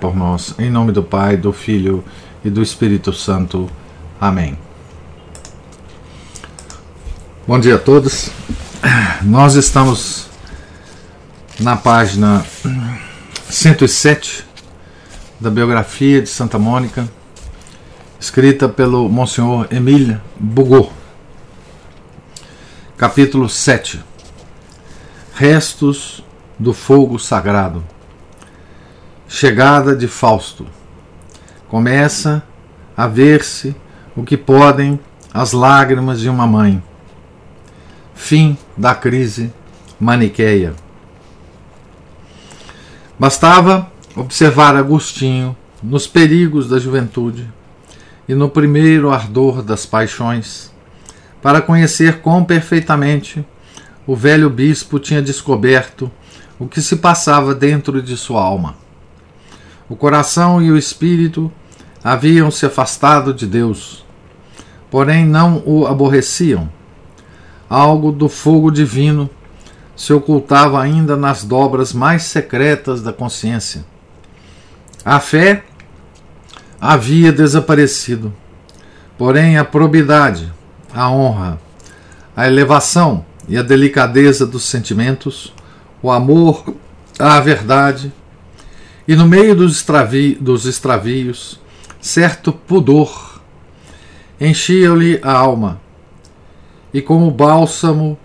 por 0.00 0.14
nós. 0.14 0.54
Em 0.58 0.70
nome 0.70 0.92
do 0.92 1.02
Pai, 1.02 1.36
do 1.36 1.52
Filho 1.52 2.04
e 2.44 2.50
do 2.50 2.62
Espírito 2.62 3.12
Santo. 3.12 3.68
Amém. 4.20 4.58
Bom 7.46 7.58
dia 7.58 7.76
a 7.76 7.78
todos. 7.78 8.30
Nós 9.22 9.54
estamos 9.54 10.26
na 11.58 11.76
página 11.76 12.44
107 13.48 14.44
da 15.40 15.50
biografia 15.50 16.20
de 16.20 16.28
Santa 16.28 16.58
Mônica, 16.58 17.08
escrita 18.20 18.68
pelo 18.68 19.08
Monsenhor 19.08 19.66
Emília 19.70 20.22
Bugot. 20.38 20.90
Capítulo 22.96 23.48
7 23.48 24.02
Restos 25.34 26.22
do 26.58 26.72
fogo 26.72 27.18
sagrado. 27.18 27.93
Chegada 29.36 29.96
de 29.96 30.06
Fausto. 30.06 30.64
Começa 31.68 32.40
a 32.96 33.08
ver-se 33.08 33.74
o 34.14 34.22
que 34.22 34.36
podem 34.36 35.00
as 35.32 35.50
lágrimas 35.50 36.20
de 36.20 36.28
uma 36.28 36.46
mãe. 36.46 36.80
Fim 38.14 38.56
da 38.76 38.94
crise 38.94 39.52
maniqueia. 39.98 40.72
Bastava 43.18 43.90
observar 44.14 44.76
Agostinho 44.76 45.56
nos 45.82 46.06
perigos 46.06 46.68
da 46.68 46.78
juventude 46.78 47.52
e 48.28 48.36
no 48.36 48.48
primeiro 48.48 49.10
ardor 49.10 49.62
das 49.62 49.84
paixões 49.84 50.72
para 51.42 51.60
conhecer 51.60 52.20
quão 52.20 52.44
perfeitamente 52.44 53.44
o 54.06 54.14
velho 54.14 54.48
bispo 54.48 55.00
tinha 55.00 55.20
descoberto 55.20 56.08
o 56.56 56.68
que 56.68 56.80
se 56.80 56.94
passava 56.94 57.52
dentro 57.52 58.00
de 58.00 58.16
sua 58.16 58.40
alma. 58.40 58.83
O 59.88 59.96
coração 59.96 60.62
e 60.62 60.70
o 60.70 60.76
espírito 60.76 61.52
haviam 62.02 62.50
se 62.50 62.66
afastado 62.66 63.32
de 63.32 63.46
Deus, 63.46 64.04
porém 64.90 65.24
não 65.24 65.62
o 65.66 65.86
aborreciam. 65.86 66.68
Algo 67.68 68.12
do 68.12 68.28
fogo 68.28 68.70
divino 68.70 69.28
se 69.96 70.12
ocultava 70.12 70.80
ainda 70.80 71.16
nas 71.16 71.44
dobras 71.44 71.92
mais 71.92 72.24
secretas 72.24 73.02
da 73.02 73.12
consciência. 73.12 73.84
A 75.04 75.20
fé 75.20 75.64
havia 76.80 77.32
desaparecido, 77.32 78.32
porém 79.16 79.58
a 79.58 79.64
probidade, 79.64 80.52
a 80.94 81.10
honra, 81.10 81.58
a 82.36 82.46
elevação 82.46 83.24
e 83.48 83.56
a 83.56 83.62
delicadeza 83.62 84.46
dos 84.46 84.64
sentimentos 84.64 85.52
o 86.04 86.10
amor 86.10 86.74
à 87.18 87.40
verdade, 87.40 88.12
e 89.06 89.14
no 89.14 89.26
meio 89.26 89.54
dos, 89.54 89.76
extravi 89.76 90.34
dos 90.34 90.66
extravios, 90.66 91.60
certo 92.00 92.52
pudor 92.52 93.40
enchia-lhe 94.40 95.20
a 95.22 95.32
alma, 95.32 95.80
e 96.92 97.00
como 97.00 97.30
bálsamo 97.30 98.18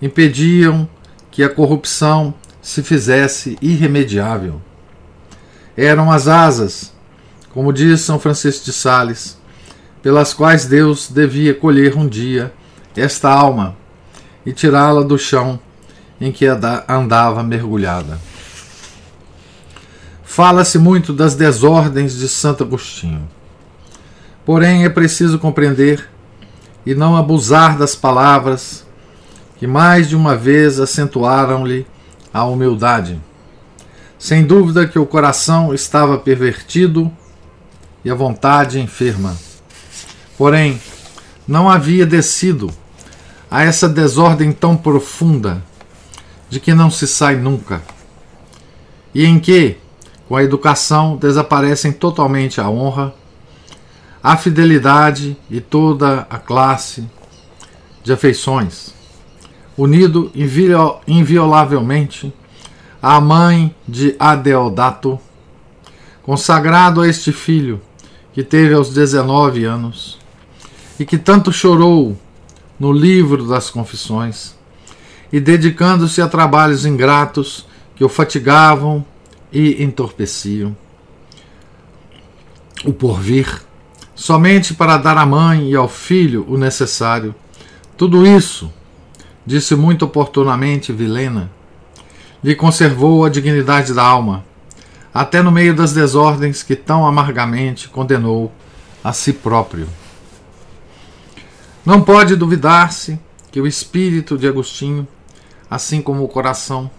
impediam 0.00 0.88
que 1.30 1.42
a 1.42 1.48
corrupção 1.48 2.34
se 2.60 2.82
fizesse 2.82 3.58
irremediável. 3.60 4.60
Eram 5.76 6.10
as 6.10 6.28
asas, 6.28 6.92
como 7.50 7.72
diz 7.72 8.00
São 8.00 8.18
Francisco 8.18 8.64
de 8.64 8.72
Sales, 8.72 9.38
pelas 10.02 10.32
quais 10.32 10.66
Deus 10.66 11.08
devia 11.08 11.54
colher 11.54 11.96
um 11.96 12.06
dia 12.06 12.52
esta 12.96 13.28
alma 13.28 13.76
e 14.46 14.52
tirá-la 14.52 15.02
do 15.02 15.18
chão 15.18 15.58
em 16.20 16.30
que 16.30 16.46
andava 16.46 17.42
mergulhada. 17.42 18.18
Fala-se 20.24 20.78
muito 20.78 21.12
das 21.12 21.34
desordens 21.34 22.16
de 22.16 22.28
Santo 22.28 22.64
Agostinho. 22.64 23.28
Porém, 24.44 24.84
é 24.84 24.88
preciso 24.88 25.38
compreender 25.38 26.08
e 26.84 26.94
não 26.94 27.16
abusar 27.16 27.78
das 27.78 27.94
palavras 27.94 28.84
que 29.56 29.66
mais 29.66 30.08
de 30.08 30.16
uma 30.16 30.36
vez 30.36 30.80
acentuaram-lhe 30.80 31.86
a 32.32 32.44
humildade. 32.44 33.20
Sem 34.18 34.44
dúvida 34.44 34.86
que 34.86 34.98
o 34.98 35.06
coração 35.06 35.72
estava 35.72 36.18
pervertido 36.18 37.10
e 38.04 38.10
a 38.10 38.14
vontade 38.14 38.80
enferma. 38.80 39.36
Porém, 40.36 40.80
não 41.46 41.70
havia 41.70 42.04
descido 42.04 42.70
a 43.50 43.62
essa 43.62 43.88
desordem 43.88 44.50
tão 44.52 44.76
profunda 44.76 45.62
de 46.50 46.58
que 46.58 46.74
não 46.74 46.90
se 46.90 47.06
sai 47.06 47.36
nunca, 47.36 47.82
e 49.14 49.24
em 49.24 49.38
que, 49.38 49.76
com 50.28 50.36
a 50.36 50.42
educação, 50.42 51.16
desaparecem 51.16 51.92
totalmente 51.92 52.60
a 52.60 52.68
honra, 52.68 53.14
a 54.22 54.36
fidelidade 54.36 55.36
e 55.50 55.60
toda 55.60 56.26
a 56.30 56.38
classe 56.38 57.06
de 58.02 58.12
afeições, 58.12 58.94
unido 59.76 60.32
inviolavelmente 61.06 62.32
à 63.02 63.20
mãe 63.20 63.74
de 63.86 64.16
Adeodato, 64.18 65.18
consagrado 66.22 67.02
a 67.02 67.08
este 67.08 67.32
filho 67.32 67.80
que 68.32 68.42
teve 68.42 68.74
aos 68.74 68.92
19 68.94 69.64
anos 69.64 70.18
e 70.98 71.04
que 71.04 71.18
tanto 71.18 71.52
chorou 71.52 72.16
no 72.80 72.92
livro 72.92 73.46
das 73.46 73.70
Confissões 73.70 74.54
e 75.32 75.38
dedicando-se 75.38 76.22
a 76.22 76.28
trabalhos 76.28 76.86
ingratos 76.86 77.66
que 77.94 78.04
o 78.04 78.08
fatigavam 78.08 79.04
e 79.54 79.82
entorpeciam. 79.82 80.76
O 82.84 82.92
porvir, 82.92 83.62
somente 84.14 84.74
para 84.74 84.98
dar 84.98 85.16
à 85.16 85.24
mãe 85.24 85.70
e 85.70 85.76
ao 85.76 85.88
filho 85.88 86.44
o 86.48 86.58
necessário. 86.58 87.34
Tudo 87.96 88.26
isso, 88.26 88.70
disse 89.46 89.74
muito 89.74 90.04
oportunamente 90.04 90.92
Vilena, 90.92 91.50
lhe 92.42 92.54
conservou 92.54 93.24
a 93.24 93.30
dignidade 93.30 93.94
da 93.94 94.02
alma, 94.02 94.44
até 95.14 95.40
no 95.40 95.52
meio 95.52 95.74
das 95.74 95.92
desordens 95.94 96.62
que 96.62 96.74
tão 96.74 97.06
amargamente 97.06 97.88
condenou 97.88 98.52
a 99.02 99.12
si 99.12 99.32
próprio. 99.32 99.88
Não 101.86 102.02
pode 102.02 102.34
duvidar-se 102.34 103.18
que 103.52 103.60
o 103.60 103.66
espírito 103.66 104.36
de 104.36 104.48
Agostinho 104.48 105.06
assim 105.74 106.00
como 106.00 106.22
o 106.22 106.28
coração. 106.28 106.90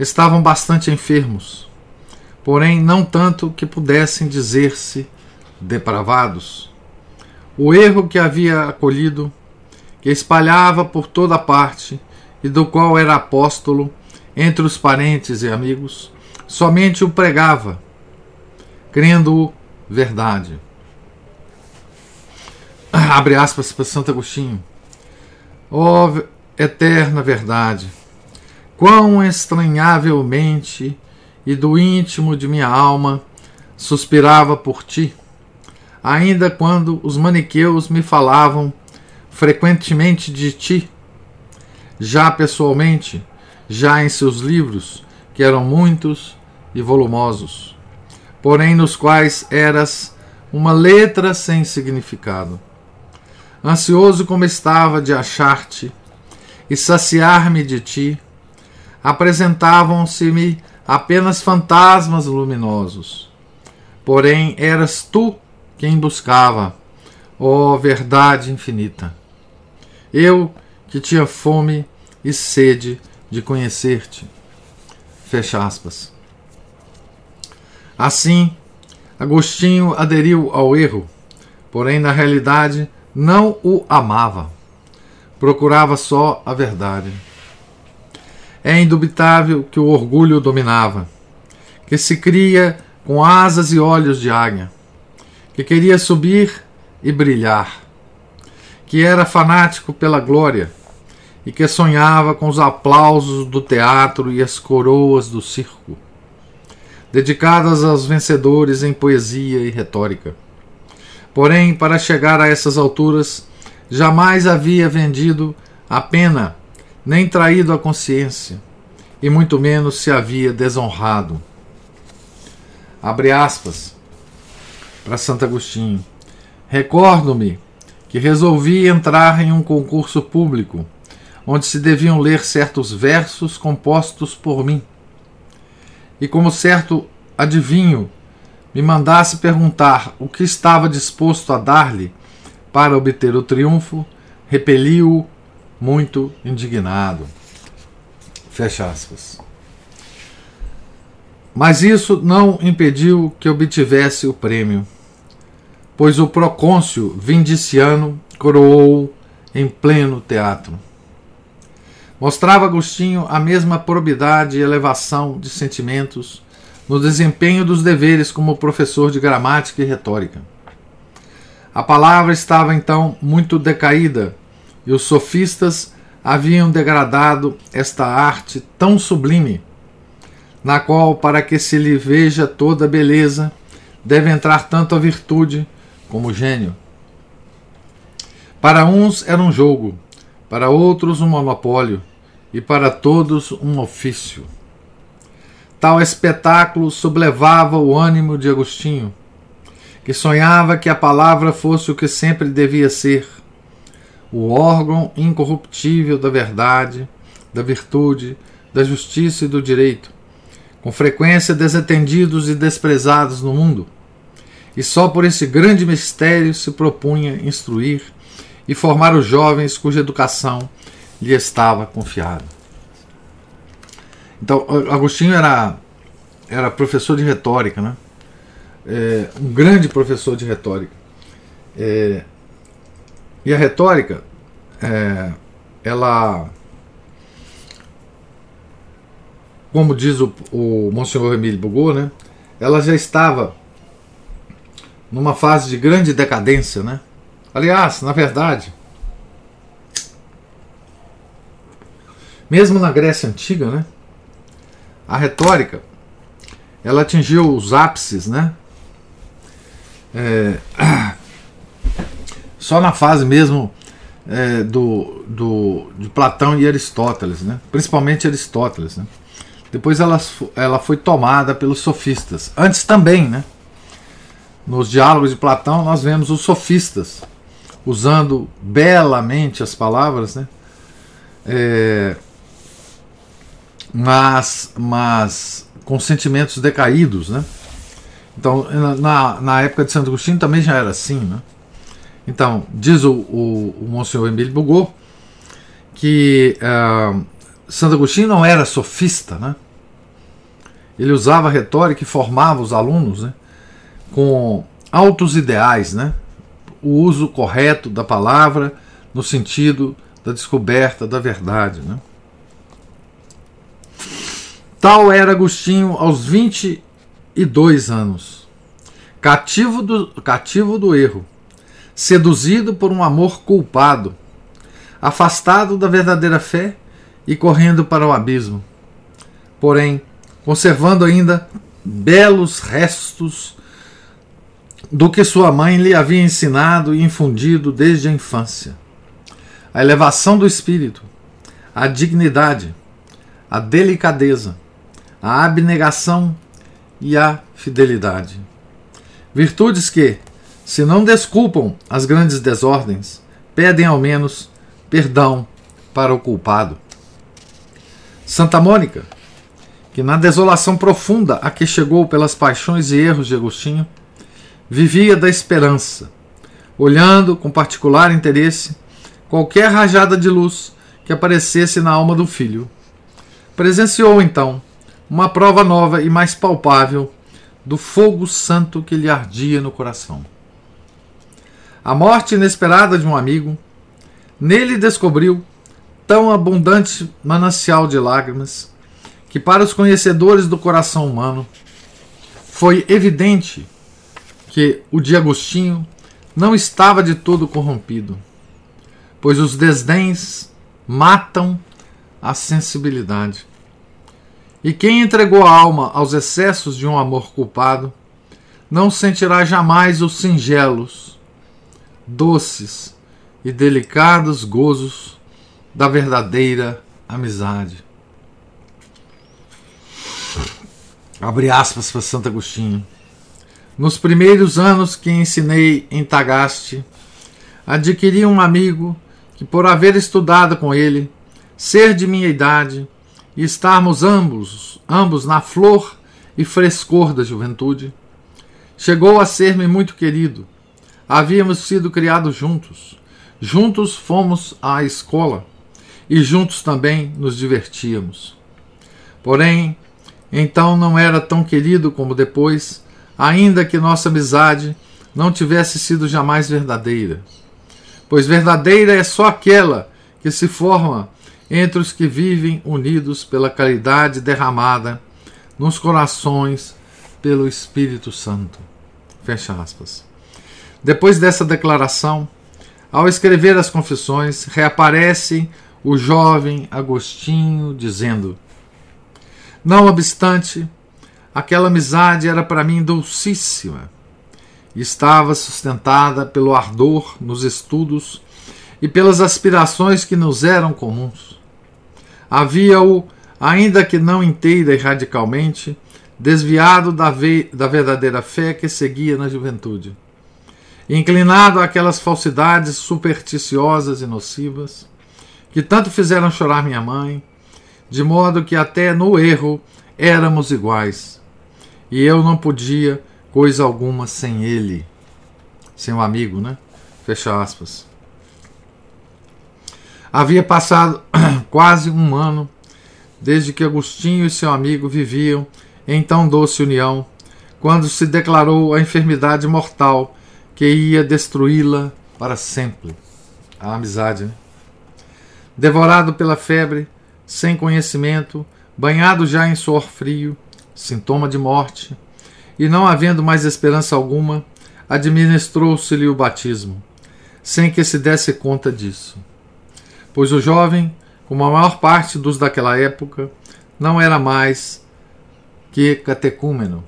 Estavam 0.00 0.42
bastante 0.42 0.90
enfermos, 0.90 1.68
porém 2.42 2.80
não 2.80 3.04
tanto 3.04 3.50
que 3.50 3.66
pudessem 3.66 4.28
dizer-se 4.28 5.06
depravados. 5.60 6.72
O 7.58 7.74
erro 7.74 8.08
que 8.08 8.18
havia 8.18 8.62
acolhido, 8.62 9.30
que 10.00 10.08
espalhava 10.08 10.86
por 10.86 11.06
toda 11.06 11.38
parte 11.38 12.00
e 12.42 12.48
do 12.48 12.64
qual 12.64 12.96
era 12.96 13.14
apóstolo 13.14 13.92
entre 14.34 14.64
os 14.64 14.78
parentes 14.78 15.42
e 15.42 15.50
amigos, 15.50 16.10
somente 16.48 17.04
o 17.04 17.10
pregava, 17.10 17.78
crendo-o 18.90 19.52
verdade. 19.86 20.58
Abre 22.90 23.34
aspas 23.34 23.70
para 23.70 23.84
Santo 23.84 24.10
Agostinho. 24.10 24.64
Oh, 25.70 26.22
eterna 26.56 27.22
verdade, 27.22 27.99
quão 28.80 29.22
estranhavelmente 29.22 30.98
e 31.44 31.54
do 31.54 31.78
íntimo 31.78 32.34
de 32.34 32.48
minha 32.48 32.66
alma 32.66 33.20
suspirava 33.76 34.56
por 34.56 34.82
ti, 34.82 35.14
ainda 36.02 36.50
quando 36.50 36.98
os 37.02 37.18
maniqueus 37.18 37.90
me 37.90 38.00
falavam 38.00 38.72
frequentemente 39.28 40.32
de 40.32 40.50
ti, 40.52 40.90
já 41.98 42.30
pessoalmente, 42.30 43.22
já 43.68 44.02
em 44.02 44.08
seus 44.08 44.38
livros, 44.38 45.04
que 45.34 45.42
eram 45.42 45.62
muitos 45.62 46.34
e 46.74 46.80
volumosos, 46.80 47.76
porém 48.40 48.74
nos 48.74 48.96
quais 48.96 49.46
eras 49.50 50.16
uma 50.50 50.72
letra 50.72 51.34
sem 51.34 51.64
significado. 51.64 52.58
Ansioso 53.62 54.24
como 54.24 54.46
estava 54.46 55.02
de 55.02 55.12
achar-te 55.12 55.92
e 56.70 56.74
saciar-me 56.74 57.62
de 57.62 57.78
ti, 57.78 58.18
apresentavam-se-me 59.02 60.62
apenas 60.86 61.40
fantasmas 61.40 62.26
luminosos. 62.26 63.30
porém 64.04 64.54
eras 64.58 65.02
tu 65.02 65.36
quem 65.78 65.98
buscava, 65.98 66.74
ó 67.38 67.76
verdade 67.76 68.52
infinita. 68.52 69.14
Eu 70.12 70.52
que 70.88 71.00
tinha 71.00 71.26
fome 71.26 71.86
e 72.24 72.32
sede 72.32 73.00
de 73.30 73.40
conhecer-te. 73.40 74.28
Fecha 75.24 75.64
aspas. 75.64 76.12
Assim, 77.96 78.54
Agostinho 79.18 79.94
aderiu 79.94 80.50
ao 80.50 80.74
erro, 80.74 81.06
porém 81.70 81.98
na 82.00 82.10
realidade 82.10 82.88
não 83.14 83.58
o 83.62 83.84
amava. 83.88 84.50
Procurava 85.38 85.96
só 85.96 86.42
a 86.44 86.54
verdade. 86.54 87.12
É 88.62 88.80
indubitável 88.80 89.64
que 89.64 89.80
o 89.80 89.86
orgulho 89.86 90.40
dominava, 90.40 91.08
que 91.86 91.96
se 91.96 92.18
cria 92.18 92.78
com 93.04 93.24
asas 93.24 93.72
e 93.72 93.78
olhos 93.78 94.20
de 94.20 94.30
águia, 94.30 94.70
que 95.54 95.64
queria 95.64 95.98
subir 95.98 96.62
e 97.02 97.10
brilhar, 97.10 97.80
que 98.86 99.02
era 99.02 99.24
fanático 99.24 99.92
pela 99.92 100.20
glória 100.20 100.70
e 101.44 101.50
que 101.50 101.66
sonhava 101.66 102.34
com 102.34 102.48
os 102.48 102.58
aplausos 102.58 103.46
do 103.46 103.60
teatro 103.60 104.30
e 104.30 104.42
as 104.42 104.58
coroas 104.58 105.28
do 105.28 105.40
circo, 105.40 105.96
dedicadas 107.10 107.82
aos 107.82 108.04
vencedores 108.04 108.82
em 108.82 108.92
poesia 108.92 109.60
e 109.60 109.70
retórica. 109.70 110.34
Porém, 111.32 111.74
para 111.74 111.98
chegar 111.98 112.40
a 112.40 112.48
essas 112.48 112.76
alturas, 112.76 113.48
jamais 113.88 114.46
havia 114.46 114.88
vendido 114.88 115.54
a 115.88 116.00
pena, 116.00 116.56
nem 117.10 117.28
traído 117.28 117.72
a 117.72 117.78
consciência, 117.78 118.62
e 119.20 119.28
muito 119.28 119.58
menos 119.58 119.98
se 119.98 120.12
havia 120.12 120.52
desonrado. 120.52 121.42
Abre 123.02 123.32
aspas 123.32 123.96
para 125.04 125.18
Santo 125.18 125.44
Agostinho. 125.44 126.04
Recordo-me 126.68 127.58
que 128.08 128.20
resolvi 128.20 128.86
entrar 128.86 129.42
em 129.42 129.50
um 129.50 129.60
concurso 129.60 130.22
público 130.22 130.86
onde 131.44 131.66
se 131.66 131.80
deviam 131.80 132.20
ler 132.20 132.44
certos 132.44 132.92
versos 132.92 133.58
compostos 133.58 134.36
por 134.36 134.64
mim. 134.64 134.80
E 136.20 136.28
como 136.28 136.48
certo 136.48 137.08
adivinho 137.36 138.08
me 138.72 138.82
mandasse 138.82 139.38
perguntar 139.38 140.14
o 140.16 140.28
que 140.28 140.44
estava 140.44 140.88
disposto 140.88 141.52
a 141.52 141.58
dar-lhe 141.58 142.14
para 142.72 142.96
obter 142.96 143.34
o 143.34 143.42
triunfo, 143.42 144.06
repeli-o 144.46 145.26
muito 145.80 146.32
indignado. 146.44 147.26
Fecha 148.50 148.90
aspas. 148.90 149.40
Mas 151.54 151.82
isso 151.82 152.20
não 152.22 152.58
impediu 152.62 153.34
que 153.40 153.48
obtivesse 153.48 154.26
o 154.26 154.32
prêmio, 154.32 154.86
pois 155.96 156.18
o 156.18 156.26
procôncio 156.26 157.16
vindiciano 157.18 158.20
coroou 158.38 159.14
em 159.54 159.66
pleno 159.66 160.20
teatro. 160.20 160.78
Mostrava 162.20 162.66
Agostinho 162.66 163.26
a 163.28 163.40
mesma 163.40 163.78
probidade 163.78 164.58
e 164.58 164.62
elevação 164.62 165.38
de 165.40 165.48
sentimentos 165.48 166.42
no 166.88 167.00
desempenho 167.00 167.64
dos 167.64 167.82
deveres 167.82 168.30
como 168.30 168.56
professor 168.56 169.10
de 169.10 169.18
gramática 169.18 169.82
e 169.82 169.86
retórica. 169.86 170.42
A 171.74 171.82
palavra 171.82 172.32
estava 172.32 172.74
então 172.74 173.16
muito 173.22 173.58
decaída 173.58 174.36
e 174.86 174.92
os 174.92 175.02
sofistas 175.02 175.94
haviam 176.22 176.70
degradado 176.70 177.56
esta 177.72 178.06
arte 178.06 178.62
tão 178.78 178.98
sublime, 178.98 179.60
na 180.62 180.78
qual, 180.78 181.14
para 181.14 181.40
que 181.40 181.58
se 181.58 181.78
lhe 181.78 181.96
veja 181.96 182.46
toda 182.46 182.84
a 182.84 182.88
beleza, 182.88 183.50
deve 184.04 184.30
entrar 184.30 184.68
tanto 184.68 184.94
a 184.94 184.98
virtude 184.98 185.66
como 186.08 186.28
o 186.28 186.34
gênio. 186.34 186.76
Para 188.60 188.84
uns 188.84 189.26
era 189.26 189.40
um 189.40 189.50
jogo, 189.50 189.98
para 190.48 190.68
outros 190.68 191.20
um 191.20 191.28
monopólio, 191.28 192.02
e 192.52 192.60
para 192.60 192.90
todos 192.90 193.52
um 193.52 193.78
ofício. 193.78 194.44
Tal 195.78 196.00
espetáculo 196.00 196.90
sublevava 196.90 197.78
o 197.78 197.96
ânimo 197.96 198.36
de 198.36 198.50
Agostinho, 198.50 199.14
que 200.04 200.12
sonhava 200.12 200.76
que 200.76 200.88
a 200.88 200.94
palavra 200.94 201.52
fosse 201.52 201.90
o 201.90 201.94
que 201.94 202.08
sempre 202.08 202.48
devia 202.48 202.90
ser, 202.90 203.26
o 204.32 204.52
órgão 204.52 205.10
incorruptível 205.16 206.18
da 206.18 206.28
verdade, 206.28 207.08
da 207.52 207.62
virtude, 207.62 208.36
da 208.72 208.84
justiça 208.84 209.44
e 209.44 209.48
do 209.48 209.60
direito, 209.60 210.10
com 210.82 210.92
frequência 210.92 211.54
desatendidos 211.54 212.48
e 212.48 212.54
desprezados 212.54 213.42
no 213.42 213.52
mundo. 213.52 213.86
E 214.76 214.82
só 214.82 215.08
por 215.08 215.24
esse 215.24 215.46
grande 215.46 215.84
mistério 215.84 216.54
se 216.54 216.70
propunha 216.70 217.34
instruir 217.42 218.02
e 218.68 218.74
formar 218.74 219.14
os 219.14 219.26
jovens 219.26 219.76
cuja 219.76 220.00
educação 220.00 220.68
lhe 221.20 221.34
estava 221.34 221.86
confiado. 221.86 222.44
Então, 224.42 224.64
Agostinho 224.90 225.34
era, 225.34 225.76
era 226.48 226.70
professor 226.70 227.16
de 227.16 227.24
retórica, 227.24 227.82
né? 227.82 227.96
É, 228.86 229.28
um 229.38 229.52
grande 229.52 229.88
professor 229.88 230.34
de 230.36 230.46
retórica. 230.46 230.92
É, 231.76 232.24
e 233.44 233.54
a 233.54 233.56
retórica, 233.56 234.22
é, 234.82 235.32
ela, 235.82 236.48
como 239.72 239.94
diz 239.94 240.20
o, 240.20 240.32
o 240.52 240.90
Monsenhor 240.92 241.34
Emílio 241.34 241.58
Bugô, 241.58 241.92
né? 241.92 242.10
Ela 242.58 242.80
já 242.80 242.94
estava 242.94 243.54
numa 245.10 245.34
fase 245.34 245.70
de 245.70 245.76
grande 245.76 246.12
decadência, 246.12 246.82
né? 246.82 247.00
Aliás, 247.54 248.02
na 248.02 248.12
verdade, 248.12 248.72
Mesmo 252.50 252.80
na 252.80 252.90
Grécia 252.90 253.28
Antiga, 253.28 253.70
né, 253.70 253.84
a 255.06 255.16
retórica 255.16 255.80
ela 256.82 257.02
atingiu 257.02 257.54
os 257.54 257.72
ápices, 257.72 258.26
né? 258.26 258.52
É, 260.12 260.56
só 262.70 262.80
na 262.80 262.92
fase 262.92 263.24
mesmo 263.24 263.68
é, 264.28 264.62
do, 264.62 265.24
do, 265.26 265.90
de 265.98 266.08
Platão 266.08 266.56
e 266.56 266.68
Aristóteles, 266.68 267.42
né? 267.42 267.58
principalmente 267.72 268.28
Aristóteles. 268.28 268.96
Né? 268.96 269.04
Depois 269.72 269.98
ela, 269.98 270.20
ela 270.54 270.78
foi 270.78 270.96
tomada 270.96 271.52
pelos 271.52 271.80
sofistas. 271.80 272.52
Antes 272.56 272.84
também, 272.84 273.28
né? 273.28 273.42
nos 274.64 274.88
diálogos 274.88 275.30
de 275.30 275.36
Platão, 275.36 275.84
nós 275.84 276.04
vemos 276.04 276.30
os 276.30 276.42
sofistas 276.42 277.22
usando 277.84 278.48
belamente 278.62 279.64
as 279.64 279.74
palavras, 279.74 280.36
né? 280.36 280.46
É, 281.44 282.14
mas, 283.92 284.72
mas 284.78 285.68
com 285.84 285.98
sentimentos 285.98 286.58
decaídos, 286.58 287.30
né? 287.30 287.44
Então, 288.38 288.64
na, 289.00 289.40
na 289.40 289.62
época 289.62 289.84
de 289.84 289.90
Santo 289.90 290.06
Agostinho 290.06 290.38
também 290.38 290.62
já 290.62 290.76
era 290.76 290.90
assim, 290.90 291.18
né? 291.18 291.40
Então, 292.30 292.64
diz 292.72 293.02
o, 293.02 293.12
o, 293.12 293.74
o 293.80 293.88
Monsenhor 293.88 294.28
Emílio 294.28 294.52
Bugô 294.52 294.88
que 295.92 296.56
uh, 296.62 297.26
Santo 297.68 297.96
Agostinho 297.96 298.28
não 298.28 298.44
era 298.44 298.64
sofista, 298.64 299.36
né? 299.36 299.56
Ele 300.96 301.10
usava 301.10 301.50
retórica 301.50 302.04
e 302.04 302.06
formava 302.06 302.62
os 302.62 302.72
alunos 302.72 303.24
né? 303.24 303.34
com 304.12 304.62
altos 304.92 305.36
ideais, 305.36 305.92
né? 305.92 306.14
O 306.80 307.02
uso 307.02 307.26
correto 307.26 307.90
da 307.90 308.04
palavra 308.04 308.74
no 309.12 309.24
sentido 309.24 309.96
da 310.24 310.30
descoberta 310.32 311.08
da 311.08 311.18
verdade, 311.18 311.80
né? 311.80 311.98
Tal 314.80 315.10
era 315.10 315.32
Agostinho 315.32 315.96
aos 315.98 316.24
22 316.24 317.90
anos, 317.90 318.48
cativo 319.20 319.82
do, 319.82 320.06
cativo 320.22 320.78
do 320.78 320.94
erro, 320.94 321.26
seduzido 322.00 322.72
por 322.72 322.90
um 322.90 323.04
amor 323.04 323.42
culpado, 323.42 324.16
afastado 325.02 325.76
da 325.76 325.86
verdadeira 325.86 326.40
fé 326.40 326.74
e 327.26 327.36
correndo 327.36 327.84
para 327.84 328.06
o 328.06 328.10
abismo. 328.10 328.64
Porém, 329.60 330.00
conservando 330.42 331.04
ainda 331.04 331.46
belos 331.84 332.60
restos 332.60 333.54
do 334.90 335.10
que 335.10 335.22
sua 335.22 335.52
mãe 335.52 335.76
lhe 335.76 335.94
havia 335.94 336.22
ensinado 336.22 336.94
e 336.94 337.02
infundido 337.02 337.70
desde 337.70 338.08
a 338.08 338.12
infância. 338.12 338.74
A 339.74 339.82
elevação 339.82 340.38
do 340.38 340.46
espírito, 340.46 341.02
a 341.74 341.86
dignidade, 341.86 342.74
a 343.50 343.60
delicadeza, 343.60 344.56
a 345.20 345.44
abnegação 345.44 346.34
e 346.98 347.14
a 347.14 347.40
fidelidade. 347.54 348.40
Virtudes 349.34 349.90
que, 349.90 350.16
se 350.70 350.84
não 350.84 351.02
desculpam 351.02 351.74
as 351.90 352.06
grandes 352.06 352.38
desordens, 352.38 353.20
pedem 353.56 353.86
ao 353.86 353.98
menos 353.98 354.48
perdão 354.88 355.44
para 355.92 356.14
o 356.14 356.20
culpado. 356.20 356.78
Santa 358.24 358.60
Mônica, 358.60 359.02
que 359.92 360.00
na 360.00 360.16
desolação 360.16 360.76
profunda 360.76 361.40
a 361.42 361.50
que 361.50 361.66
chegou 361.66 362.06
pelas 362.06 362.36
paixões 362.36 362.92
e 362.92 362.98
erros 362.98 363.26
de 363.26 363.34
Agostinho, 363.34 363.84
vivia 364.70 365.16
da 365.16 365.28
esperança, 365.28 366.08
olhando 366.78 367.34
com 367.34 367.50
particular 367.50 368.12
interesse 368.12 368.76
qualquer 369.28 369.72
rajada 369.72 370.16
de 370.16 370.28
luz 370.28 370.72
que 371.04 371.12
aparecesse 371.12 371.80
na 371.80 371.90
alma 371.90 372.14
do 372.14 372.28
filho. 372.28 372.70
Presenciou 373.56 374.22
então 374.22 374.62
uma 375.10 375.28
prova 375.28 375.64
nova 375.64 376.00
e 376.00 376.08
mais 376.08 376.36
palpável 376.36 377.12
do 377.66 377.76
fogo 377.76 378.24
santo 378.24 378.84
que 378.84 378.94
lhe 378.94 379.10
ardia 379.10 379.60
no 379.60 379.72
coração. 379.72 380.24
A 381.84 381.94
morte 381.94 382.34
inesperada 382.34 382.98
de 382.98 383.06
um 383.06 383.16
amigo, 383.16 383.56
nele 384.40 384.76
descobriu 384.76 385.44
tão 386.06 386.30
abundante 386.30 387.10
manancial 387.22 387.86
de 387.86 387.98
lágrimas 387.98 388.70
que, 389.28 389.38
para 389.38 389.62
os 389.62 389.72
conhecedores 389.72 390.46
do 390.46 390.58
coração 390.58 391.06
humano, 391.06 391.46
foi 392.44 392.84
evidente 392.88 393.66
que 394.48 394.82
o 394.90 395.00
de 395.00 395.16
Agostinho 395.16 395.86
não 396.34 396.54
estava 396.54 397.02
de 397.02 397.14
todo 397.14 397.46
corrompido, 397.46 398.18
pois 399.20 399.38
os 399.38 399.56
desdéns 399.56 400.50
matam 400.86 401.58
a 402.20 402.34
sensibilidade. 402.34 403.46
E 404.62 404.72
quem 404.72 405.00
entregou 405.00 405.46
a 405.46 405.50
alma 405.50 405.90
aos 405.94 406.12
excessos 406.12 406.76
de 406.76 406.86
um 406.86 406.98
amor 406.98 407.32
culpado, 407.32 407.92
não 408.70 408.90
sentirá 408.90 409.44
jamais 409.44 410.02
os 410.02 410.16
singelos, 410.16 411.19
doces 412.10 412.94
e 413.44 413.52
delicados 413.52 414.44
gozos 414.44 415.18
da 415.74 415.88
verdadeira 415.88 416.82
amizade. 417.08 417.84
Abre 421.20 421.50
aspas 421.50 421.90
para 421.90 422.00
Santo 422.00 422.28
Agostinho. 422.28 422.84
Nos 423.78 423.96
primeiros 423.96 424.58
anos 424.58 424.96
que 424.96 425.10
ensinei 425.10 425.86
em 425.90 426.04
Tagaste, 426.04 426.84
adquiri 427.66 428.26
um 428.26 428.40
amigo 428.40 428.96
que, 429.36 429.44
por 429.44 429.66
haver 429.66 429.96
estudado 429.96 430.56
com 430.56 430.74
ele, 430.74 431.10
ser 431.56 431.94
de 431.94 432.06
minha 432.06 432.28
idade 432.28 432.88
e 433.36 433.44
estarmos 433.44 434.02
ambos, 434.02 434.80
ambos 434.88 435.24
na 435.24 435.40
flor 435.40 435.96
e 436.36 436.44
frescor 436.44 437.14
da 437.14 437.22
juventude, 437.22 437.92
chegou 438.76 439.20
a 439.20 439.26
ser-me 439.26 439.66
muito 439.66 439.94
querido. 439.94 440.46
Havíamos 441.12 441.58
sido 441.58 441.90
criados 441.90 442.36
juntos. 442.36 442.96
Juntos 443.40 443.96
fomos 443.96 444.54
à 444.62 444.84
escola 444.84 445.44
e 446.08 446.22
juntos 446.22 446.62
também 446.62 447.12
nos 447.18 447.36
divertíamos. 447.36 448.38
Porém, 449.20 449.76
então 450.30 450.76
não 450.76 450.96
era 450.96 451.20
tão 451.20 451.42
querido 451.42 451.90
como 451.90 452.14
depois, 452.14 452.84
ainda 453.18 453.64
que 453.64 453.76
nossa 453.76 454.08
amizade 454.08 454.76
não 455.12 455.32
tivesse 455.32 455.80
sido 455.80 456.06
jamais 456.06 456.48
verdadeira. 456.48 457.24
Pois 458.08 458.28
verdadeira 458.28 458.94
é 458.94 459.02
só 459.02 459.26
aquela 459.26 459.90
que 460.22 460.30
se 460.30 460.46
forma 460.46 461.08
entre 461.50 461.80
os 461.80 461.90
que 461.90 462.06
vivem 462.06 462.62
unidos 462.64 463.24
pela 463.24 463.50
caridade 463.50 464.20
derramada 464.20 465.02
nos 465.58 465.76
corações 465.76 466.72
pelo 467.20 467.48
Espírito 467.48 468.12
Santo. 468.12 468.60
Fecha 469.24 469.52
aspas. 469.54 470.08
Depois 470.82 471.18
dessa 471.18 471.44
declaração, 471.44 472.28
ao 472.90 473.06
escrever 473.06 473.56
as 473.56 473.70
confissões, 473.70 474.44
reaparece 474.44 475.48
o 475.84 475.96
jovem 475.96 476.66
Agostinho 476.70 477.74
dizendo: 477.74 478.36
não 479.62 479.86
obstante, 479.86 480.66
aquela 481.34 481.68
amizade 481.68 482.26
era 482.26 482.42
para 482.42 482.64
mim 482.64 482.82
docíssima 482.82 483.90
e 484.74 484.80
estava 484.80 485.34
sustentada 485.34 486.24
pelo 486.24 486.54
ardor 486.54 487.16
nos 487.20 487.44
estudos 487.44 488.22
e 488.80 488.88
pelas 488.88 489.20
aspirações 489.20 490.02
que 490.02 490.16
nos 490.16 490.44
eram 490.44 490.72
comuns. 490.72 491.38
Havia-o, 492.30 493.04
ainda 493.38 493.84
que 493.84 493.98
não 493.98 494.22
inteira 494.22 494.74
e 494.74 494.78
radicalmente, 494.78 495.76
desviado 496.18 496.90
da, 496.90 497.12
da 497.52 497.66
verdadeira 497.66 498.22
fé 498.22 498.54
que 498.54 498.68
seguia 498.68 499.18
na 499.18 499.28
juventude, 499.28 499.94
inclinado 500.96 501.60
àquelas 501.60 501.98
falsidades 501.98 502.76
supersticiosas 502.76 504.02
e 504.02 504.06
nocivas 504.06 504.88
que 505.52 505.62
tanto 505.62 505.90
fizeram 505.90 506.30
chorar 506.30 506.62
minha 506.62 506.80
mãe 506.80 507.22
de 507.88 508.04
modo 508.04 508.44
que 508.44 508.54
até 508.54 508.92
no 508.92 509.18
erro 509.18 509.60
éramos 509.98 510.50
iguais. 510.50 511.20
E 511.90 512.00
eu 512.02 512.22
não 512.22 512.36
podia 512.36 513.02
coisa 513.32 513.64
alguma 513.64 514.06
sem 514.06 514.44
ele, 514.44 514.86
sem 515.74 515.92
o 515.92 516.00
amigo, 516.00 516.40
né? 516.40 516.56
Fecha 517.04 517.40
aspas. 517.40 517.86
Havia 520.12 520.42
passado 520.42 521.02
quase 521.50 521.90
um 521.90 522.14
ano 522.14 522.48
desde 523.20 523.52
que 523.52 523.62
Agostinho 523.62 524.24
e 524.24 524.30
seu 524.30 524.50
amigo 524.50 524.88
viviam 524.88 525.46
em 525.86 526.02
tão 526.02 526.28
doce 526.28 526.62
união, 526.62 527.04
quando 527.60 527.88
se 527.88 528.06
declarou 528.06 528.72
a 528.72 528.80
enfermidade 528.80 529.46
mortal 529.46 530.16
que 530.60 530.70
ia 530.70 531.02
destruí-la 531.02 531.90
para 532.18 532.36
sempre. 532.36 532.94
A 533.58 533.76
amizade, 533.76 534.26
né? 534.26 534.32
Devorado 535.56 536.12
pela 536.12 536.36
febre, 536.36 536.86
sem 537.24 537.56
conhecimento, 537.56 538.44
banhado 538.76 539.26
já 539.26 539.48
em 539.48 539.54
suor 539.54 539.80
frio, 539.80 540.36
sintoma 540.74 541.26
de 541.30 541.38
morte, 541.38 541.96
e 542.58 542.68
não 542.68 542.86
havendo 542.86 543.22
mais 543.22 543.46
esperança 543.46 543.96
alguma, 543.96 544.44
administrou-se-lhe 544.86 546.06
o 546.06 546.14
batismo, 546.14 546.82
sem 547.42 547.70
que 547.70 547.82
se 547.82 547.98
desse 547.98 548.34
conta 548.34 548.70
disso. 548.70 549.16
Pois 550.12 550.30
o 550.30 550.42
jovem, 550.42 550.94
como 551.26 551.42
a 551.42 551.50
maior 551.50 551.80
parte 551.80 552.18
dos 552.18 552.36
daquela 552.36 552.78
época, 552.78 553.30
não 553.78 553.98
era 553.98 554.18
mais 554.18 554.84
que 555.72 555.96
catecúmeno. 555.96 556.84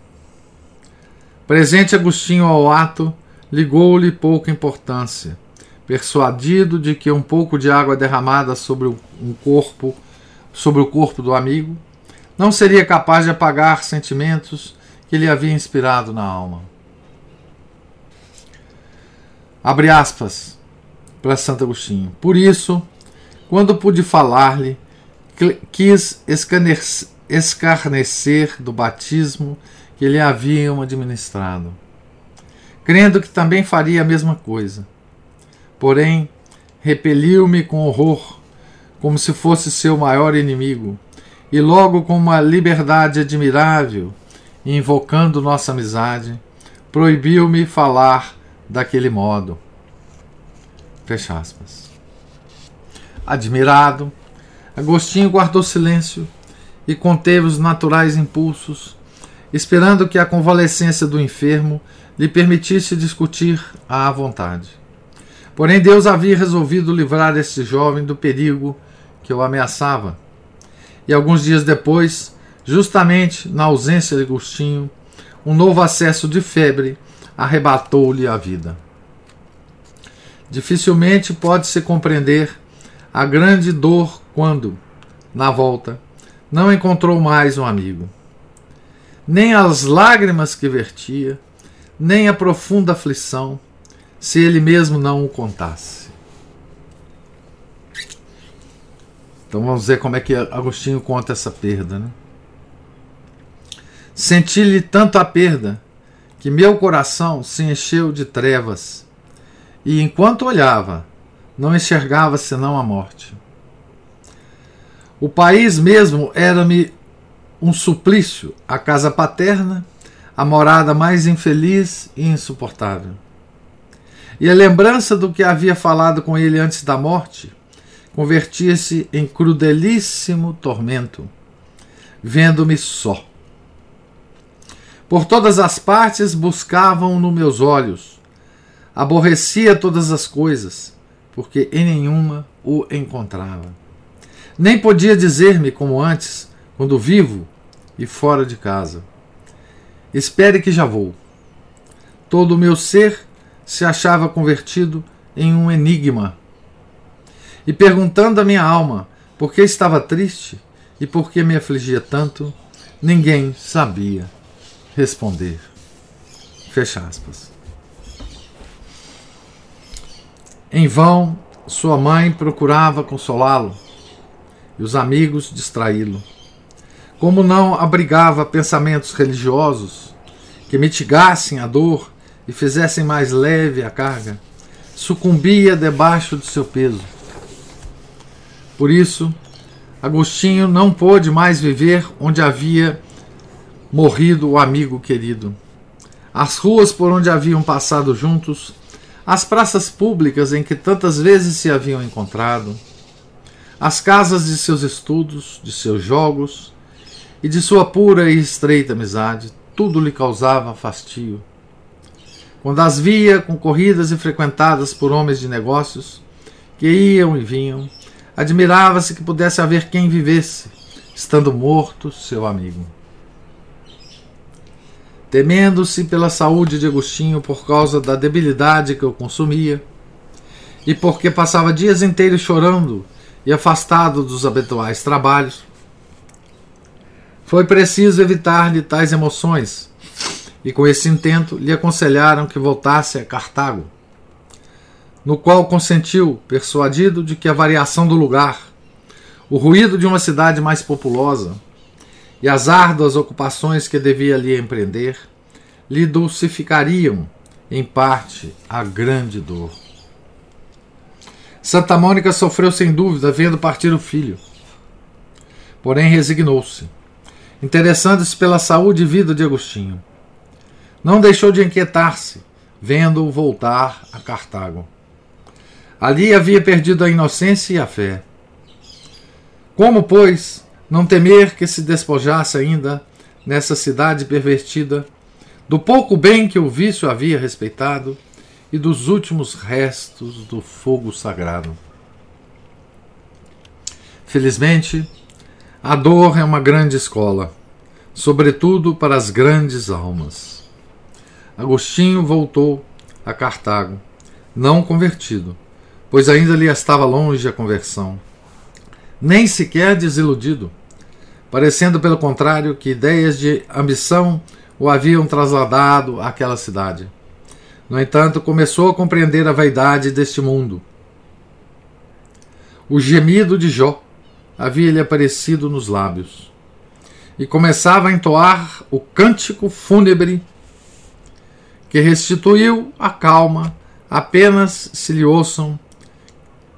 Presente 1.47 1.95
Agostinho 1.95 2.45
ao 2.45 2.71
ato, 2.71 3.15
ligou-lhe 3.53 4.11
pouca 4.11 4.51
importância, 4.51 5.39
persuadido 5.87 6.79
de 6.79 6.95
que 6.95 7.13
um 7.13 7.23
pouco 7.23 7.59
de 7.59 7.71
água 7.71 7.95
derramada 7.95 8.57
sobre 8.57 8.89
um 8.89 9.35
corpo 9.45 9.95
sobre 10.53 10.81
o 10.83 10.87
corpo 10.87 11.23
do 11.23 11.35
amigo, 11.35 11.77
não 12.37 12.53
seria 12.53 12.85
capaz 12.85 13.25
de 13.25 13.31
apagar 13.31 13.83
sentimentos 13.83 14.77
que 15.09 15.17
lhe 15.17 15.29
havia 15.29 15.53
inspirado 15.53 16.13
na 16.13 16.23
alma. 16.23 16.63
Abre 19.63 19.89
aspas 19.89 20.59
para 21.21 21.37
Santo 21.37 21.65
Agostinho. 21.65 22.15
Por 22.21 22.37
isso, 22.37 22.83
quando 23.49 23.77
pude 23.77 24.03
falar-lhe, 24.03 24.77
quis 25.71 26.23
escarnecer 27.29 28.57
do 28.59 28.73
batismo 28.73 29.57
que 29.97 30.09
lhe 30.09 30.19
haviam 30.19 30.83
administrado, 30.83 31.73
crendo 32.85 33.21
que 33.21 33.29
também 33.29 33.63
faria 33.63 34.03
a 34.03 34.05
mesma 34.05 34.35
coisa. 34.35 34.87
Porém, 35.79 36.29
repeliu-me 36.81 37.63
com 37.63 37.87
horror 37.87 38.39
como 39.01 39.19
se 39.19 39.33
fosse 39.33 39.71
seu 39.71 39.97
maior 39.97 40.35
inimigo, 40.35 40.99
e 41.51 41.61
logo 41.61 42.03
com 42.03 42.17
uma 42.17 42.41
liberdade 42.41 43.21
admirável, 43.21 44.15
invocando 44.65 45.43
nossa 45.43 45.73
amizade, 45.73 46.41
proibiu-me 46.93 47.67
falar 47.67 48.37
daquele 48.69 49.11
modo. 49.11 49.59
Fecha 51.05 51.37
aspas. 51.37 51.91
Admirado, 53.27 54.13
Agostinho 54.77 55.29
guardou 55.29 55.63
silêncio 55.63 56.27
e 56.87 56.95
conteve 56.95 57.47
os 57.47 57.59
naturais 57.59 58.17
impulsos, 58.17 58.97
esperando 59.53 60.09
que 60.09 60.19
a 60.19 60.25
convalescência 60.25 61.07
do 61.07 61.21
enfermo 61.21 61.81
lhe 62.19 62.29
permitisse 62.29 62.97
discutir 62.97 63.63
à 63.89 64.11
vontade. 64.11 64.69
Porém, 65.55 65.81
Deus 65.81 66.07
havia 66.07 66.37
resolvido 66.37 66.95
livrar 66.95 67.37
este 67.37 67.63
jovem 67.63 68.05
do 68.05 68.17
perigo 68.17 68.77
que 69.23 69.33
o 69.33 69.43
ameaçava. 69.43 70.19
E 71.07 71.13
alguns 71.13 71.45
dias 71.45 71.65
depois, 71.65 72.35
justamente 72.65 73.49
na 73.49 73.65
ausência 73.65 74.17
de 74.17 74.23
Agostinho, 74.23 74.91
um 75.45 75.55
novo 75.55 75.83
acesso 75.83 76.29
de 76.29 76.41
febre 76.41 76.97
arrebatou-lhe 77.37 78.27
a 78.27 78.37
vida. 78.37 78.77
Dificilmente 80.51 81.33
pode-se 81.33 81.81
compreender 81.81 82.51
a 83.13 83.25
grande 83.25 83.73
dor 83.73 84.23
quando, 84.35 84.79
na 85.35 85.51
volta, 85.51 85.99
não 86.51 86.73
encontrou 86.73 87.21
mais 87.21 87.59
um 87.59 87.65
amigo. 87.65 88.09
Nem 89.27 89.55
as 89.55 89.83
lágrimas 89.83 90.55
que 90.55 90.69
vertia, 90.69 91.39
nem 92.05 92.27
a 92.27 92.35
profunda 92.35 92.95
aflição, 92.95 93.61
se 94.19 94.41
ele 94.41 94.59
mesmo 94.59 94.99
não 94.99 95.25
o 95.25 95.29
contasse. 95.29 96.09
Então 99.47 99.65
vamos 99.65 99.87
ver 99.87 100.01
como 100.01 100.17
é 100.17 100.21
que 100.21 100.35
Agostinho 100.35 101.01
conta 101.01 101.33
essa 101.33 101.49
perda. 101.49 102.01
Né? 102.01 102.11
Senti-lhe 104.17 104.81
tanto 104.81 105.17
a 105.17 105.25
perda 105.25 105.81
que 106.41 106.51
meu 106.51 106.77
coração 106.77 107.41
se 107.45 107.63
encheu 107.63 108.11
de 108.11 108.25
trevas, 108.25 109.07
e 109.85 110.01
enquanto 110.01 110.47
olhava, 110.47 111.07
não 111.57 111.73
enxergava 111.73 112.37
senão 112.37 112.77
a 112.77 112.83
morte. 112.83 113.33
O 115.21 115.29
país 115.29 115.79
mesmo 115.79 116.33
era-me 116.35 116.93
um 117.61 117.73
suplício, 117.73 118.53
a 118.67 118.77
casa 118.77 119.09
paterna, 119.09 119.87
a 120.37 120.45
morada 120.45 120.95
mais 120.95 121.27
infeliz 121.27 122.11
e 122.17 122.27
insuportável. 122.27 123.13
E 124.41 124.49
a 124.49 124.55
lembrança 124.55 125.17
do 125.17 125.33
que 125.33 125.43
havia 125.43 125.75
falado 125.75 126.23
com 126.23 126.37
ele 126.37 126.59
antes 126.59 126.83
da 126.83 126.97
morte 126.97 127.53
convertia-se 128.15 129.09
em 129.13 129.27
crudelíssimo 129.27 130.53
tormento, 130.61 131.29
vendo-me 132.23 132.77
só. 132.77 133.25
Por 135.09 135.25
todas 135.25 135.59
as 135.59 135.79
partes 135.79 136.35
buscavam 136.35 137.21
no 137.21 137.31
meus 137.31 137.61
olhos. 137.61 138.21
Aborrecia 138.95 139.77
todas 139.77 140.11
as 140.11 140.27
coisas, 140.27 140.95
porque 141.35 141.69
em 141.73 141.85
nenhuma 141.85 142.47
o 142.65 142.87
encontrava. 142.91 143.75
Nem 144.59 144.79
podia 144.79 145.17
dizer-me 145.17 145.71
como 145.71 146.01
antes, 146.01 146.51
quando 146.77 146.99
vivo 146.99 147.47
e 147.99 148.07
fora 148.07 148.45
de 148.45 148.57
casa. 148.57 149.03
Espere 150.13 150.61
que 150.61 150.71
já 150.71 150.85
vou. 150.85 151.15
Todo 152.29 152.55
o 152.55 152.59
meu 152.59 152.77
ser 152.77 153.21
se 153.65 153.85
achava 153.85 154.29
convertido 154.29 155.05
em 155.37 155.55
um 155.55 155.71
enigma. 155.71 156.37
E 157.67 157.73
perguntando 157.73 158.41
à 158.41 158.45
minha 158.45 158.63
alma 158.63 159.09
por 159.39 159.53
que 159.53 159.63
estava 159.63 160.01
triste 160.01 160.61
e 161.01 161.07
por 161.07 161.31
que 161.31 161.43
me 161.43 161.57
afligia 161.57 162.01
tanto, 162.01 162.53
ninguém 163.01 163.55
sabia 163.55 164.29
responder. 164.97 165.59
Fecha 166.71 167.01
aspas. 167.01 167.51
Em 170.71 170.87
vão, 170.89 171.39
sua 171.67 171.97
mãe 171.99 172.33
procurava 172.33 173.05
consolá-lo 173.05 173.77
e 174.79 174.83
os 174.83 174.97
amigos 174.97 175.53
distraí-lo. 175.53 176.23
Como 177.23 177.45
não 177.45 177.75
abrigava 177.75 178.45
pensamentos 178.45 179.13
religiosos 179.13 180.13
que 180.69 180.77
mitigassem 180.77 181.61
a 181.61 181.69
dor 181.69 182.11
e 182.49 182.53
fizessem 182.53 183.05
mais 183.05 183.31
leve 183.31 183.85
a 183.85 183.91
carga, 183.91 184.41
sucumbia 184.97 185.77
debaixo 185.77 186.37
do 186.37 186.45
seu 186.45 186.65
peso. 186.65 187.01
Por 188.77 188.91
isso, 188.91 189.33
Agostinho 190.03 190.67
não 190.67 190.93
pôde 190.93 191.31
mais 191.31 191.61
viver 191.61 192.05
onde 192.19 192.43
havia 192.43 193.01
morrido 193.93 194.51
o 194.51 194.59
amigo 194.59 194.99
querido. 194.99 195.55
As 196.35 196.59
ruas 196.59 196.91
por 196.91 197.13
onde 197.13 197.31
haviam 197.31 197.63
passado 197.63 198.17
juntos, 198.17 198.75
as 199.25 199.45
praças 199.45 199.89
públicas 199.89 200.53
em 200.53 200.65
que 200.65 200.75
tantas 200.75 201.21
vezes 201.21 201.57
se 201.57 201.71
haviam 201.71 202.03
encontrado, 202.03 202.77
as 203.79 204.01
casas 204.01 204.47
de 204.47 204.59
seus 204.59 204.83
estudos, 204.83 205.61
de 205.63 205.71
seus 205.71 206.03
jogos 206.03 206.72
e 207.43 207.49
de 207.49 207.61
sua 207.61 207.85
pura 207.85 208.31
e 208.31 208.39
estreita 208.39 208.93
amizade, 208.93 209.53
tudo 209.75 210.01
lhe 210.01 210.13
causava 210.13 210.75
fastio. 210.75 211.43
Quando 212.63 212.79
as 212.79 212.99
via 212.99 213.43
concorridas 213.43 214.13
e 214.13 214.17
frequentadas 214.17 214.95
por 214.95 215.11
homens 215.11 215.41
de 215.41 215.49
negócios 215.49 216.23
que 216.79 216.87
iam 216.89 217.37
e 217.37 217.41
vinham, 217.41 217.91
admirava-se 218.37 219.15
que 219.15 219.25
pudesse 219.25 219.61
haver 219.61 219.91
quem 219.91 220.09
vivesse, 220.09 220.71
estando 221.15 221.53
morto 221.53 222.13
seu 222.13 222.47
amigo. 222.47 222.87
Temendo-se 225.31 226.05
pela 226.05 226.31
saúde 226.31 226.79
de 226.79 226.87
Agostinho 226.87 227.41
por 227.41 227.67
causa 227.67 228.01
da 228.01 228.15
debilidade 228.15 228.95
que 228.95 229.05
o 229.05 229.13
consumia, 229.13 229.83
e 230.87 230.95
porque 230.95 231.31
passava 231.31 231.73
dias 231.73 232.03
inteiros 232.03 232.41
chorando 232.41 233.05
e 233.45 233.53
afastado 233.53 234.23
dos 234.23 234.45
habituais 234.47 235.03
trabalhos, 235.03 235.65
foi 237.53 237.67
preciso 237.67 238.23
evitar-lhe 238.23 238.81
tais 238.81 239.13
emoções, 239.13 239.91
e 240.65 240.73
com 240.73 240.87
esse 240.87 241.07
intento 241.07 241.59
lhe 241.59 241.71
aconselharam 241.71 242.47
que 242.47 242.59
voltasse 242.59 243.19
a 243.19 243.27
Cartago, 243.27 243.85
no 245.23 245.37
qual 245.37 245.67
consentiu, 245.67 246.41
persuadido 246.49 247.23
de 247.23 247.37
que 247.37 247.51
a 247.51 247.53
variação 247.53 248.09
do 248.09 248.15
lugar, 248.15 248.69
o 249.51 249.59
ruído 249.59 249.99
de 249.99 250.07
uma 250.07 250.19
cidade 250.19 250.63
mais 250.63 250.81
populosa, 250.81 251.55
e 252.43 252.49
as 252.49 252.71
árduas 252.71 253.17
ocupações 253.17 253.87
que 253.87 253.99
devia 253.99 254.37
ali 254.37 254.59
empreender 254.59 255.19
lhe 255.91 256.07
dulcificariam, 256.07 257.29
em 257.71 257.85
parte, 257.85 258.55
a 258.67 258.83
grande 258.83 259.43
dor. 259.43 259.71
Santa 261.61 261.99
Mônica 261.99 262.33
sofreu 262.33 262.73
sem 262.73 262.95
dúvida 262.95 263.31
vendo 263.31 263.59
partir 263.59 263.93
o 263.93 263.99
filho. 263.99 264.39
Porém, 265.83 266.09
resignou-se, 266.09 266.89
interessando-se 267.63 268.37
pela 268.37 268.59
saúde 268.59 269.03
e 269.03 269.07
vida 269.07 269.35
de 269.35 269.45
Agostinho. 269.45 270.03
Não 271.03 271.21
deixou 271.21 271.53
de 271.53 271.63
inquietar-se, 271.63 272.43
vendo-o 272.81 273.31
voltar 273.31 274.03
a 274.13 274.19
Cartago. 274.19 274.87
Ali 276.01 276.35
havia 276.35 276.61
perdido 276.61 277.05
a 277.05 277.09
inocência 277.09 277.75
e 277.75 277.79
a 277.79 277.87
fé. 277.87 278.23
Como, 279.77 280.03
pois, 280.03 280.67
não 280.91 281.07
temer 281.07 281.55
que 281.55 281.67
se 281.67 281.83
despojasse 281.83 282.59
ainda 282.59 283.03
nessa 283.47 283.77
cidade 283.77 284.25
pervertida 284.25 285.07
do 285.69 285.79
pouco 285.79 286.17
bem 286.17 286.49
que 286.49 286.59
o 286.59 286.69
vício 286.69 287.09
havia 287.09 287.39
respeitado 287.39 288.19
e 288.73 288.79
dos 288.79 289.09
últimos 289.09 289.55
restos 289.55 290.45
do 290.47 290.61
fogo 290.61 291.13
sagrado? 291.13 291.77
Felizmente, 294.27 295.09
a 295.83 295.97
dor 295.97 296.39
é 296.39 296.45
uma 296.45 296.61
grande 296.61 296.97
escola, 296.97 297.53
sobretudo 298.15 298.95
para 298.95 299.17
as 299.17 299.31
grandes 299.31 299.91
almas. 299.91 300.63
Agostinho 301.57 302.25
voltou 302.25 302.85
a 303.25 303.33
Cartago, 303.33 304.01
não 304.55 304.83
convertido, 304.83 305.57
pois 306.11 306.29
ainda 306.29 306.55
lhe 306.55 306.67
estava 306.67 307.05
longe 307.05 307.49
a 307.49 307.53
conversão 307.53 308.19
nem 309.23 309.47
sequer 309.47 309.95
desiludido, 309.95 310.69
parecendo 311.49 312.01
pelo 312.01 312.19
contrário 312.19 312.75
que 312.75 312.91
ideias 312.91 313.39
de 313.39 313.63
ambição 313.73 314.43
o 314.81 314.91
haviam 314.91 315.25
trasladado 315.25 316.21
àquela 316.21 316.57
cidade. 316.57 317.09
No 317.89 318.01
entanto, 318.01 318.41
começou 318.41 318.91
a 318.91 318.95
compreender 318.95 319.47
a 319.47 319.53
vaidade 319.53 320.11
deste 320.11 320.41
mundo. 320.41 320.83
O 322.89 322.99
gemido 322.99 323.57
de 323.57 323.71
Jó 323.71 324.03
havia-lhe 324.59 325.01
aparecido 325.01 325.69
nos 325.69 325.89
lábios 325.89 326.53
e 327.39 327.47
começava 327.47 328.09
a 328.09 328.13
entoar 328.13 328.83
o 328.91 329.01
cântico 329.01 329.69
fúnebre 329.69 330.43
que 331.89 332.01
restituiu 332.01 332.93
a 332.99 333.11
calma 333.11 333.75
apenas 334.09 334.91
se 334.93 335.13
lhe 335.13 335.25
ouçam, 335.25 335.79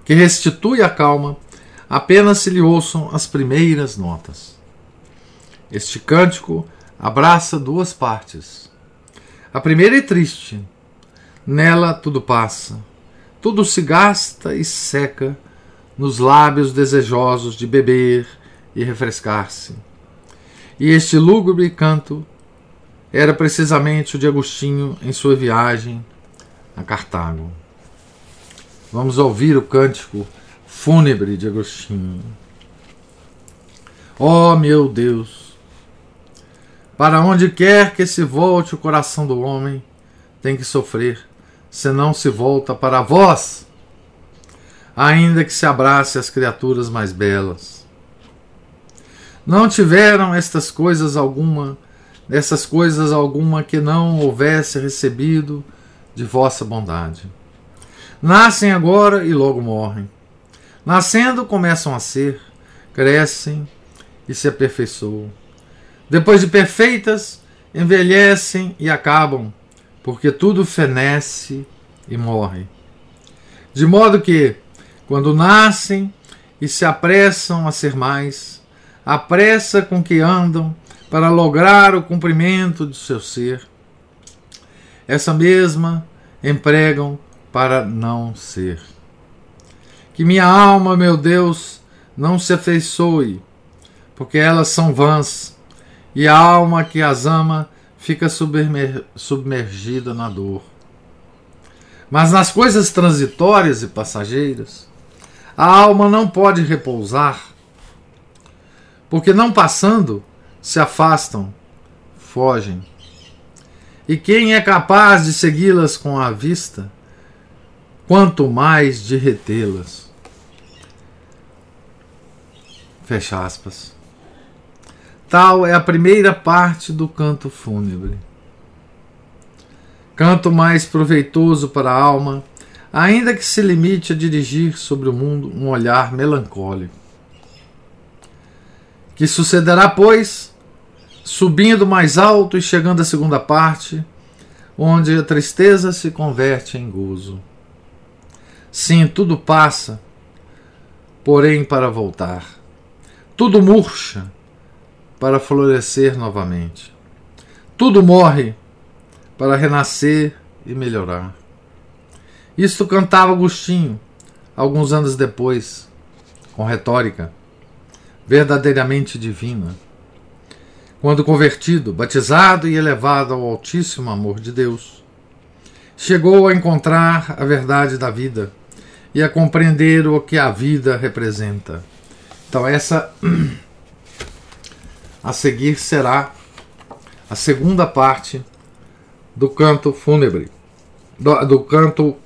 que 0.05 0.15
restitui 0.15 0.83
a 0.83 0.89
calma 0.89 1.37
apenas 1.89 2.39
se 2.39 2.51
lhe 2.51 2.61
ouçam 2.61 3.11
as 3.13 3.27
primeiras 3.27 3.97
notas. 3.97 4.59
Este 5.71 5.99
cântico 5.99 6.67
abraça 6.99 7.59
duas 7.59 7.93
partes. 7.93 8.71
A 9.53 9.61
primeira 9.61 9.99
é 9.99 10.01
triste. 10.01 10.61
Nela 11.47 11.93
tudo 11.93 12.21
passa, 12.21 12.79
tudo 13.43 13.65
se 13.65 13.83
gasta 13.83 14.55
e 14.55 14.65
seca 14.65 15.37
nos 15.97 16.19
lábios 16.19 16.73
desejosos 16.73 17.55
de 17.55 17.67
beber 17.67 18.27
e 18.75 18.83
refrescar-se. 18.83 19.75
E 20.79 20.91
este 20.91 21.19
lúgubre 21.19 21.71
canto 21.71 22.27
era 23.13 23.33
precisamente 23.33 24.17
o 24.17 24.19
de 24.19 24.27
Agostinho 24.27 24.99
em 25.01 25.13
sua 25.13 25.37
viagem 25.37 26.05
a 26.77 26.83
Cartago. 26.83 27.51
Vamos 28.93 29.19
ouvir 29.19 29.57
o 29.57 29.63
cântico 29.63 30.27
fúnebre 30.67 31.37
de 31.37 31.47
Agostinho. 31.47 32.23
Oh, 34.19 34.57
meu 34.57 34.89
Deus! 34.89 35.57
Para 36.97 37.21
onde 37.21 37.51
quer 37.51 37.95
que 37.95 38.07
se 38.07 38.23
volte 38.23 38.75
o 38.75 38.79
coração 38.79 39.27
do 39.27 39.41
homem, 39.41 39.83
tem 40.41 40.57
que 40.57 40.65
sofrer, 40.65 41.19
senão 41.71 42.15
se 42.15 42.29
volta 42.29 42.75
para 42.75 43.03
vós, 43.03 43.64
ainda 44.97 45.45
que 45.45 45.53
se 45.53 45.67
abrace 45.67 46.19
as 46.19 46.31
criaturas 46.31 46.89
mais 46.89 47.13
belas. 47.13 47.85
Não 49.47 49.69
tiveram 49.69 50.35
estas 50.35 50.71
coisas 50.71 51.17
alguma, 51.17 51.77
essas 52.31 52.65
coisas 52.65 53.13
alguma 53.13 53.63
que 53.63 53.79
não 53.79 54.19
houvesse 54.21 54.79
recebido 54.79 55.63
de 56.15 56.25
vossa 56.25 56.65
bondade. 56.65 57.31
Nascem 58.23 58.73
agora 58.73 59.25
e 59.25 59.35
logo 59.35 59.61
morrem. 59.61 60.09
Nascendo, 60.87 61.45
começam 61.45 61.95
a 61.95 62.01
ser, 62.01 62.41
crescem 62.93 63.69
e 64.29 64.35
se 64.35 64.49
aperfeiçoam. 64.49 65.31
Depois 66.09 66.41
de 66.41 66.47
perfeitas, 66.47 67.43
envelhecem 67.75 68.77
e 68.79 68.89
acabam, 68.89 69.53
porque 70.03 70.31
tudo 70.31 70.65
fenece 70.65 71.67
e 72.09 72.17
morre. 72.17 72.67
De 73.73 73.85
modo 73.87 74.21
que, 74.21 74.57
quando 75.07 75.35
nascem 75.35 76.13
e 76.61 76.69
se 76.69 76.85
apressam 76.85 77.69
a 77.69 77.73
ser 77.73 77.95
mais, 77.95 78.63
a 79.05 79.19
pressa 79.19 79.83
com 79.83 80.03
que 80.03 80.21
andam 80.21 80.75
para 81.11 81.31
lograr 81.31 81.95
o 81.95 82.03
cumprimento 82.03 82.87
de 82.87 82.97
seu 82.97 83.21
ser, 83.21 83.67
essa 85.07 85.35
mesma 85.35 86.07
empregam 86.43 87.19
para 87.53 87.85
não 87.85 88.35
ser. 88.35 88.81
Que 90.15 90.25
minha 90.25 90.47
alma, 90.47 90.97
meu 90.97 91.17
Deus, 91.17 91.81
não 92.17 92.39
se 92.39 92.53
afeiçoe, 92.53 93.43
porque 94.17 94.39
elas 94.39 94.69
são 94.69 94.95
vãs, 94.95 95.57
e 96.15 96.27
a 96.29 96.37
alma 96.37 96.85
que 96.85 97.03
as 97.03 97.27
ama 97.27 97.69
fica 97.99 98.29
submergida 98.29 100.15
na 100.15 100.29
dor. 100.29 100.63
Mas 102.11 102.31
nas 102.31 102.53
coisas 102.53 102.91
transitórias 102.91 103.83
e 103.83 103.89
passageiras, 103.89 104.89
a 105.57 105.67
alma 105.67 106.09
não 106.09 106.29
pode 106.29 106.63
repousar, 106.63 107.41
porque 109.09 109.33
não 109.33 109.53
passando, 109.53 110.23
se 110.61 110.81
afastam, 110.81 111.55
fogem. 112.19 112.85
E 114.09 114.17
quem 114.17 114.55
é 114.55 114.61
capaz 114.61 115.25
de 115.25 115.33
segui-las 115.33 115.97
com 115.97 116.19
a 116.19 116.31
vista, 116.31 116.91
quanto 118.07 118.49
mais 118.51 119.03
de 119.03 119.17
retê-las. 119.17 120.11
Fecha 123.05 123.45
aspas. 123.45 123.95
Tal 125.29 125.67
é 125.67 125.73
a 125.73 125.81
primeira 125.81 126.35
parte 126.35 126.93
do 126.93 127.09
canto 127.09 127.49
fúnebre. 127.49 128.19
Canto 130.17 130.51
mais 130.51 130.85
proveitoso 130.85 131.69
para 131.69 131.91
a 131.91 132.01
alma, 132.01 132.45
ainda 132.97 133.35
que 133.35 133.45
se 133.45 133.61
limite 133.61 134.13
a 134.13 134.17
dirigir 134.17 134.79
sobre 134.79 135.09
o 135.09 135.13
mundo 135.13 135.51
um 135.53 135.69
olhar 135.69 136.13
melancólico. 136.13 136.95
Que 139.17 139.27
sucederá, 139.27 139.89
pois, 139.89 140.55
subindo 141.25 141.85
mais 141.85 142.17
alto 142.17 142.57
e 142.57 142.63
chegando 142.63 143.03
à 143.03 143.05
segunda 143.05 143.41
parte, 143.41 144.05
onde 144.79 145.17
a 145.19 145.25
tristeza 145.25 145.91
se 145.91 146.13
converte 146.13 146.79
em 146.79 146.89
gozo. 146.89 147.41
Sim, 148.71 149.09
tudo 149.09 149.37
passa, 149.37 150.01
porém 151.25 151.65
para 151.65 151.91
voltar. 151.91 152.47
Tudo 153.37 153.61
murcha 153.61 154.31
para 155.19 155.41
florescer 155.41 156.17
novamente. 156.17 156.95
Tudo 157.77 158.05
morre 158.05 158.55
para 159.37 159.57
renascer 159.57 160.37
e 160.65 160.73
melhorar. 160.77 161.44
Isto 162.57 162.87
cantava 162.87 163.33
Agostinho 163.33 163.99
alguns 164.57 164.93
anos 164.93 165.17
depois, 165.17 165.89
com 166.55 166.65
retórica 166.65 167.33
verdadeiramente 168.27 169.19
divina. 169.19 169.75
Quando 171.01 171.25
convertido, 171.25 171.93
batizado 171.93 172.67
e 172.67 172.77
elevado 172.77 173.35
ao 173.35 173.43
altíssimo 173.43 174.09
amor 174.09 174.41
de 174.41 174.51
Deus, 174.51 175.05
chegou 175.97 176.49
a 176.49 176.55
encontrar 176.55 177.35
a 177.39 177.45
verdade 177.45 177.99
da 177.99 178.11
vida 178.11 178.51
e 179.15 179.23
a 179.23 179.29
compreender 179.29 180.07
o 180.07 180.21
que 180.21 180.39
a 180.39 180.51
vida 180.51 180.97
representa. 180.97 181.85
Então, 182.49 182.67
essa 182.67 183.13
a 185.23 185.33
seguir 185.33 185.77
será 185.77 186.33
a 187.29 187.35
segunda 187.35 187.87
parte 187.87 188.43
do 189.37 189.51
canto 189.51 189.93
fúnebre, 189.93 190.51
do, 191.19 191.45
do 191.45 191.61
canto 191.61 192.17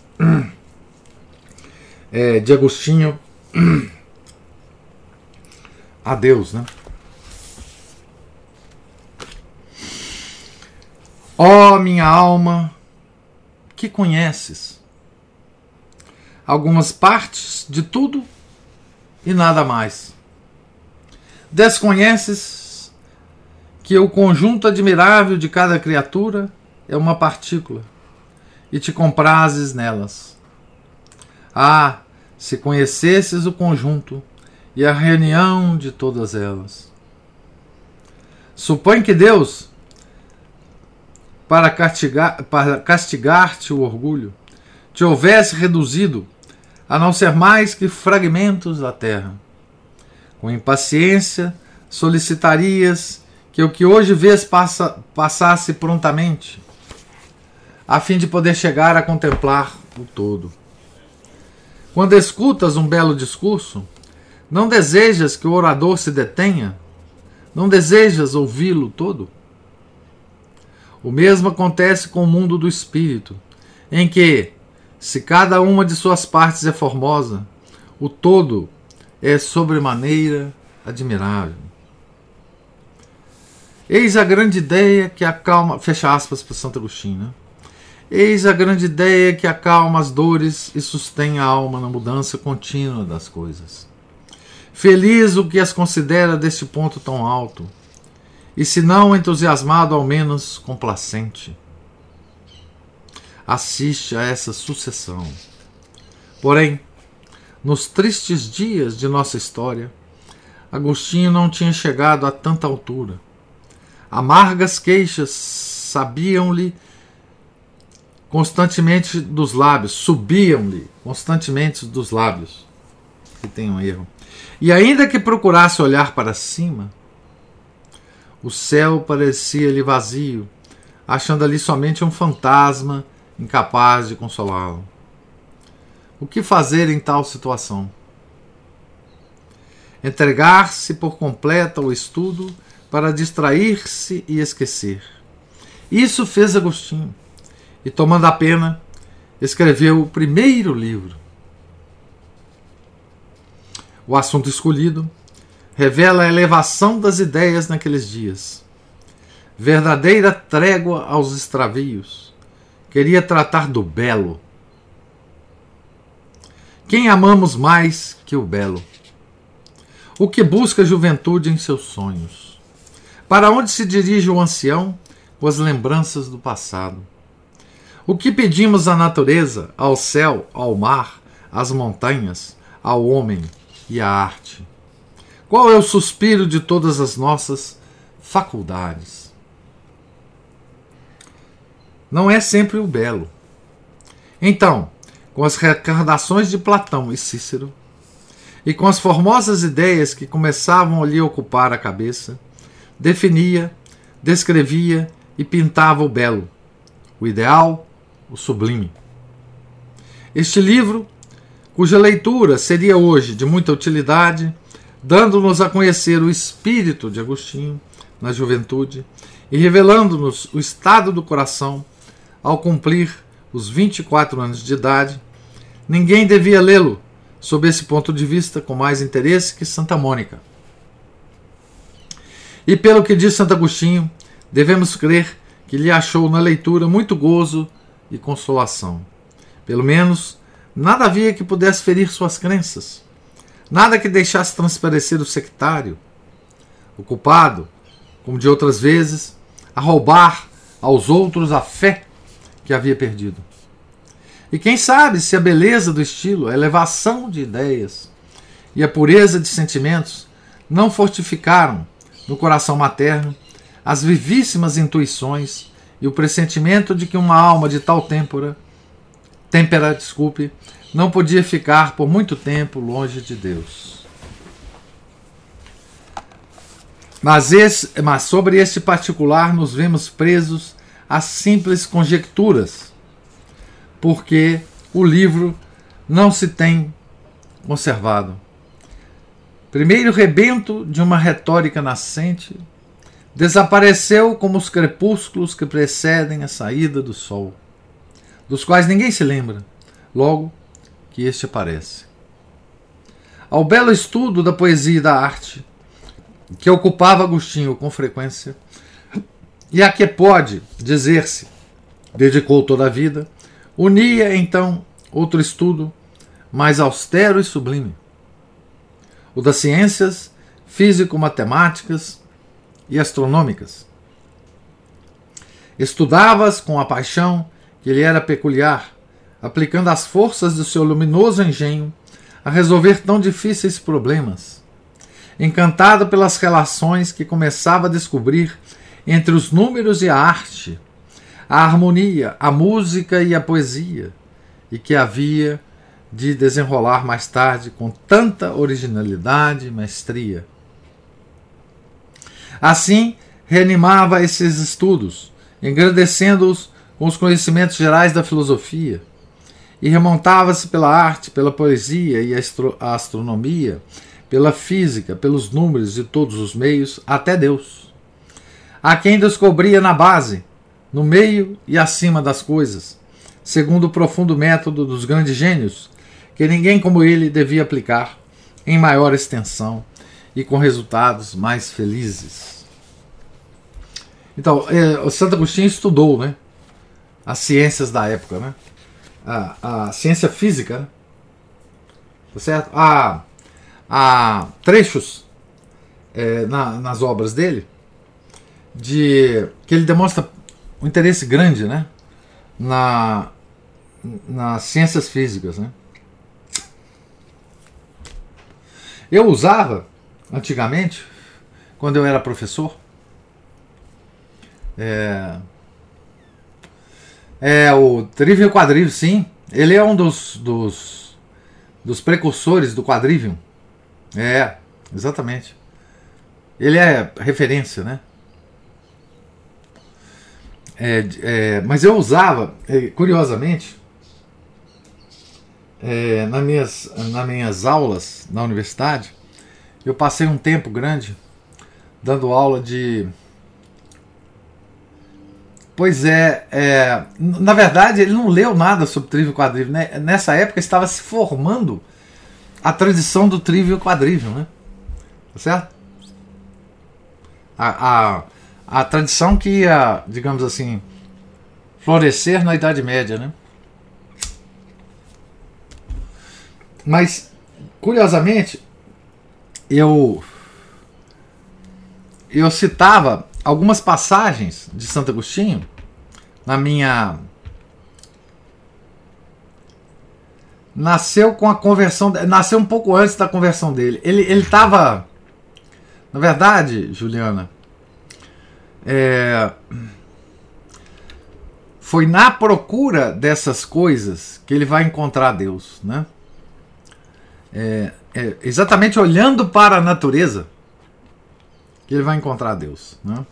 é, 2.12 2.40
de 2.40 2.52
Agostinho 2.52 3.18
a 6.04 6.14
Deus, 6.14 6.52
né? 6.52 6.64
Ó 11.36 11.74
oh, 11.74 11.78
minha 11.78 12.04
alma, 12.04 12.74
que 13.76 13.88
conheces 13.88 14.80
algumas 16.44 16.90
partes 16.90 17.66
de 17.68 17.82
tudo 17.82 18.24
e 19.24 19.32
nada 19.32 19.64
mais. 19.64 20.14
Desconheces 21.50 22.92
que 23.82 23.96
o 23.98 24.08
conjunto 24.08 24.66
admirável 24.66 25.38
de 25.38 25.48
cada 25.48 25.78
criatura 25.78 26.52
é 26.88 26.96
uma 26.96 27.14
partícula 27.14 27.82
e 28.72 28.78
te 28.78 28.92
comprases 28.92 29.74
nelas. 29.74 30.36
Ah, 31.54 32.00
se 32.36 32.56
conhecesses 32.58 33.46
o 33.46 33.52
conjunto 33.52 34.22
e 34.76 34.86
a 34.86 34.92
reunião 34.92 35.76
de 35.76 35.90
todas 35.90 36.34
elas. 36.34 36.92
Supõe 38.54 39.02
que 39.02 39.14
Deus, 39.14 39.68
para 41.48 41.70
castigar-te 41.70 42.42
para 42.44 42.78
castigar 42.80 43.58
o 43.70 43.80
orgulho, 43.80 44.32
te 44.92 45.04
houvesse 45.04 45.56
reduzido 45.56 46.26
a 46.88 46.98
não 46.98 47.12
ser 47.12 47.34
mais 47.34 47.74
que 47.74 47.88
fragmentos 47.88 48.80
da 48.80 48.92
terra. 48.92 49.34
Com 50.40 50.50
impaciência 50.50 51.54
solicitarias 51.90 53.22
que 53.52 53.62
o 53.62 53.70
que 53.70 53.84
hoje 53.84 54.14
vês 54.14 54.44
passa, 54.44 54.98
passasse 55.14 55.72
prontamente 55.74 56.60
a 57.88 58.00
fim 58.00 58.18
de 58.18 58.26
poder 58.26 58.54
chegar 58.54 58.94
a 58.98 59.02
contemplar 59.02 59.74
o 59.98 60.04
todo. 60.04 60.52
Quando 61.94 62.12
escutas 62.12 62.76
um 62.76 62.86
belo 62.86 63.16
discurso, 63.16 63.82
não 64.50 64.68
desejas 64.68 65.36
que 65.36 65.48
o 65.48 65.52
orador 65.52 65.96
se 65.96 66.10
detenha? 66.10 66.76
Não 67.54 67.66
desejas 67.66 68.34
ouvi-lo 68.34 68.90
todo? 68.90 69.26
O 71.02 71.10
mesmo 71.10 71.48
acontece 71.48 72.08
com 72.08 72.22
o 72.22 72.26
mundo 72.26 72.58
do 72.58 72.68
espírito, 72.68 73.34
em 73.90 74.06
que, 74.06 74.52
se 75.00 75.22
cada 75.22 75.62
uma 75.62 75.82
de 75.82 75.96
suas 75.96 76.26
partes 76.26 76.66
é 76.66 76.72
formosa, 76.72 77.46
o 77.98 78.08
todo 78.10 78.68
é 79.22 79.38
sobremaneira 79.38 80.52
admirável. 80.84 81.54
Eis 83.88 84.16
a 84.16 84.24
grande 84.24 84.58
ideia 84.58 85.08
que 85.08 85.24
acalma. 85.24 85.78
Fecha 85.78 86.14
aspas 86.14 86.42
para 86.42 86.54
Santo 86.54 86.78
Agostinho, 86.78 87.18
né? 87.18 87.30
Eis 88.10 88.46
a 88.46 88.52
grande 88.52 88.86
ideia 88.86 89.34
que 89.34 89.46
acalma 89.46 90.00
as 90.00 90.10
dores 90.10 90.70
e 90.74 90.80
sustém 90.80 91.38
a 91.38 91.44
alma 91.44 91.78
na 91.78 91.88
mudança 91.88 92.38
contínua 92.38 93.04
das 93.04 93.28
coisas. 93.28 93.86
Feliz 94.72 95.36
o 95.36 95.46
que 95.46 95.58
as 95.58 95.72
considera 95.72 96.36
deste 96.36 96.64
ponto 96.64 96.98
tão 97.00 97.26
alto, 97.26 97.68
e 98.56 98.64
se 98.64 98.80
não 98.80 99.14
entusiasmado, 99.14 99.94
ao 99.94 100.04
menos 100.04 100.56
complacente. 100.56 101.56
Assiste 103.46 104.16
a 104.16 104.22
essa 104.22 104.52
sucessão. 104.52 105.26
Porém, 106.40 106.80
nos 107.62 107.86
tristes 107.88 108.50
dias 108.50 108.96
de 108.96 109.06
nossa 109.06 109.36
história, 109.36 109.92
Agostinho 110.70 111.30
não 111.30 111.48
tinha 111.48 111.72
chegado 111.72 112.24
a 112.26 112.30
tanta 112.30 112.66
altura. 112.66 113.20
Amargas 114.10 114.78
queixas 114.78 115.30
sabiam-lhe 115.30 116.74
constantemente 118.30 119.20
dos 119.20 119.52
lábios, 119.52 119.92
subiam-lhe 119.92 120.88
constantemente 121.02 121.86
dos 121.86 122.10
lábios. 122.10 122.66
Que 123.40 123.48
tem 123.48 123.70
um 123.70 123.80
erro. 123.80 124.06
E 124.60 124.72
ainda 124.72 125.06
que 125.06 125.18
procurasse 125.18 125.80
olhar 125.80 126.14
para 126.14 126.34
cima, 126.34 126.90
o 128.42 128.50
céu 128.50 129.00
parecia-lhe 129.00 129.82
vazio, 129.82 130.48
achando 131.06 131.44
ali 131.44 131.58
somente 131.58 132.04
um 132.04 132.10
fantasma 132.10 133.04
incapaz 133.38 134.08
de 134.08 134.16
consolá-lo. 134.16 134.84
O 136.20 136.26
que 136.26 136.42
fazer 136.42 136.88
em 136.88 136.98
tal 136.98 137.22
situação? 137.24 137.90
Entregar-se 140.02 140.94
por 140.94 141.16
completo 141.16 141.80
ao 141.80 141.92
estudo 141.92 142.52
para 142.90 143.12
distrair-se 143.12 144.24
e 144.26 144.40
esquecer. 144.40 145.02
Isso 145.90 146.26
fez 146.26 146.56
Agostinho 146.56 147.14
e, 147.88 147.90
tomando 147.90 148.26
a 148.26 148.32
pena, 148.32 148.82
escreveu 149.40 150.02
o 150.02 150.06
primeiro 150.06 150.74
livro. 150.74 151.16
O 154.06 154.14
assunto 154.14 154.46
escolhido 154.46 155.10
revela 155.74 156.24
a 156.24 156.28
elevação 156.28 157.00
das 157.00 157.18
ideias 157.18 157.66
naqueles 157.66 158.06
dias. 158.06 158.62
Verdadeira 159.58 160.30
trégua 160.30 161.06
aos 161.06 161.34
extravios. 161.34 162.34
Queria 162.90 163.22
tratar 163.22 163.66
do 163.68 163.82
belo. 163.82 164.38
Quem 166.86 167.08
amamos 167.08 167.56
mais 167.56 168.18
que 168.26 168.36
o 168.36 168.42
belo? 168.42 168.82
O 170.18 170.28
que 170.28 170.44
busca 170.44 170.82
a 170.82 170.84
juventude 170.84 171.50
em 171.50 171.56
seus 171.56 171.84
sonhos? 171.84 172.60
Para 173.26 173.50
onde 173.50 173.70
se 173.70 173.86
dirige 173.86 174.28
o 174.28 174.38
ancião 174.38 174.98
com 175.40 175.46
as 175.46 175.56
lembranças 175.56 176.28
do 176.28 176.38
passado? 176.38 176.98
O 178.10 178.16
que 178.16 178.32
pedimos 178.32 178.88
à 178.88 178.96
natureza, 178.96 179.68
ao 179.76 179.94
céu, 179.94 180.46
ao 180.54 180.74
mar, 180.74 181.20
às 181.52 181.70
montanhas, 181.70 182.56
ao 182.82 183.06
homem 183.06 183.42
e 183.86 184.00
à 184.00 184.08
arte? 184.08 184.66
Qual 185.46 185.70
é 185.70 185.76
o 185.76 185.82
suspiro 185.82 186.46
de 186.46 186.58
todas 186.58 187.00
as 187.00 187.18
nossas 187.18 187.78
faculdades? 188.22 189.30
Não 192.10 192.30
é 192.30 192.40
sempre 192.40 192.78
o 192.78 192.86
belo. 192.86 193.28
Então, 194.40 194.90
com 195.34 195.44
as 195.44 195.56
recordações 195.56 196.48
de 196.48 196.56
Platão 196.56 197.12
e 197.12 197.16
Cícero, 197.18 197.70
e 198.64 198.72
com 198.72 198.86
as 198.86 198.98
formosas 198.98 199.62
ideias 199.62 200.14
que 200.14 200.26
começavam 200.26 201.02
a 201.02 201.06
lhe 201.06 201.20
ocupar 201.20 201.74
a 201.74 201.78
cabeça, 201.78 202.40
definia, 202.98 203.70
descrevia 204.22 205.10
e 205.36 205.44
pintava 205.44 206.02
o 206.02 206.08
belo, 206.08 206.48
o 207.20 207.26
ideal, 207.26 207.84
o 208.30 208.36
sublime. 208.36 208.90
Este 210.34 210.60
livro, 210.60 211.06
cuja 211.74 211.98
leitura 211.98 212.58
seria 212.58 212.96
hoje 212.96 213.34
de 213.34 213.44
muita 213.44 213.72
utilidade, 213.72 214.54
dando-nos 215.02 215.60
a 215.60 215.70
conhecer 215.70 216.22
o 216.22 216.30
espírito 216.30 217.10
de 217.10 217.20
Agostinho 217.20 217.80
na 218.20 218.32
juventude 218.32 219.04
e 219.50 219.56
revelando-nos 219.56 220.46
o 220.52 220.58
estado 220.58 221.12
do 221.12 221.22
coração 221.22 221.84
ao 222.42 222.58
cumprir 222.58 223.14
os 223.52 223.68
24 223.68 224.40
anos 224.40 224.62
de 224.62 224.74
idade, 224.74 225.20
ninguém 225.88 226.26
devia 226.26 226.60
lê-lo 226.60 227.00
sob 227.40 227.68
esse 227.68 227.84
ponto 227.84 228.12
de 228.12 228.26
vista 228.26 228.60
com 228.60 228.74
mais 228.74 229.00
interesse 229.00 229.54
que 229.54 229.64
Santa 229.64 229.96
Mônica. 229.96 230.40
E 232.66 232.76
pelo 232.76 233.02
que 233.02 233.16
diz 233.16 233.34
Santo 233.34 233.54
Agostinho, 233.54 234.10
devemos 234.52 234.94
crer 234.94 235.38
que 235.66 235.76
lhe 235.76 235.90
achou 235.90 236.28
na 236.28 236.38
leitura 236.38 236.86
muito 236.86 237.16
gozo 237.16 237.68
e 238.10 238.18
consolação. 238.18 239.04
Pelo 239.66 239.84
menos, 239.84 240.38
nada 240.74 241.04
havia 241.04 241.34
que 241.34 241.44
pudesse 241.44 241.82
ferir 241.82 242.10
suas 242.10 242.38
crenças, 242.38 243.02
nada 243.70 243.98
que 243.98 244.08
deixasse 244.08 244.56
transparecer 244.56 245.20
o 245.20 245.26
sectário, 245.26 245.98
ocupado, 246.96 247.68
como 248.24 248.38
de 248.38 248.48
outras 248.48 248.80
vezes, 248.80 249.36
a 249.74 249.80
roubar 249.80 250.48
aos 250.80 251.08
outros 251.08 251.52
a 251.52 251.60
fé 251.60 252.04
que 252.64 252.74
havia 252.74 252.96
perdido. 252.96 253.36
E 254.50 254.58
quem 254.58 254.76
sabe 254.76 255.20
se 255.20 255.36
a 255.36 255.40
beleza 255.40 255.92
do 255.92 256.00
estilo, 256.00 256.48
a 256.48 256.54
elevação 256.54 257.30
de 257.30 257.42
ideias 257.42 258.10
e 258.74 258.82
a 258.82 258.88
pureza 258.88 259.38
de 259.38 259.48
sentimentos 259.48 260.26
não 260.68 260.90
fortificaram 260.90 261.86
no 262.26 262.36
coração 262.36 262.76
materno 262.76 263.34
as 263.84 264.02
vivíssimas 264.02 264.76
intuições 264.76 265.67
e 266.00 266.06
o 266.06 266.12
pressentimento 266.12 266.94
de 266.94 267.06
que 267.06 267.16
uma 267.16 267.36
alma 267.36 267.68
de 267.68 267.80
tal 267.80 268.02
têmpora, 268.02 268.56
têmpera, 269.50 269.94
desculpe, 269.94 270.50
não 270.94 271.10
podia 271.10 271.42
ficar 271.42 271.96
por 271.96 272.08
muito 272.08 272.36
tempo 272.36 272.80
longe 272.80 273.20
de 273.20 273.34
Deus. 273.34 274.06
Mas, 277.20 277.52
esse, 277.52 278.00
mas 278.00 278.22
sobre 278.22 278.58
este 278.58 278.80
particular 278.80 279.52
nos 279.52 279.74
vemos 279.74 280.08
presos 280.08 280.76
a 281.08 281.20
simples 281.20 281.84
conjecturas, 281.84 282.92
porque 284.00 284.60
o 284.94 285.04
livro 285.04 285.58
não 286.08 286.30
se 286.30 286.48
tem 286.48 286.94
conservado. 287.66 288.38
Primeiro 289.70 290.12
rebento 290.12 290.86
de 290.86 291.02
uma 291.02 291.18
retórica 291.18 291.82
nascente, 291.82 292.56
desapareceu 293.38 294.34
como 294.34 294.58
os 294.58 294.68
crepúsculos 294.68 295.54
que 295.54 295.64
precedem 295.64 296.42
a 296.42 296.48
saída 296.48 297.00
do 297.00 297.14
sol, 297.14 297.54
dos 298.48 298.64
quais 298.64 298.88
ninguém 298.88 299.12
se 299.12 299.22
lembra, 299.22 299.64
logo 300.12 300.52
que 301.12 301.22
este 301.22 301.46
aparece. 301.46 302.04
Ao 303.48 303.62
belo 303.62 303.92
estudo 303.92 304.42
da 304.42 304.52
poesia 304.52 304.98
e 304.98 305.00
da 305.00 305.14
arte, 305.14 305.64
que 306.58 306.68
ocupava 306.68 307.22
Agostinho 307.22 307.76
com 307.76 307.88
frequência, 307.92 308.56
e 309.70 309.84
a 309.84 309.92
que 309.92 310.04
pode 310.04 310.60
dizer-se 310.76 311.46
dedicou 312.12 312.64
toda 312.64 312.86
a 312.86 312.90
vida, 312.90 313.28
unia 313.76 314.34
então 314.34 314.84
outro 315.12 315.40
estudo 315.40 315.92
mais 316.50 316.80
austero 316.80 317.38
e 317.38 317.44
sublime, 317.44 317.94
o 319.32 319.40
das 319.40 319.58
ciências 319.58 320.28
físico-matemáticas 320.66 322.20
e 322.88 322.98
astronômicas. 322.98 323.86
Estudavas 325.78 326.60
com 326.60 326.80
a 326.80 326.84
paixão 326.84 327.46
que 327.82 327.92
lhe 327.92 328.02
era 328.02 328.20
peculiar, 328.20 328.92
aplicando 329.40 329.88
as 329.88 330.06
forças 330.06 330.54
do 330.54 330.64
seu 330.64 330.82
luminoso 330.82 331.42
engenho 331.42 331.92
a 332.44 332.50
resolver 332.50 333.02
tão 333.02 333.20
difíceis 333.20 333.78
problemas. 333.78 334.62
Encantado 335.38 336.06
pelas 336.08 336.36
relações 336.38 337.12
que 337.12 337.24
começava 337.24 337.86
a 337.86 337.90
descobrir 337.90 338.58
entre 339.06 339.34
os 339.34 339.52
números 339.52 340.02
e 340.02 340.08
a 340.08 340.16
arte, 340.16 340.78
a 341.48 341.64
harmonia, 341.64 342.36
a 342.40 342.50
música 342.50 343.22
e 343.22 343.34
a 343.34 343.40
poesia, 343.40 344.12
e 344.70 344.78
que 344.78 344.94
havia 344.94 345.60
de 346.12 346.34
desenrolar 346.34 347.04
mais 347.06 347.26
tarde 347.26 347.70
com 347.70 347.90
tanta 347.90 348.52
originalidade 348.52 349.66
e 349.66 349.70
maestria. 349.70 350.44
Assim, 352.60 353.16
reanimava 353.46 354.22
esses 354.22 354.58
estudos, 354.58 355.32
engrandecendo-os 355.62 356.70
com 356.98 357.06
os 357.06 357.16
conhecimentos 357.16 357.76
gerais 357.76 358.12
da 358.12 358.24
filosofia, 358.24 359.00
e 359.80 359.88
remontava-se 359.88 360.68
pela 360.68 360.88
arte, 360.88 361.30
pela 361.30 361.52
poesia 361.52 362.20
e 362.20 362.34
a 362.34 362.94
astronomia, 362.94 363.80
pela 364.28 364.52
física, 364.52 365.14
pelos 365.14 365.50
números 365.50 365.96
e 365.96 366.04
todos 366.04 366.34
os 366.34 366.54
meios, 366.54 367.00
até 367.06 367.36
Deus. 367.36 367.92
A 368.82 368.96
quem 368.96 369.18
descobria 369.18 369.80
na 369.80 369.94
base, 369.94 370.44
no 370.92 371.04
meio 371.04 371.56
e 371.66 371.78
acima 371.78 372.20
das 372.20 372.42
coisas, 372.42 372.98
segundo 373.42 373.84
o 373.84 373.90
profundo 373.90 374.36
método 374.36 374.84
dos 374.84 375.04
grandes 375.04 375.34
gênios, 375.34 375.88
que 376.34 376.46
ninguém 376.46 376.78
como 376.78 377.02
ele 377.02 377.30
devia 377.30 377.62
aplicar 377.62 378.18
em 378.66 378.78
maior 378.78 379.14
extensão 379.14 379.84
e 380.34 380.44
com 380.44 380.58
resultados 380.58 381.34
mais 381.34 381.70
felizes. 381.70 382.64
Então, 384.36 384.66
é, 384.70 384.98
o 385.00 385.10
Santo 385.10 385.34
Agostinho 385.34 385.66
estudou 385.66 386.18
né, 386.18 386.36
as 387.26 387.38
ciências 387.40 387.90
da 387.90 388.06
época, 388.06 388.38
né? 388.38 388.54
a, 389.26 389.86
a 389.88 389.92
ciência 389.92 390.28
física, 390.28 390.80
né? 390.80 390.86
tá 392.32 392.40
certo? 392.40 392.70
Há, 392.72 393.22
há 393.90 394.46
trechos 394.62 395.26
é, 396.14 396.46
na, 396.46 396.72
nas 396.80 397.02
obras 397.02 397.34
dele 397.34 397.66
de 398.74 399.48
que 399.66 399.74
ele 399.74 399.84
demonstra 399.84 400.30
um 400.80 400.86
interesse 400.86 401.26
grande 401.26 401.66
né, 401.66 401.86
na, 402.58 403.30
nas 404.28 404.62
ciências 404.62 405.08
físicas. 405.08 405.58
Né? 405.58 405.70
Eu 409.10 409.26
usava 409.26 409.86
antigamente, 410.32 411.04
quando 411.78 411.96
eu 411.96 412.06
era 412.06 412.20
professor, 412.20 412.76
é, 414.76 415.38
é 417.40 417.72
o 417.72 418.04
Trivium 418.14 418.50
Quadrivium, 418.50 418.90
sim. 418.90 419.26
Ele 419.50 419.74
é 419.74 419.82
um 419.82 419.96
dos, 419.96 420.36
dos, 420.36 421.16
dos 421.84 422.00
precursores 422.00 422.74
do 422.74 422.82
Quadrivium. 422.82 423.36
É, 424.16 424.56
exatamente. 424.94 425.56
Ele 426.60 426.78
é 426.78 427.10
referência, 427.20 427.82
né? 427.82 428.00
É, 430.76 431.04
é, 431.22 431.60
mas 431.62 431.82
eu 431.82 431.96
usava, 431.96 432.54
é, 432.68 432.88
curiosamente, 432.88 433.76
é, 435.82 436.26
nas, 436.26 436.42
minhas, 436.42 436.92
nas 437.10 437.26
minhas 437.26 437.64
aulas 437.64 438.28
na 438.30 438.42
universidade, 438.42 439.12
eu 439.90 439.94
passei 439.94 440.26
um 440.26 440.36
tempo 440.36 440.68
grande 440.68 441.16
dando 442.02 442.32
aula 442.32 442.60
de. 442.60 443.08
Pois 445.74 446.04
é, 446.04 446.46
é 446.50 447.04
na 447.18 447.54
verdade 447.54 448.02
ele 448.02 448.12
não 448.12 448.28
leu 448.28 448.54
nada 448.54 448.84
sobre 448.84 449.08
trívio 449.08 449.30
e 449.30 449.34
quadrívio. 449.34 449.72
Né? 449.72 449.98
Nessa 449.98 450.34
época 450.34 450.58
estava 450.58 450.86
se 450.86 451.00
formando 451.00 451.80
a 452.62 452.72
tradição 452.72 453.28
do 453.28 453.38
trívio 453.38 453.76
e 453.76 453.80
quadrívio, 453.80 454.30
né? 454.30 454.46
Tá 455.32 455.38
certo? 455.38 455.74
A, 457.56 457.68
a, 458.16 458.22
a 458.66 458.84
tradição 458.84 459.36
que 459.36 459.60
ia, 459.60 460.02
digamos 460.06 460.42
assim, 460.42 460.82
florescer 461.80 462.44
na 462.44 462.54
Idade 462.54 462.82
Média, 462.82 463.16
né? 463.16 463.32
Mas, 466.84 467.30
curiosamente, 467.80 468.60
eu 469.70 470.22
eu 472.30 472.50
citava 472.50 473.26
algumas 473.44 473.80
passagens 473.80 474.68
de 474.72 474.86
Santo 474.86 475.10
Agostinho 475.10 475.66
na 476.44 476.56
minha 476.56 477.18
nasceu 480.78 481.34
com 481.34 481.50
a 481.50 481.56
conversão, 481.56 482.10
nasceu 482.10 482.58
um 482.58 482.64
pouco 482.64 482.94
antes 482.94 483.16
da 483.16 483.28
conversão 483.28 483.72
dele. 483.72 484.00
Ele 484.04 484.22
ele 484.22 484.42
estava, 484.42 485.06
na 486.12 486.20
verdade, 486.20 486.92
Juliana, 486.92 487.50
é, 488.86 489.50
foi 491.80 492.06
na 492.06 492.30
procura 492.30 493.12
dessas 493.12 493.64
coisas 493.64 494.40
que 494.46 494.54
ele 494.54 494.64
vai 494.64 494.84
encontrar 494.84 495.32
Deus, 495.32 495.80
né? 495.82 496.06
É, 497.52 497.92
é 498.18 498.36
exatamente 498.42 498.98
olhando 498.98 499.48
para 499.48 499.76
a 499.76 499.80
natureza 499.80 500.48
que 501.86 501.94
ele 501.94 502.02
vai 502.02 502.16
encontrar 502.16 502.56
Deus, 502.56 502.98
né? 503.04 503.24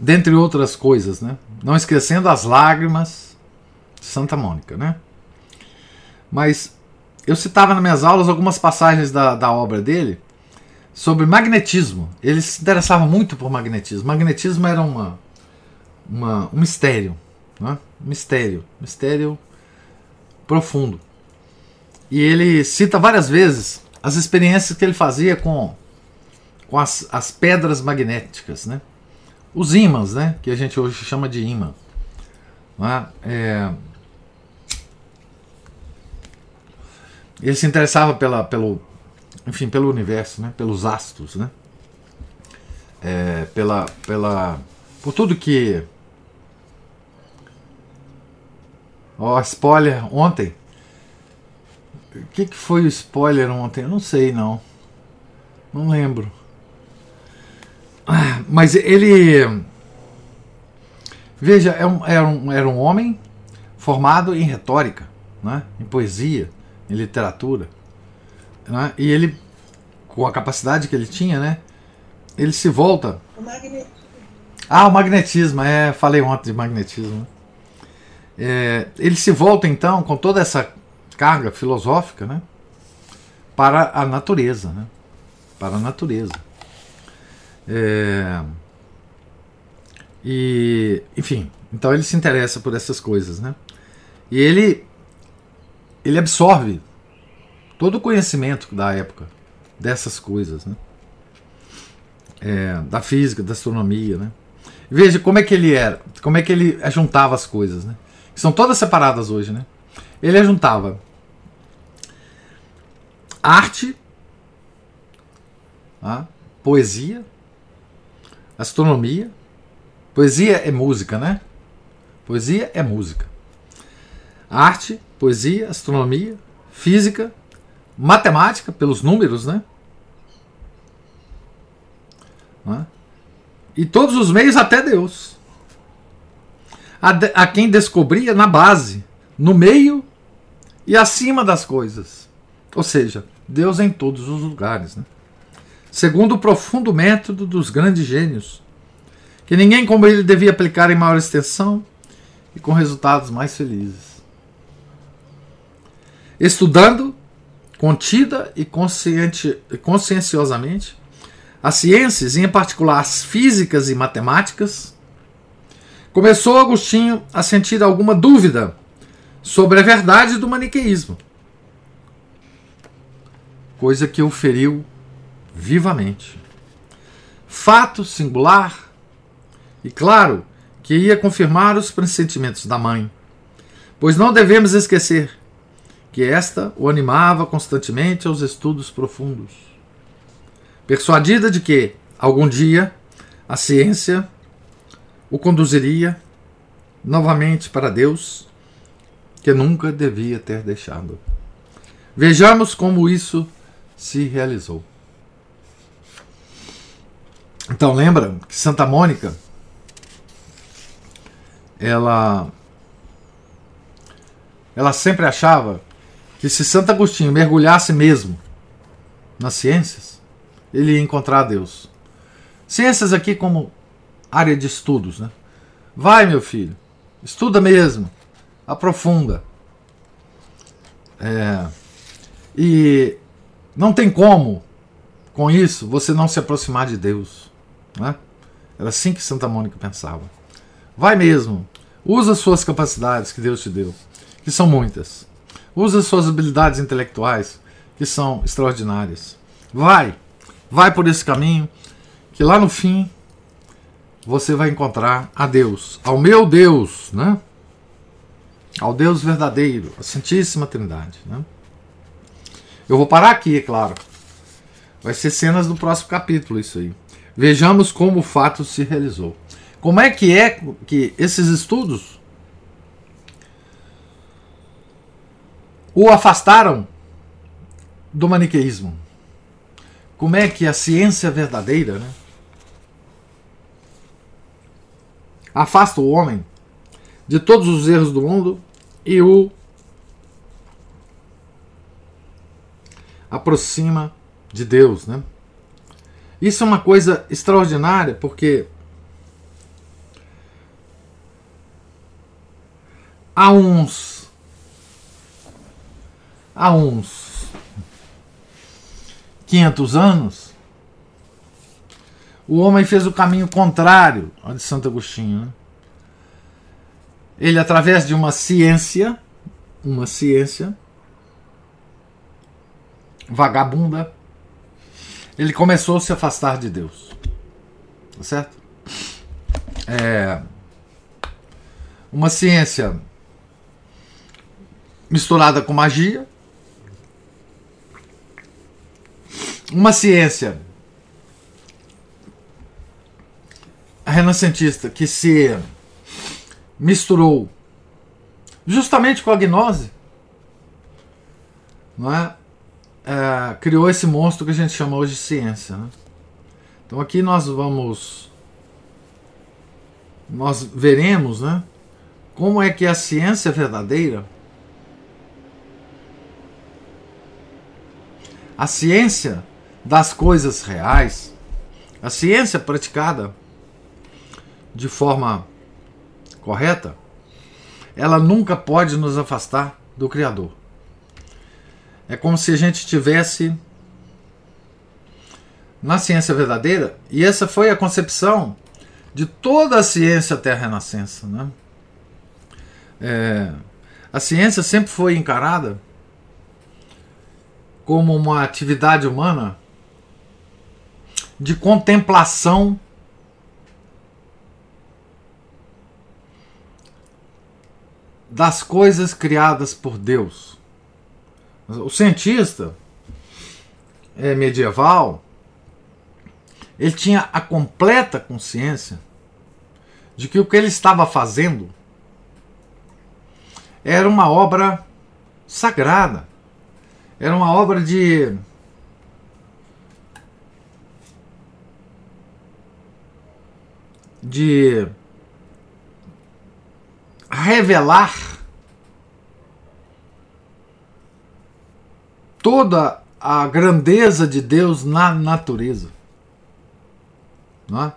Dentre 0.00 0.34
outras 0.34 0.74
coisas, 0.74 1.20
né? 1.20 1.38
Não 1.62 1.76
esquecendo 1.76 2.28
as 2.28 2.42
lágrimas 2.42 3.36
de 4.00 4.04
Santa 4.04 4.36
Mônica, 4.36 4.76
né? 4.76 4.96
Mas 6.30 6.76
eu 7.24 7.36
citava 7.36 7.72
nas 7.72 7.82
minhas 7.82 8.02
aulas 8.02 8.28
algumas 8.28 8.58
passagens 8.58 9.12
da, 9.12 9.36
da 9.36 9.52
obra 9.52 9.80
dele 9.80 10.20
sobre 10.92 11.24
magnetismo. 11.24 12.10
Ele 12.20 12.42
se 12.42 12.60
interessava 12.60 13.06
muito 13.06 13.36
por 13.36 13.48
magnetismo. 13.48 14.08
Magnetismo 14.08 14.66
era 14.66 14.82
uma, 14.82 15.18
uma 16.08 16.50
um 16.52 16.58
mistério, 16.58 17.16
né? 17.60 17.78
mistério, 18.00 18.64
mistério 18.80 19.38
profundo. 20.48 21.00
E 22.10 22.20
ele 22.20 22.64
cita 22.64 22.98
várias 22.98 23.28
vezes 23.28 23.82
as 24.02 24.14
experiências 24.14 24.78
que 24.78 24.84
ele 24.84 24.92
fazia 24.92 25.34
com, 25.34 25.74
com 26.68 26.78
as, 26.78 27.08
as 27.10 27.30
pedras 27.30 27.80
magnéticas, 27.80 28.66
né? 28.66 28.80
os 29.52 29.74
ímãs, 29.74 30.14
né? 30.14 30.36
que 30.42 30.50
a 30.50 30.54
gente 30.54 30.78
hoje 30.78 31.04
chama 31.04 31.28
de 31.28 31.42
ímã. 31.42 31.74
Né? 32.78 33.06
É, 33.22 33.72
ele 37.42 37.54
se 37.56 37.66
interessava 37.66 38.14
pela, 38.14 38.44
pelo, 38.44 38.80
enfim, 39.46 39.68
pelo 39.68 39.90
universo, 39.90 40.40
né? 40.40 40.52
pelos 40.56 40.84
astros, 40.84 41.34
né? 41.34 41.50
É, 43.02 43.44
pela, 43.54 43.86
pela, 44.06 44.58
por 45.02 45.12
tudo 45.12 45.36
que. 45.36 45.82
Ó, 49.18 49.36
oh, 49.36 49.40
spoiler 49.40 50.14
ontem. 50.14 50.54
O 52.22 52.26
que, 52.32 52.46
que 52.46 52.56
foi 52.56 52.82
o 52.82 52.86
spoiler 52.86 53.50
ontem? 53.50 53.82
Eu 53.82 53.88
não 53.88 54.00
sei, 54.00 54.32
não. 54.32 54.60
Não 55.72 55.88
lembro. 55.88 56.30
Ah, 58.06 58.40
mas 58.48 58.74
ele. 58.74 59.62
Veja, 61.40 61.72
era 61.72 61.82
é 61.82 62.22
um, 62.22 62.52
era 62.52 62.68
um 62.68 62.78
homem 62.78 63.18
formado 63.76 64.34
em 64.34 64.42
retórica, 64.42 65.06
né? 65.42 65.62
em 65.78 65.84
poesia 65.84 66.50
em 66.88 66.94
literatura. 66.94 67.68
Né? 68.66 68.92
E 68.96 69.10
ele, 69.10 69.36
com 70.08 70.26
a 70.26 70.32
capacidade 70.32 70.88
que 70.88 70.96
ele 70.96 71.06
tinha, 71.06 71.38
né? 71.38 71.58
ele 72.36 72.52
se 72.52 72.68
volta. 72.68 73.20
O 73.36 73.42
magnetismo. 73.42 73.86
Ah, 74.68 74.88
o 74.88 74.92
magnetismo, 74.92 75.62
é, 75.62 75.92
falei 75.92 76.20
ontem 76.20 76.50
de 76.50 76.52
magnetismo. 76.52 77.20
Né? 77.20 77.26
É, 78.38 78.86
ele 78.98 79.16
se 79.16 79.30
volta 79.30 79.66
então 79.66 80.02
com 80.02 80.16
toda 80.16 80.40
essa 80.40 80.72
carga 81.16 81.50
filosófica 81.50 82.26
né? 82.26 82.42
para 83.54 83.90
a 83.94 84.04
natureza. 84.06 84.68
Né? 84.70 84.86
Para 85.58 85.76
a 85.76 85.78
natureza. 85.78 86.32
É, 87.68 88.42
e, 90.24 91.02
enfim, 91.16 91.50
então 91.72 91.94
ele 91.94 92.02
se 92.02 92.16
interessa 92.16 92.60
por 92.60 92.74
essas 92.74 92.98
coisas, 92.98 93.40
né? 93.40 93.54
E 94.30 94.40
ele 94.40 94.84
ele 96.04 96.18
absorve 96.18 96.80
todo 97.78 97.96
o 97.96 98.00
conhecimento 98.00 98.72
da 98.74 98.92
época 98.92 99.26
dessas 99.78 100.18
coisas, 100.18 100.64
né? 100.64 100.76
É, 102.40 102.80
da 102.88 103.00
física, 103.00 103.42
da 103.42 103.52
astronomia, 103.52 104.16
né? 104.16 104.32
Veja 104.90 105.18
como 105.18 105.38
é 105.38 105.42
que 105.42 105.54
ele 105.54 105.74
era, 105.74 106.00
como 106.22 106.36
é 106.36 106.42
que 106.42 106.52
ele 106.52 106.78
juntava 106.90 107.34
as 107.34 107.46
coisas, 107.46 107.84
né? 107.84 107.96
Que 108.34 108.40
são 108.40 108.52
todas 108.52 108.78
separadas 108.78 109.30
hoje, 109.30 109.52
né? 109.52 109.64
Ele 110.22 110.42
juntava 110.44 111.00
arte, 113.46 113.96
tá? 116.00 116.26
poesia, 116.62 117.24
astronomia. 118.58 119.30
Poesia 120.14 120.56
é 120.56 120.70
música, 120.70 121.18
né? 121.18 121.40
Poesia 122.26 122.70
é 122.74 122.82
música. 122.82 123.26
Arte, 124.50 124.98
poesia, 125.18 125.68
astronomia, 125.68 126.36
física, 126.72 127.32
matemática, 127.96 128.72
pelos 128.72 129.02
números, 129.02 129.46
né? 129.46 129.62
E 133.76 133.84
todos 133.84 134.16
os 134.16 134.32
meios 134.32 134.56
até 134.56 134.82
Deus. 134.82 135.36
A, 137.00 137.12
de, 137.12 137.30
a 137.34 137.46
quem 137.46 137.70
descobria 137.70 138.34
na 138.34 138.46
base, 138.46 139.04
no 139.38 139.52
meio 139.52 140.02
e 140.86 140.96
acima 140.96 141.44
das 141.44 141.64
coisas. 141.64 142.26
Ou 142.74 142.82
seja, 142.82 143.24
Deus 143.48 143.80
em 143.80 143.90
todos 143.90 144.28
os 144.28 144.42
lugares. 144.42 144.96
Né? 144.96 145.04
Segundo 145.90 146.34
o 146.34 146.38
profundo 146.38 146.92
método 146.92 147.46
dos 147.46 147.70
grandes 147.70 148.04
gênios, 148.04 148.62
que 149.46 149.56
ninguém 149.56 149.86
como 149.86 150.06
ele 150.06 150.22
devia 150.22 150.50
aplicar 150.50 150.90
em 150.90 150.96
maior 150.96 151.16
extensão 151.16 151.84
e 152.54 152.60
com 152.60 152.72
resultados 152.72 153.30
mais 153.30 153.56
felizes 153.56 154.16
estudando 156.38 157.14
contida 157.78 158.52
e 158.56 158.64
consciente, 158.64 159.58
conscienciosamente 159.82 160.96
as 161.62 161.76
ciências, 161.76 162.36
em 162.36 162.46
particular 162.46 163.00
as 163.00 163.24
físicas 163.24 163.90
e 163.90 163.94
matemáticas, 163.94 164.94
começou 166.12 166.58
Agostinho 166.58 167.22
a 167.32 167.42
sentir 167.42 167.82
alguma 167.82 168.14
dúvida 168.14 168.76
sobre 169.42 169.80
a 169.80 169.82
verdade 169.82 170.38
do 170.38 170.48
maniqueísmo, 170.48 171.18
coisa 173.78 174.08
que 174.08 174.22
o 174.22 174.30
feriu 174.30 174.84
vivamente. 175.54 176.38
Fato 177.46 178.04
singular 178.04 178.90
e 179.82 179.90
claro 179.90 180.44
que 180.82 180.94
ia 180.94 181.16
confirmar 181.16 181.76
os 181.76 181.90
pressentimentos 181.90 182.66
da 182.66 182.78
mãe, 182.78 183.10
pois 183.98 184.16
não 184.16 184.32
devemos 184.32 184.72
esquecer 184.72 185.30
que 186.12 186.22
esta 186.22 186.72
o 186.76 186.88
animava 186.88 187.44
constantemente 187.44 188.26
aos 188.26 188.40
estudos 188.40 188.90
profundos. 188.90 189.52
Persuadida 190.86 191.50
de 191.50 191.60
que, 191.60 191.94
algum 192.18 192.48
dia, 192.48 192.94
a 193.48 193.56
ciência 193.56 194.28
o 195.30 195.38
conduziria 195.38 196.20
novamente 197.04 197.68
para 197.68 197.90
Deus, 197.90 198.48
que 199.42 199.52
nunca 199.52 199.92
devia 199.92 200.38
ter 200.38 200.62
deixado. 200.62 201.18
Vejamos 202.16 202.74
como 202.74 203.08
isso 203.08 203.46
se 203.96 204.24
realizou. 204.24 204.84
Então 207.70 207.92
lembra 207.92 208.36
que 208.46 208.54
Santa 208.54 208.86
Mônica 208.86 209.34
ela 211.78 212.50
ela 214.74 214.92
sempre 214.92 215.26
achava 215.26 215.80
que 216.38 216.48
se 216.48 216.64
Santo 216.64 216.90
Agostinho 216.90 217.32
mergulhasse 217.32 217.92
mesmo 217.92 218.38
nas 219.38 219.54
ciências, 219.54 220.20
ele 220.72 220.92
ia 220.92 221.00
encontrar 221.00 221.44
Deus. 221.44 221.90
Ciências 222.68 223.12
aqui 223.12 223.34
como 223.34 223.72
área 224.30 224.56
de 224.56 224.66
estudos, 224.66 225.18
né? 225.18 225.30
Vai, 225.96 226.26
meu 226.26 226.42
filho, 226.42 226.76
estuda 227.22 227.58
mesmo, 227.58 228.10
aprofunda. 228.66 229.42
É, 231.18 231.66
e 232.54 233.16
não 233.76 233.92
tem 233.92 234.10
como, 234.10 234.62
com 235.34 235.50
isso, 235.50 235.86
você 235.86 236.14
não 236.14 236.26
se 236.26 236.38
aproximar 236.38 236.86
de 236.86 236.96
Deus. 236.96 237.50
Né? 238.00 238.14
Era 238.78 238.88
assim 238.88 239.12
que 239.12 239.22
Santa 239.22 239.46
Mônica 239.46 239.76
pensava. 239.78 240.22
Vai 240.96 241.14
mesmo, 241.14 241.68
usa 242.04 242.34
suas 242.34 242.64
capacidades 242.64 243.32
que 243.32 243.40
Deus 243.40 243.62
te 243.62 243.68
deu, 243.68 243.94
que 244.42 244.50
são 244.50 244.66
muitas. 244.66 245.26
Usa 245.74 246.00
suas 246.00 246.26
habilidades 246.26 246.80
intelectuais, 246.80 247.60
que 247.98 248.06
são 248.06 248.40
extraordinárias. 248.44 249.36
Vai, 249.74 250.16
vai 250.70 250.92
por 250.92 251.06
esse 251.06 251.22
caminho, 251.22 251.68
que 252.32 252.42
lá 252.42 252.58
no 252.58 252.68
fim 252.68 253.10
você 254.26 254.54
vai 254.54 254.70
encontrar 254.70 255.30
a 255.36 255.46
Deus, 255.46 256.00
ao 256.02 256.18
meu 256.18 256.46
Deus, 256.46 257.10
né? 257.12 257.38
Ao 258.80 258.92
Deus 258.92 259.22
verdadeiro, 259.22 259.92
a 259.98 260.02
Santíssima 260.02 260.66
Trindade, 260.66 261.18
né? 261.26 261.44
Eu 262.88 262.96
vou 262.96 263.06
parar 263.06 263.30
aqui, 263.30 263.56
é 263.56 263.60
claro. 263.60 263.94
Vai 265.02 265.14
ser 265.14 265.30
cenas 265.30 265.66
do 265.66 265.74
próximo 265.74 266.08
capítulo 266.08 266.58
isso 266.58 266.78
aí. 266.78 266.92
Vejamos 267.36 267.92
como 267.92 268.20
o 268.20 268.22
fato 268.22 268.64
se 268.64 268.82
realizou. 268.82 269.36
Como 269.80 270.00
é 270.00 270.10
que 270.10 270.36
é 270.36 270.60
que 270.86 271.14
esses 271.18 271.46
estudos 271.48 272.16
o 275.96 276.10
afastaram 276.10 276.86
do 278.12 278.28
maniqueísmo. 278.28 278.94
Como 280.18 280.36
é 280.36 280.46
que 280.46 280.66
a 280.66 280.74
ciência 280.74 281.30
verdadeira 281.30 281.98
né, 281.98 282.10
afasta 285.54 285.98
o 286.02 286.10
homem 286.10 286.44
de 287.26 287.40
todos 287.40 287.66
os 287.66 287.88
erros 287.88 288.12
do 288.12 288.20
mundo 288.20 288.60
e 289.06 289.22
o 289.22 289.50
aproxima 293.30 294.12
de 294.52 294.64
Deus, 294.64 295.06
né? 295.06 295.22
Isso 296.40 296.62
é 296.62 296.66
uma 296.66 296.80
coisa 296.80 297.24
extraordinária 297.30 298.14
porque 298.14 298.66
há 303.34 303.50
uns 303.50 304.28
há 306.54 306.72
uns 306.74 307.46
500 309.46 309.96
anos 309.96 310.56
o 312.48 312.58
homem 312.58 312.84
fez 312.84 313.06
o 313.06 313.12
caminho 313.12 313.48
contrário 313.48 314.30
ao 314.42 314.54
de 314.54 314.62
Santo 314.62 314.86
Agostinho. 314.86 315.40
Né? 315.40 315.48
Ele, 317.38 317.58
através 317.58 318.06
de 318.06 318.14
uma 318.14 318.30
ciência, 318.30 319.18
uma 319.84 320.06
ciência 320.06 320.76
vagabunda, 323.28 324.12
ele 325.38 325.52
começou 325.52 325.96
a 325.96 326.00
se 326.00 326.12
afastar 326.12 326.58
de 326.58 326.70
Deus. 326.70 327.10
Tá 328.16 328.22
certo? 328.22 328.56
É 329.86 330.40
uma 332.12 332.30
ciência 332.30 332.98
misturada 335.10 335.60
com 335.60 335.72
magia, 335.72 336.26
uma 339.72 339.92
ciência 339.92 340.58
renascentista 344.04 344.88
que 344.88 345.06
se 345.06 345.58
misturou 346.78 347.48
justamente 348.66 349.22
com 349.22 349.30
a 349.30 349.36
gnose, 349.36 349.90
não 351.98 352.14
é? 352.14 352.35
É? 353.06 353.54
criou 353.54 353.88
esse 353.88 354.06
monstro 354.06 354.44
que 354.44 354.50
a 354.50 354.54
gente 354.54 354.72
chama 354.72 354.96
hoje 354.96 355.12
de 355.12 355.18
ciência. 355.18 355.76
Né? 355.76 355.88
Então 356.86 357.00
aqui 357.00 357.22
nós 357.22 357.46
vamos 357.46 358.30
nós 360.28 360.64
veremos, 360.64 361.40
né, 361.40 361.62
como 362.34 362.60
é 362.60 362.70
que 362.70 362.84
a 362.84 362.96
ciência 362.96 363.52
verdadeira 363.52 364.24
a 368.56 368.66
ciência 368.66 369.44
das 369.84 370.12
coisas 370.12 370.62
reais, 370.62 371.34
a 372.02 372.08
ciência 372.08 372.58
praticada 372.58 373.34
de 374.74 374.88
forma 374.88 375.46
correta, 376.40 376.96
ela 377.94 378.18
nunca 378.18 378.56
pode 378.56 378.96
nos 378.96 379.18
afastar 379.18 379.78
do 379.96 380.08
Criador. 380.08 380.50
É 382.08 382.16
como 382.16 382.38
se 382.38 382.52
a 382.52 382.56
gente 382.56 382.76
estivesse 382.76 383.54
na 385.82 385.98
ciência 385.98 386.34
verdadeira, 386.34 386.98
e 387.10 387.24
essa 387.24 387.46
foi 387.46 387.70
a 387.70 387.76
concepção 387.76 388.56
de 389.14 389.24
toda 389.24 389.78
a 389.78 389.82
ciência 389.82 390.34
até 390.34 390.52
a 390.52 390.54
Renascença. 390.54 391.26
Né? 391.26 391.48
É, 393.00 393.52
a 394.12 394.20
ciência 394.20 394.62
sempre 394.62 394.88
foi 394.88 395.16
encarada 395.16 395.80
como 397.84 398.16
uma 398.16 398.42
atividade 398.42 399.06
humana 399.06 399.56
de 401.38 401.54
contemplação 401.54 402.78
das 408.28 408.62
coisas 408.62 409.14
criadas 409.14 409.72
por 409.72 409.96
Deus. 409.96 410.55
O 411.68 411.90
cientista 411.90 412.74
é, 414.16 414.34
medieval 414.34 415.22
ele 416.78 416.92
tinha 416.92 417.28
a 417.32 417.40
completa 417.40 418.20
consciência 418.20 419.00
de 420.16 420.28
que 420.28 420.38
o 420.38 420.44
que 420.44 420.56
ele 420.56 420.66
estava 420.66 421.06
fazendo 421.06 421.70
era 423.84 424.08
uma 424.08 424.28
obra 424.28 424.84
sagrada, 425.46 426.26
era 427.18 427.34
uma 427.34 427.52
obra 427.52 427.80
de 427.80 428.36
de 434.22 434.88
revelar 437.30 438.35
toda 442.46 443.02
a 443.20 443.48
grandeza 443.48 444.24
de 444.24 444.40
Deus 444.40 444.84
na 444.84 445.12
natureza. 445.12 445.88
Não 447.68 447.82
é? 447.82 447.92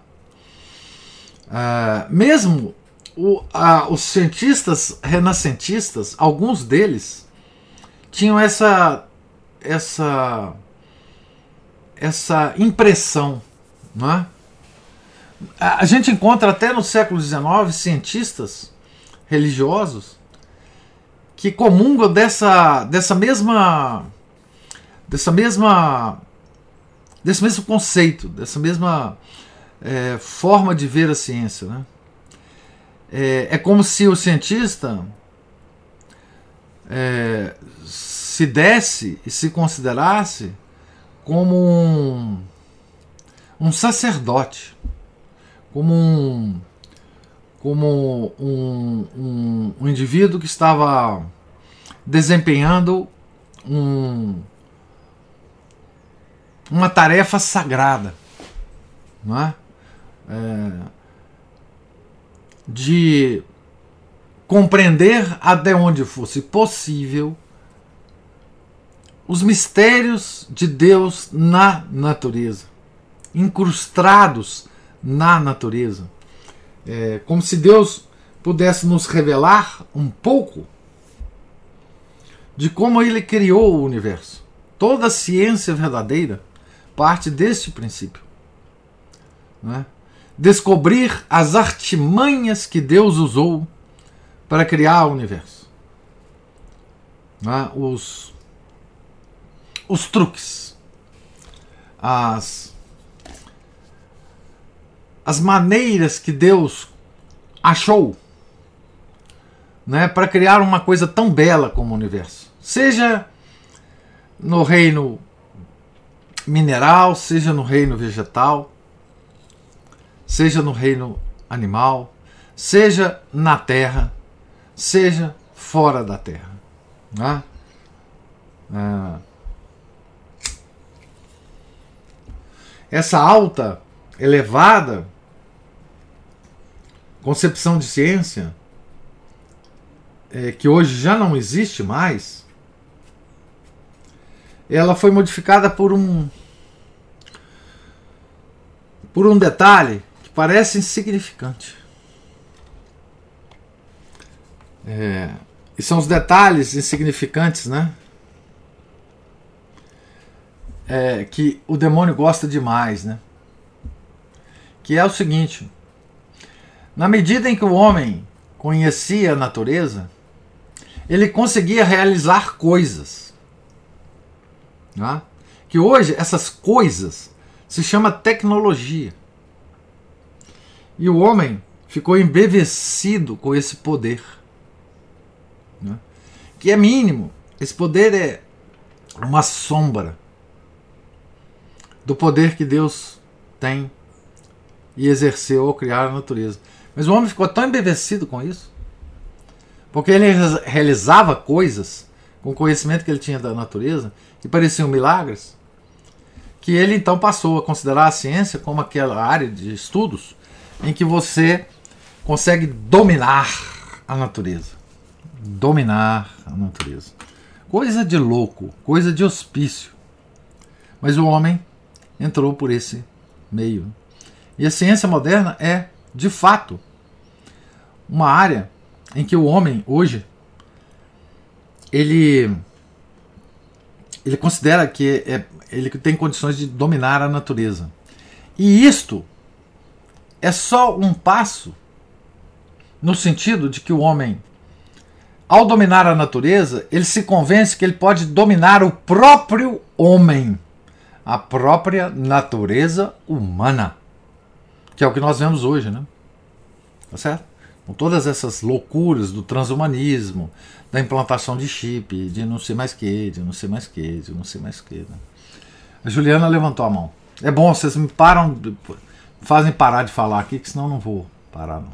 Uh, 1.45 2.07
mesmo 2.09 2.73
o, 3.15 3.43
os 3.91 4.01
cientistas 4.01 4.97
renascentistas, 5.03 6.15
alguns 6.17 6.63
deles, 6.63 7.27
tinham 8.09 8.39
essa, 8.39 9.05
essa, 9.61 10.53
essa 11.95 12.55
impressão. 12.57 13.43
Não 13.95 14.11
é? 14.11 14.25
A 15.59 15.85
gente 15.85 16.09
encontra 16.09 16.49
até 16.49 16.73
no 16.73 16.81
século 16.81 17.21
XIX 17.21 17.71
cientistas 17.71 18.73
religiosos 19.27 20.17
que 21.35 21.51
comungam 21.51 22.11
dessa, 22.11 22.83
dessa 22.85 23.13
mesma 23.13 24.07
dessa 25.09 25.31
mesma 25.31 26.21
desse 27.23 27.43
mesmo 27.43 27.65
conceito, 27.65 28.29
dessa 28.29 28.59
mesma 28.59 29.17
é, 29.81 30.17
forma 30.17 30.73
de 30.73 30.87
ver 30.87 31.09
a 31.09 31.15
ciência. 31.15 31.67
Né? 31.67 31.85
É, 33.11 33.47
é 33.51 33.57
como 33.57 33.83
se 33.83 34.07
o 34.07 34.15
cientista 34.15 35.05
é, 36.89 37.55
se 37.85 38.45
desse 38.45 39.19
e 39.25 39.31
se 39.31 39.49
considerasse 39.49 40.53
como 41.25 41.55
um, 41.55 42.41
um 43.59 43.71
sacerdote, 43.71 44.77
como 45.73 45.93
um, 45.93 46.61
como 47.59 48.33
um, 48.39 49.07
um, 49.15 49.73
um 49.81 49.87
indivíduo 49.89 50.39
que 50.39 50.45
estava 50.45 51.25
desempenhando 52.05 53.07
um, 53.67 54.41
uma 56.69 56.89
tarefa 56.89 57.39
sagrada, 57.39 58.13
não 59.23 59.39
é? 59.39 59.55
é? 60.29 60.71
de 62.67 63.43
compreender 64.47 65.37
até 65.41 65.75
onde 65.75 66.05
fosse 66.05 66.41
possível 66.41 67.35
os 69.27 69.43
mistérios 69.43 70.47
de 70.49 70.67
Deus 70.67 71.29
na 71.31 71.85
natureza, 71.91 72.65
incrustados 73.33 74.67
na 75.03 75.39
natureza 75.39 76.09
é, 76.89 77.19
como 77.25 77.41
se 77.41 77.55
Deus 77.55 78.07
pudesse 78.41 78.87
nos 78.87 79.05
revelar 79.05 79.85
um 79.93 80.09
pouco 80.09 80.65
de 82.57 82.69
como 82.69 83.01
ele 83.01 83.21
criou 83.21 83.75
o 83.75 83.83
universo. 83.83 84.43
Toda 84.77 85.05
a 85.07 85.11
ciência 85.11 85.73
verdadeira 85.75 86.41
parte 86.99 87.31
deste 87.31 87.71
princípio. 87.71 88.21
Né? 89.63 89.85
Descobrir 90.37 91.25
as 91.29 91.55
artimanhas 91.55 92.65
que 92.65 92.81
Deus 92.81 93.15
usou 93.15 93.65
para 94.49 94.65
criar 94.65 95.05
o 95.05 95.13
universo. 95.13 95.69
Né? 97.41 97.71
Os, 97.73 98.33
os 99.87 100.07
truques, 100.07 100.77
as 101.97 102.75
as 105.25 105.39
maneiras 105.39 106.17
que 106.19 106.31
Deus 106.31 106.89
achou 107.61 108.17
né, 109.85 110.07
para 110.07 110.27
criar 110.27 110.59
uma 110.59 110.79
coisa 110.79 111.07
tão 111.07 111.29
bela 111.29 111.69
como 111.69 111.93
o 111.93 111.97
universo. 111.97 112.51
Seja 112.59 113.27
no 114.39 114.63
reino 114.63 115.19
mineral, 116.49 117.15
seja 117.15 117.53
no 117.53 117.63
reino 117.63 117.95
vegetal, 117.95 118.71
seja 120.25 120.61
no 120.61 120.71
reino 120.71 121.19
animal, 121.49 122.13
seja 122.55 123.21
na 123.31 123.57
terra, 123.57 124.13
seja 124.75 125.35
fora 125.53 126.03
da 126.03 126.17
terra. 126.17 126.51
Né? 127.11 127.43
Ah, 128.73 129.19
essa 132.91 133.19
alta, 133.19 133.81
elevada 134.19 135.05
concepção 137.21 137.77
de 137.77 137.85
ciência, 137.85 138.55
é, 140.31 140.51
que 140.51 140.67
hoje 140.67 140.95
já 140.99 141.17
não 141.17 141.35
existe 141.35 141.83
mais, 141.83 142.45
ela 144.75 144.95
foi 144.95 145.11
modificada 145.11 145.69
por 145.69 145.91
um 145.91 146.29
por 149.11 149.25
um 149.25 149.37
detalhe 149.37 150.03
que 150.23 150.29
parece 150.29 150.77
insignificante. 150.77 151.75
É, 154.85 155.29
e 155.77 155.83
são 155.83 155.97
os 155.97 156.07
detalhes 156.07 156.75
insignificantes, 156.75 157.65
né? 157.65 157.91
É, 160.87 161.23
que 161.25 161.61
o 161.67 161.77
demônio 161.77 162.15
gosta 162.15 162.47
demais, 162.47 163.03
né? 163.03 163.19
Que 164.83 164.97
é 164.97 165.03
o 165.03 165.09
seguinte: 165.09 165.69
na 166.95 167.07
medida 167.07 167.49
em 167.49 167.55
que 167.55 167.65
o 167.65 167.73
homem 167.73 168.27
conhecia 168.57 169.33
a 169.33 169.35
natureza, 169.35 170.09
ele 171.09 171.29
conseguia 171.29 171.83
realizar 171.83 172.57
coisas. 172.57 173.28
Né? 174.95 175.21
Que 175.67 175.79
hoje 175.79 176.15
essas 176.17 176.49
coisas 176.49 177.31
se 177.67 177.83
chama 177.83 178.11
tecnologia. 178.11 179.13
E 180.97 181.09
o 181.09 181.17
homem 181.17 181.61
ficou 181.87 182.17
embevecido 182.17 183.35
com 183.35 183.55
esse 183.55 183.77
poder. 183.77 184.21
Né? 185.81 185.97
Que 186.59 186.71
é 186.71 186.77
mínimo. 186.77 187.31
Esse 187.59 187.73
poder 187.73 188.13
é 188.13 188.41
uma 189.21 189.41
sombra 189.41 190.17
do 192.05 192.15
poder 192.15 192.55
que 192.55 192.65
Deus 192.65 193.19
tem 193.59 193.91
e 194.97 195.07
exerceu 195.07 195.67
ao 195.67 195.73
criar 195.73 196.07
a 196.07 196.11
natureza. 196.11 196.59
Mas 196.95 197.07
o 197.07 197.13
homem 197.13 197.29
ficou 197.29 197.47
tão 197.47 197.65
embevecido 197.65 198.25
com 198.25 198.41
isso, 198.41 198.71
porque 199.91 200.11
ele 200.11 200.25
realizava 200.65 201.35
coisas 201.35 202.07
com 202.41 202.51
o 202.51 202.55
conhecimento 202.55 203.05
que 203.05 203.11
ele 203.11 203.19
tinha 203.19 203.39
da 203.39 203.53
natureza 203.53 204.11
que 204.41 204.47
pareciam 204.47 204.87
milagres, 204.87 205.57
que 206.61 206.71
ele 206.71 206.95
então 206.95 207.17
passou 207.17 207.59
a 207.59 207.63
considerar 207.63 208.07
a 208.07 208.11
ciência 208.11 208.59
como 208.59 208.81
aquela 208.81 209.23
área 209.23 209.49
de 209.49 209.73
estudos 209.73 210.35
em 210.83 210.93
que 210.93 211.03
você 211.03 211.65
consegue 212.23 212.67
dominar 212.67 213.49
a 214.07 214.15
natureza. 214.15 214.71
Dominar 215.41 216.29
a 216.45 216.51
natureza. 216.51 217.11
Coisa 217.69 218.03
de 218.03 218.17
louco, 218.17 218.73
coisa 218.83 219.11
de 219.11 219.23
hospício. 219.23 219.91
Mas 221.01 221.17
o 221.17 221.25
homem 221.25 221.59
entrou 222.19 222.53
por 222.53 222.71
esse 222.71 223.03
meio. 223.51 223.93
E 224.57 224.65
a 224.65 224.71
ciência 224.71 225.07
moderna 225.07 225.55
é, 225.59 225.85
de 226.13 226.29
fato, 226.29 226.79
uma 228.09 228.29
área 228.29 228.69
em 229.15 229.23
que 229.23 229.35
o 229.35 229.45
homem 229.45 229.83
hoje 229.87 230.25
ele 231.91 232.51
ele 234.25 234.37
considera 234.37 234.85
que 234.87 235.23
é, 235.25 235.43
ele 235.71 235.89
tem 235.89 236.15
condições 236.15 236.57
de 236.57 236.65
dominar 236.65 237.21
a 237.21 237.29
natureza. 237.29 237.89
E 238.57 238.85
isto 238.85 239.23
é 240.41 240.51
só 240.51 240.97
um 240.97 241.13
passo 241.13 241.73
no 243.01 243.15
sentido 243.15 243.69
de 243.69 243.79
que 243.79 243.93
o 243.93 243.99
homem, 243.99 244.41
ao 245.47 245.65
dominar 245.65 246.05
a 246.05 246.15
natureza, 246.15 246.85
ele 246.91 247.05
se 247.05 247.23
convence 247.23 247.75
que 247.75 247.85
ele 247.85 247.93
pode 247.93 248.25
dominar 248.25 248.83
o 248.83 248.91
próprio 248.91 249.81
homem, 249.97 250.59
a 251.25 251.37
própria 251.37 252.09
natureza 252.09 253.13
humana, 253.27 253.95
que 254.95 255.03
é 255.03 255.07
o 255.07 255.13
que 255.13 255.19
nós 255.19 255.39
vemos 255.39 255.63
hoje, 255.63 255.89
né? 255.89 256.03
Tá 257.09 257.17
certo? 257.17 257.48
Com 257.89 257.93
todas 257.95 258.27
essas 258.27 258.61
loucuras 258.61 259.31
do 259.31 259.41
transhumanismo, 259.41 260.51
da 260.91 260.99
implantação 260.99 261.57
de 261.57 261.67
chip, 261.67 262.29
de 262.29 262.45
não 262.45 262.59
sei 262.59 262.75
mais 262.75 262.93
que, 262.93 263.31
de 263.31 263.39
não 263.39 263.51
sei 263.51 263.67
mais 263.67 263.87
que, 263.87 264.19
de 264.19 264.31
não 264.31 264.43
sei 264.43 264.61
mais 264.61 264.79
que. 264.79 264.97
Né? 264.97 265.17
A 266.05 266.07
Juliana 266.07 266.47
levantou 266.47 266.85
a 266.85 266.89
mão. 266.91 267.11
É 267.41 267.49
bom, 267.49 267.73
vocês 267.73 267.95
me 267.95 268.07
param, 268.07 268.61
fazem 269.41 269.71
parar 269.71 270.03
de 270.03 270.11
falar 270.11 270.39
aqui, 270.39 270.59
que 270.59 270.69
senão 270.69 270.87
não 270.87 270.99
vou 270.99 271.25
parar 271.51 271.81
não. 271.81 271.93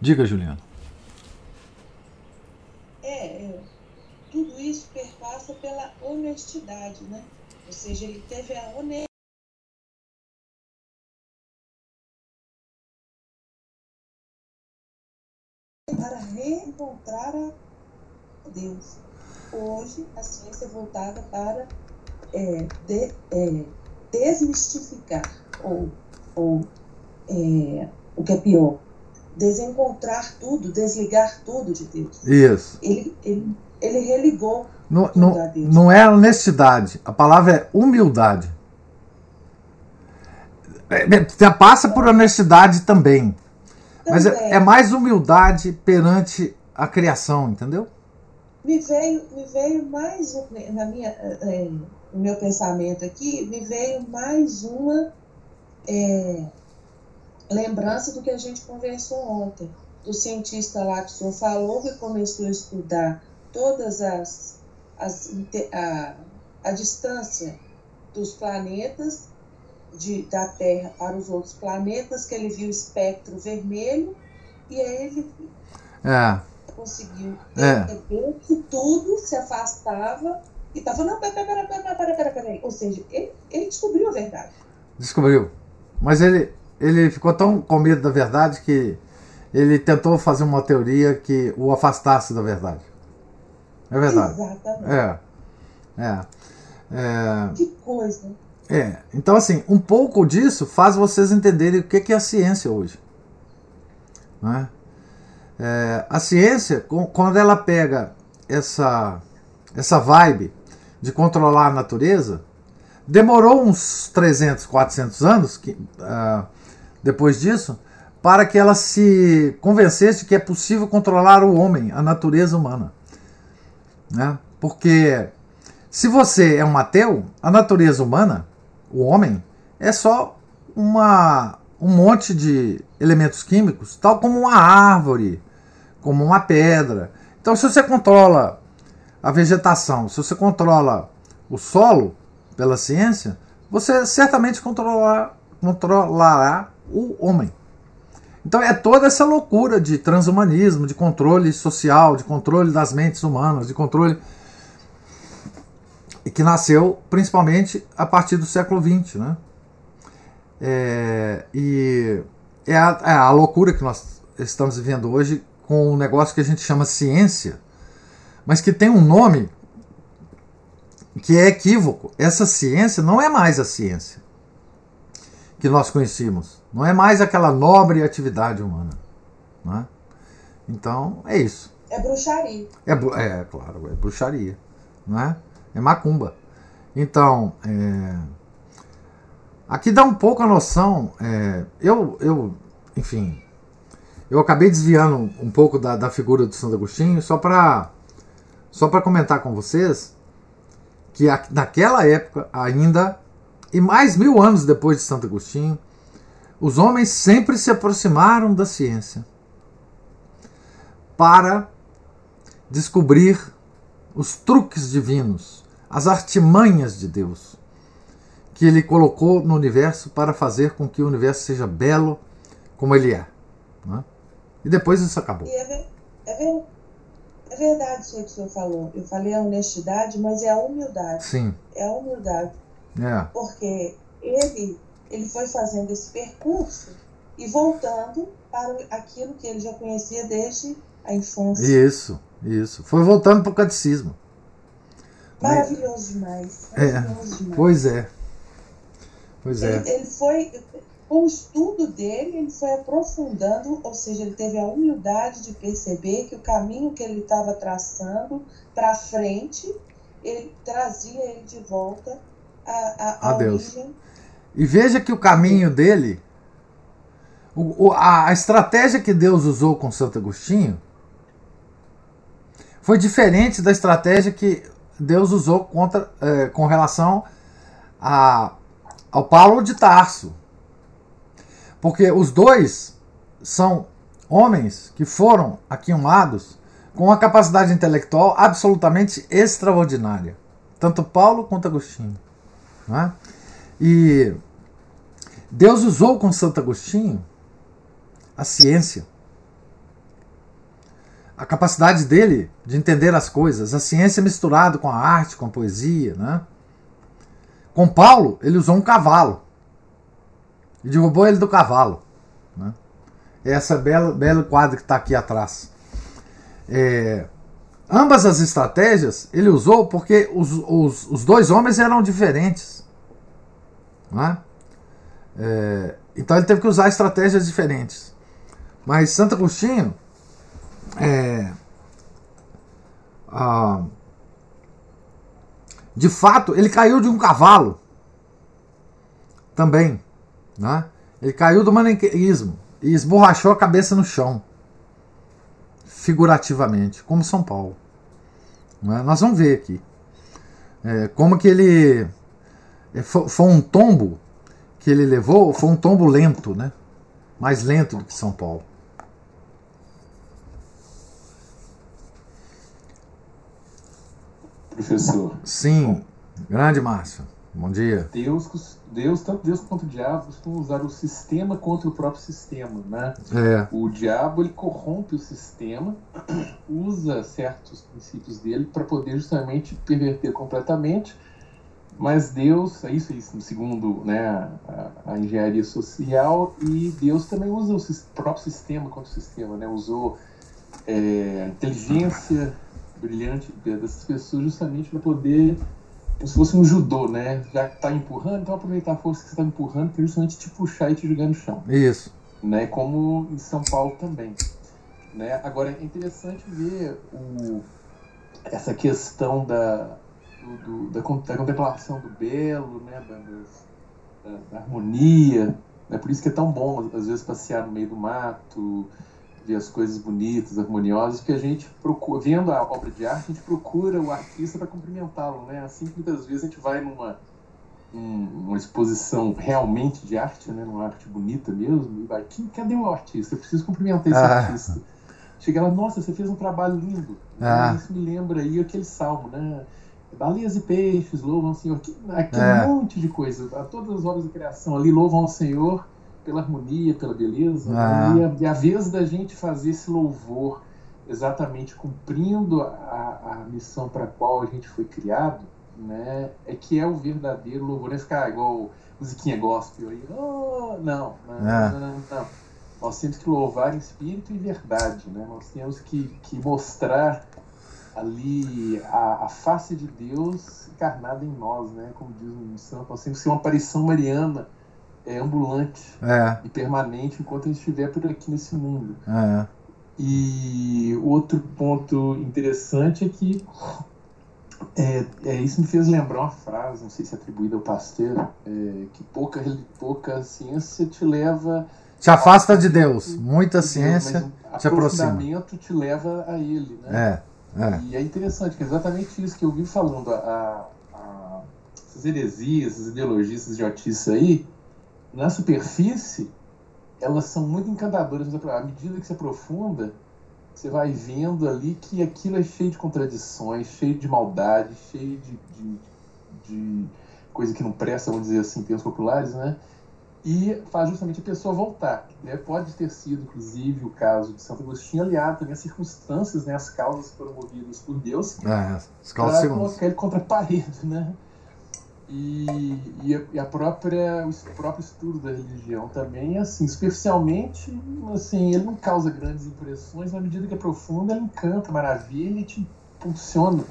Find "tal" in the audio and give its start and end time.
133.96-134.18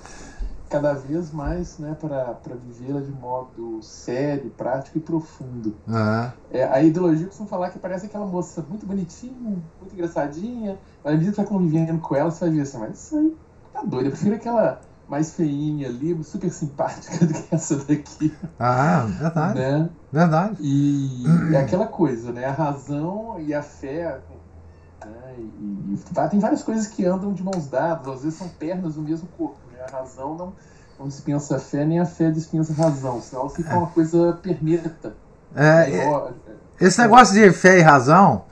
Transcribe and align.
cada 0.70 0.94
vez 0.94 1.32
mais 1.32 1.78
né, 1.78 1.96
para 1.96 2.56
vivê-la 2.56 3.00
de 3.00 3.12
modo 3.12 3.82
sério, 3.82 4.50
prático 4.50 4.98
e 4.98 5.02
profundo. 5.02 5.78
Uhum. 5.88 6.32
É, 6.52 6.64
a 6.66 6.82
ideologia 6.82 7.28
costuma 7.28 7.48
falar 7.48 7.70
que 7.70 7.80
parece 7.80 8.08
aquela 8.08 8.26
moça 8.26 8.66
muito 8.68 8.86
bonitinha, 8.86 9.64
muito 9.80 9.94
engraçadinha, 9.94 10.78
mas 11.04 11.14
à 11.14 11.16
medida 11.16 11.32
que 11.32 11.38
vai 11.38 11.46
convivendo 11.46 12.02
com 12.02 12.16
ela, 12.16 12.32
você 12.32 12.46
vai 12.46 12.56
ver 12.56 12.62
assim, 12.62 12.78
mas 12.80 13.00
isso 13.00 13.18
aí 13.18 13.38
tá 13.72 13.84
doido, 13.84 14.08
eu 14.08 14.12
prefiro 14.12 14.36
aquela 14.36 14.82
mais 15.08 15.34
feinha 15.34 15.88
ali, 15.88 16.22
super 16.24 16.52
simpática 16.52 17.24
do 17.26 17.34
que 17.34 17.54
essa 17.54 17.76
daqui. 17.78 18.36
Ah, 18.60 19.06
verdade. 19.08 19.60
Né? 19.60 19.90
Verdade. 20.12 20.58
E 20.60 21.24
é 21.54 21.58
aquela 21.58 21.88
coisa, 21.88 22.32
né? 22.32 22.46
A 22.46 22.52
razão 22.52 23.36
e 23.40 23.54
a 23.54 23.62
fé. 23.62 24.20
Né? 25.06 25.36
E, 25.38 25.94
e, 25.94 26.30
tem 26.30 26.40
várias 26.40 26.64
coisas 26.64 26.88
que 26.88 27.06
andam 27.06 27.34
de 27.34 27.44
mãos 27.44 27.68
dadas, 27.68 28.08
às 28.08 28.24
vezes 28.24 28.38
são 28.38 28.48
pernas 28.48 28.96
do 28.96 29.02
mesmo 29.02 29.28
corpo. 29.38 29.58
Né? 29.72 29.80
A 29.88 30.00
razão 30.00 30.36
não, 30.36 30.54
não 31.00 31.08
dispensa 31.08 31.58
a 31.58 31.60
fé, 31.60 31.86
nem 31.86 32.00
a 32.00 32.06
fé 32.06 32.32
dispensa 32.32 32.74
a 32.74 32.76
razão, 32.76 33.22
senão 33.22 33.50
fica 33.50 33.74
é. 33.74 33.78
uma 33.78 33.88
coisa 33.88 34.40
perneta. 34.42 35.14
É, 35.56 35.90
é, 35.90 36.34
esse 36.82 37.00
negócio 37.00 37.34
de 37.34 37.52
fé 37.54 37.80
e 37.80 37.82
razão 37.82 38.44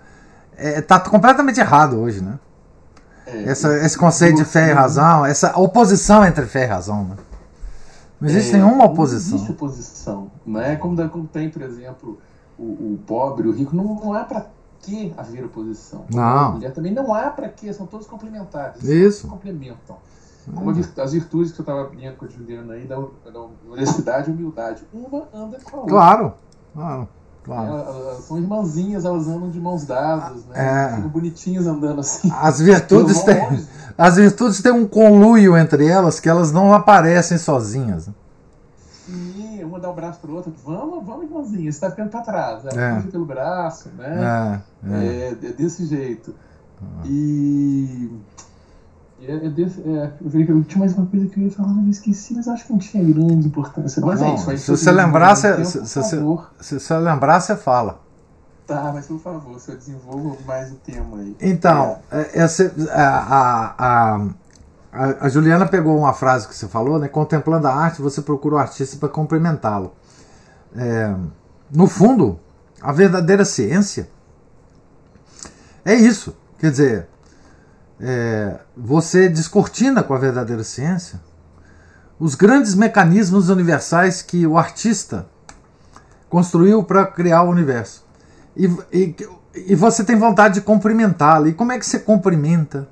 está 0.57 0.95
é, 0.95 0.99
completamente 0.99 1.59
errado 1.59 1.99
hoje, 1.99 2.21
né? 2.21 2.39
É, 3.25 3.51
esse 3.51 3.97
conceito 3.97 4.37
de 4.37 4.45
fé 4.45 4.69
e 4.69 4.73
razão, 4.73 5.25
essa 5.25 5.57
oposição 5.57 6.25
entre 6.25 6.45
fé 6.45 6.63
e 6.63 6.67
razão. 6.67 7.05
Né? 7.05 7.15
Não 8.19 8.29
existe 8.29 8.55
é, 8.55 8.57
nenhuma 8.57 8.85
oposição. 8.85 9.31
Não 9.31 9.35
existe 9.37 9.51
oposição. 9.51 10.31
Não 10.45 10.61
é 10.61 10.75
como, 10.75 11.09
como 11.09 11.27
tem, 11.27 11.49
por 11.49 11.61
exemplo, 11.61 12.19
o, 12.57 12.63
o 12.63 12.99
pobre, 13.05 13.47
o 13.47 13.51
rico. 13.51 13.75
Não, 13.75 13.83
não 13.83 14.13
há 14.13 14.23
para 14.23 14.47
que 14.79 15.13
haver 15.17 15.45
oposição. 15.45 16.05
Não. 16.13 16.21
A 16.21 16.51
mulher 16.51 16.73
também 16.73 16.93
não 16.93 17.13
há 17.13 17.29
para 17.29 17.47
que, 17.49 17.71
são 17.73 17.85
todos 17.85 18.05
complementares. 18.05 18.83
Isso. 18.83 19.27
Complementam. 19.27 19.97
Como 20.53 20.71
as 20.71 21.13
virtudes 21.13 21.53
que 21.53 21.61
eu 21.61 21.63
estava 21.63 21.89
lendo 21.95 22.17
com 22.17 22.25
a 22.25 22.27
Juliana 22.27 22.73
aí, 22.73 22.85
da, 22.85 22.97
da 22.97 23.39
honestidade 23.69 24.29
e 24.29 24.33
humildade. 24.33 24.83
Uma 24.93 25.25
anda 25.33 25.57
com 25.63 25.77
a 25.77 25.79
outra. 25.79 25.93
Claro, 25.93 26.33
claro. 26.73 27.07
Claro. 27.43 27.73
Elas 27.73 28.23
são 28.23 28.37
irmãzinhas, 28.37 29.03
elas 29.03 29.27
andam 29.27 29.49
de 29.49 29.59
mãos 29.59 29.85
dadas, 29.85 30.45
né? 30.45 30.97
É. 30.97 31.01
Bonitinhas 31.01 31.67
andando 31.67 31.99
assim. 31.99 32.31
As 32.33 32.59
virtudes, 32.59 33.21
têm, 33.21 33.67
as 33.97 34.15
virtudes 34.15 34.61
têm 34.61 34.71
um 34.71 34.87
conluio 34.87 35.57
entre 35.57 35.85
elas 35.85 36.19
que 36.19 36.29
elas 36.29 36.51
não 36.51 36.73
aparecem 36.73 37.37
sozinhas. 37.37 38.09
Sim, 39.05 39.61
uma 39.63 39.77
dá 39.77 39.89
o 39.89 39.93
braço 39.93 40.19
para 40.21 40.31
outra, 40.31 40.53
vamos, 40.63 41.05
vamos, 41.05 41.23
irmãzinha, 41.25 41.63
você 41.63 41.77
está 41.77 41.89
ficando 41.89 42.09
para 42.09 42.21
trás. 42.21 42.65
Ela 42.65 42.81
é. 42.81 42.95
puxa 42.95 43.07
pelo 43.09 43.25
braço, 43.25 43.89
né? 43.97 44.61
É, 44.85 44.93
é. 44.93 45.05
é, 45.05 45.29
é 45.31 45.51
desse 45.51 45.85
jeito. 45.85 46.33
Ah. 46.81 47.01
E 47.05 48.09
é, 49.27 49.45
é 49.45 49.49
desse, 49.49 49.81
é, 49.81 50.11
eu, 50.21 50.63
tinha 50.63 50.79
mais 50.79 50.95
uma 50.95 51.05
coisa 51.05 51.27
que 51.27 51.39
eu 51.39 51.43
ia 51.43 51.51
falar, 51.51 51.69
mas 51.69 51.85
eu 51.85 51.91
esqueci, 51.91 52.33
mas 52.33 52.47
acho 52.47 52.65
que 52.65 52.71
não 52.71 52.79
tinha 52.79 53.03
grande 53.03 53.47
importância. 53.47 54.01
Mas 54.05 54.21
é 54.21 54.25
não, 54.25 54.31
é 54.31 54.35
isso. 54.35 54.57
Se 54.57 54.71
você 54.71 54.91
lembrar, 54.91 55.35
você, 55.35 55.65
se, 55.65 55.85
se, 55.85 56.79
se, 56.79 56.93
lembrar, 56.97 57.39
você 57.39 57.55
fala. 57.55 58.01
Tá, 58.65 58.91
mas 58.93 59.07
por 59.07 59.19
favor, 59.19 59.59
se 59.59 59.71
eu 59.71 59.77
desenvolvo 59.77 60.37
mais 60.45 60.71
o 60.71 60.75
tema 60.75 61.17
aí. 61.17 61.35
Então, 61.41 61.99
é. 62.11 62.41
essa, 62.41 62.73
a, 62.91 63.35
a, 63.37 64.27
a, 64.91 65.25
a, 65.25 65.29
Juliana 65.29 65.65
pegou 65.65 65.97
uma 65.97 66.13
frase 66.13 66.47
que 66.47 66.55
você 66.55 66.67
falou, 66.67 66.97
né? 66.97 67.07
Contemplando 67.07 67.67
a 67.67 67.73
arte, 67.73 68.01
você 68.01 68.21
procura 68.21 68.55
o 68.55 68.57
artista 68.57 68.97
para 68.97 69.09
cumprimentá-lo. 69.09 69.93
É, 70.75 71.13
no 71.71 71.87
fundo, 71.87 72.39
a 72.81 72.91
verdadeira 72.91 73.45
ciência 73.45 74.09
é 75.85 75.93
isso. 75.93 76.35
Quer 76.57 76.71
dizer, 76.71 77.07
é, 78.05 78.59
você 78.75 79.29
descortina 79.29 80.03
com 80.03 80.13
a 80.13 80.17
verdadeira 80.17 80.63
ciência 80.63 81.21
os 82.19 82.35
grandes 82.35 82.75
mecanismos 82.75 83.49
universais 83.49 84.21
que 84.21 84.45
o 84.45 84.57
artista 84.57 85.25
construiu 86.29 86.83
para 86.83 87.05
criar 87.05 87.43
o 87.43 87.49
universo. 87.49 88.05
E, 88.55 88.65
e, 88.91 89.15
e 89.55 89.75
você 89.75 90.03
tem 90.03 90.17
vontade 90.17 90.55
de 90.55 90.61
cumprimentá-lo. 90.61 91.47
E 91.47 91.53
como 91.53 91.71
é 91.71 91.79
que 91.79 91.85
você 91.85 91.99
cumprimenta? 91.99 92.87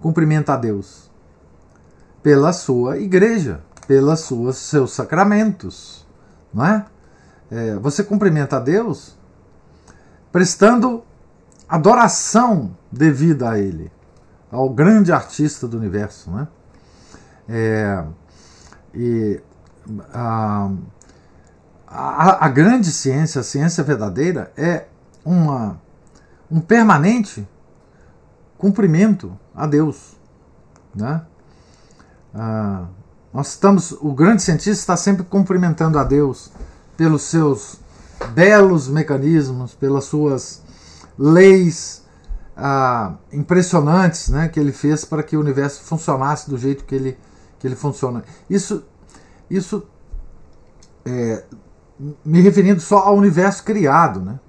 Cumprimenta 0.00 0.54
a 0.54 0.56
Deus. 0.56 1.10
Pela 2.22 2.52
sua 2.52 2.98
igreja, 2.98 3.60
pelos 3.86 4.20
seus, 4.56 4.92
sacramentos. 4.92 6.06
Não 6.52 6.64
é? 6.64 6.86
é? 7.50 7.74
Você 7.76 8.02
cumprimenta 8.02 8.56
a 8.56 8.60
Deus 8.60 9.16
prestando 10.32 11.04
adoração 11.68 12.76
devida 12.90 13.50
a 13.50 13.58
Ele 13.58 13.90
ao 14.50 14.68
grande 14.70 15.12
artista 15.12 15.66
do 15.66 15.76
universo. 15.76 16.30
Né? 16.30 16.48
É, 17.48 18.04
e 18.94 19.40
a, 20.12 20.70
a, 21.86 22.46
a, 22.46 22.48
grande 22.48 22.90
ciência, 22.90 23.40
a 23.40 23.44
ciência 23.44 23.82
verdadeira, 23.84 24.52
é 24.56 24.86
uma, 25.24 25.80
um 26.50 26.60
permanente 26.60 27.46
cumprimento 28.58 29.38
a 29.54 29.66
Deus. 29.66 30.16
Né? 30.94 31.22
Ah, 32.34 32.86
nós 33.32 33.48
estamos, 33.48 33.92
o 33.92 34.12
grande 34.12 34.42
cientista 34.42 34.72
está 34.72 34.96
sempre 34.96 35.24
cumprimentando 35.24 35.98
a 35.98 36.04
Deus 36.04 36.50
pelos 36.96 37.22
seus 37.22 37.78
belos 38.34 38.88
mecanismos, 38.88 39.74
pelas 39.74 40.04
suas 40.04 40.62
leis 41.18 42.05
ah, 42.56 43.14
impressionantes 43.32 44.28
né, 44.28 44.48
que 44.48 44.58
ele 44.58 44.72
fez 44.72 45.04
para 45.04 45.22
que 45.22 45.36
o 45.36 45.40
universo 45.40 45.82
funcionasse 45.82 46.48
do 46.48 46.56
jeito 46.56 46.84
que 46.84 46.94
ele, 46.94 47.18
que 47.58 47.66
ele 47.66 47.76
funciona. 47.76 48.24
Isso, 48.48 48.84
isso 49.50 49.86
é, 51.04 51.44
me 52.24 52.40
referindo 52.40 52.80
só 52.80 52.98
ao 52.98 53.16
universo 53.16 53.62
criado, 53.62 54.20
né, 54.20 54.40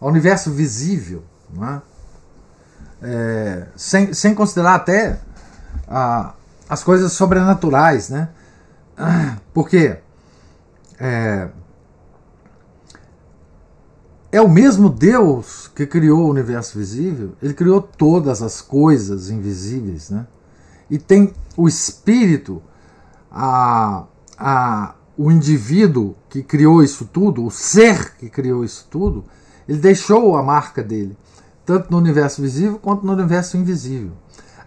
ao 0.00 0.08
universo 0.08 0.50
visível, 0.50 1.22
né, 1.50 1.80
é, 3.00 3.66
sem, 3.76 4.12
sem 4.12 4.34
considerar 4.34 4.74
até 4.74 5.20
ah, 5.86 6.34
as 6.68 6.82
coisas 6.82 7.12
sobrenaturais. 7.12 8.08
Né, 8.08 8.28
porque 9.54 9.98
é, 10.98 11.48
é 14.30 14.40
o 14.40 14.48
mesmo 14.48 14.90
Deus 14.90 15.68
que 15.74 15.86
criou 15.86 16.26
o 16.26 16.30
universo 16.30 16.78
visível, 16.78 17.32
ele 17.42 17.54
criou 17.54 17.80
todas 17.80 18.42
as 18.42 18.60
coisas 18.60 19.30
invisíveis, 19.30 20.10
né? 20.10 20.26
E 20.90 20.98
tem 20.98 21.32
o 21.56 21.66
Espírito 21.66 22.62
a, 23.30 24.04
a, 24.38 24.94
o 25.16 25.30
indivíduo 25.30 26.14
que 26.28 26.42
criou 26.42 26.82
isso 26.82 27.06
tudo, 27.06 27.44
o 27.44 27.50
ser 27.50 28.16
que 28.16 28.28
criou 28.28 28.64
isso 28.64 28.86
tudo, 28.90 29.24
ele 29.66 29.78
deixou 29.78 30.36
a 30.36 30.42
marca 30.42 30.82
dele, 30.82 31.16
tanto 31.64 31.90
no 31.90 31.98
universo 31.98 32.40
visível 32.40 32.78
quanto 32.78 33.04
no 33.04 33.12
universo 33.12 33.56
invisível. 33.56 34.12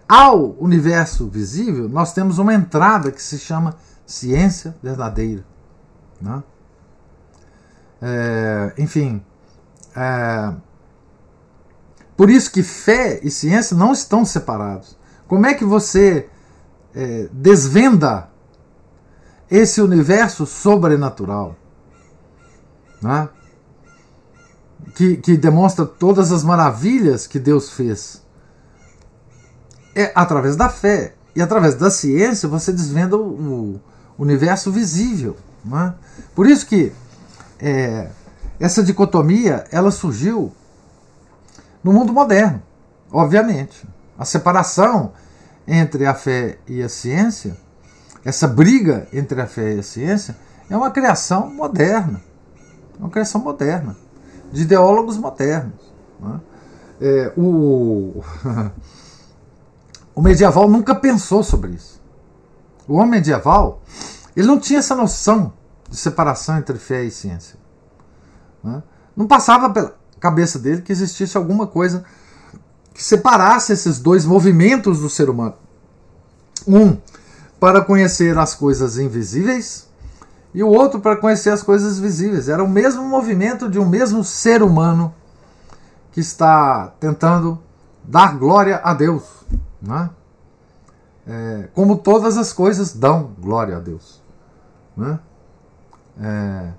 Ao 0.08 0.50
universo 0.60 1.28
visível, 1.28 1.88
nós 1.88 2.12
temos 2.12 2.38
uma 2.38 2.52
entrada 2.52 3.10
que 3.10 3.22
se 3.22 3.38
chama 3.38 3.76
ciência 4.06 4.76
verdadeira. 4.82 5.44
Né? 6.20 6.42
É, 8.00 8.74
enfim, 8.78 9.22
é, 9.94 10.54
por 12.16 12.30
isso 12.30 12.50
que 12.50 12.62
fé 12.62 13.20
e 13.22 13.30
ciência 13.30 13.76
não 13.76 13.92
estão 13.92 14.24
separados. 14.24 14.96
Como 15.26 15.46
é 15.46 15.54
que 15.54 15.64
você 15.64 16.28
é, 16.94 17.28
desvenda 17.32 18.28
esse 19.50 19.80
universo 19.80 20.46
sobrenatural? 20.46 21.56
Né? 23.00 23.28
Que, 24.94 25.16
que 25.16 25.36
demonstra 25.36 25.86
todas 25.86 26.32
as 26.32 26.44
maravilhas 26.44 27.26
que 27.26 27.38
Deus 27.38 27.70
fez. 27.70 28.22
É 29.94 30.12
através 30.14 30.54
da 30.54 30.68
fé 30.68 31.14
e 31.34 31.42
através 31.42 31.74
da 31.74 31.90
ciência 31.90 32.48
você 32.48 32.72
desvenda 32.72 33.16
o, 33.16 33.74
o 33.74 33.80
universo 34.18 34.70
visível. 34.70 35.36
Né? 35.64 35.94
Por 36.34 36.46
isso 36.46 36.66
que 36.66 36.92
é, 37.58 38.10
essa 38.62 38.80
dicotomia 38.80 39.64
ela 39.72 39.90
surgiu 39.90 40.52
no 41.82 41.92
mundo 41.92 42.12
moderno, 42.12 42.62
obviamente. 43.10 43.84
A 44.16 44.24
separação 44.24 45.12
entre 45.66 46.06
a 46.06 46.14
fé 46.14 46.58
e 46.68 46.80
a 46.80 46.88
ciência, 46.88 47.56
essa 48.24 48.46
briga 48.46 49.08
entre 49.12 49.40
a 49.40 49.48
fé 49.48 49.74
e 49.74 49.80
a 49.80 49.82
ciência, 49.82 50.36
é 50.70 50.76
uma 50.76 50.92
criação 50.92 51.52
moderna. 51.52 52.22
É 52.94 52.98
uma 53.00 53.10
criação 53.10 53.40
moderna, 53.40 53.96
de 54.52 54.62
ideólogos 54.62 55.16
modernos. 55.16 55.92
Né? 56.20 56.40
É, 57.00 57.32
o, 57.36 58.22
o 60.14 60.22
medieval 60.22 60.68
nunca 60.68 60.94
pensou 60.94 61.42
sobre 61.42 61.72
isso. 61.72 62.00
O 62.86 62.94
homem 62.94 63.10
medieval 63.10 63.82
ele 64.36 64.46
não 64.46 64.60
tinha 64.60 64.78
essa 64.78 64.94
noção 64.94 65.52
de 65.90 65.96
separação 65.96 66.58
entre 66.58 66.78
fé 66.78 67.02
e 67.02 67.10
ciência. 67.10 67.61
Né? 68.62 68.82
Não 69.16 69.26
passava 69.26 69.70
pela, 69.70 69.94
cabeça 70.22 70.56
dele 70.56 70.82
que 70.82 70.92
existisse 70.92 71.36
alguma 71.36 71.66
coisa 71.66 72.04
que 72.94 73.02
separasse 73.02 73.72
esses 73.72 73.98
dois 73.98 74.24
movimentos 74.24 75.00
do 75.00 75.10
ser 75.10 75.28
humano. 75.28 75.54
Um, 76.66 76.96
para 77.58 77.80
conhecer 77.80 78.38
as 78.38 78.54
coisas 78.54 78.98
invisíveis, 78.98 79.88
e 80.54 80.62
o 80.62 80.68
outro 80.68 81.00
para 81.00 81.16
conhecer 81.16 81.50
as 81.50 81.62
coisas 81.62 81.98
visíveis. 81.98 82.48
Era 82.48 82.62
o 82.62 82.68
mesmo 82.68 83.02
movimento 83.04 83.68
de 83.68 83.78
um 83.78 83.88
mesmo 83.88 84.22
ser 84.22 84.62
humano 84.62 85.14
que 86.12 86.20
está 86.20 86.92
tentando 87.00 87.58
dar 88.04 88.36
glória 88.36 88.80
a 88.84 88.92
Deus. 88.92 89.24
Né? 89.80 90.10
É, 91.26 91.68
como 91.74 91.96
todas 91.96 92.36
as 92.36 92.52
coisas 92.52 92.92
dão 92.92 93.32
glória 93.38 93.78
a 93.78 93.80
Deus. 93.80 94.22
Né? 94.96 95.18
É, 96.20 96.72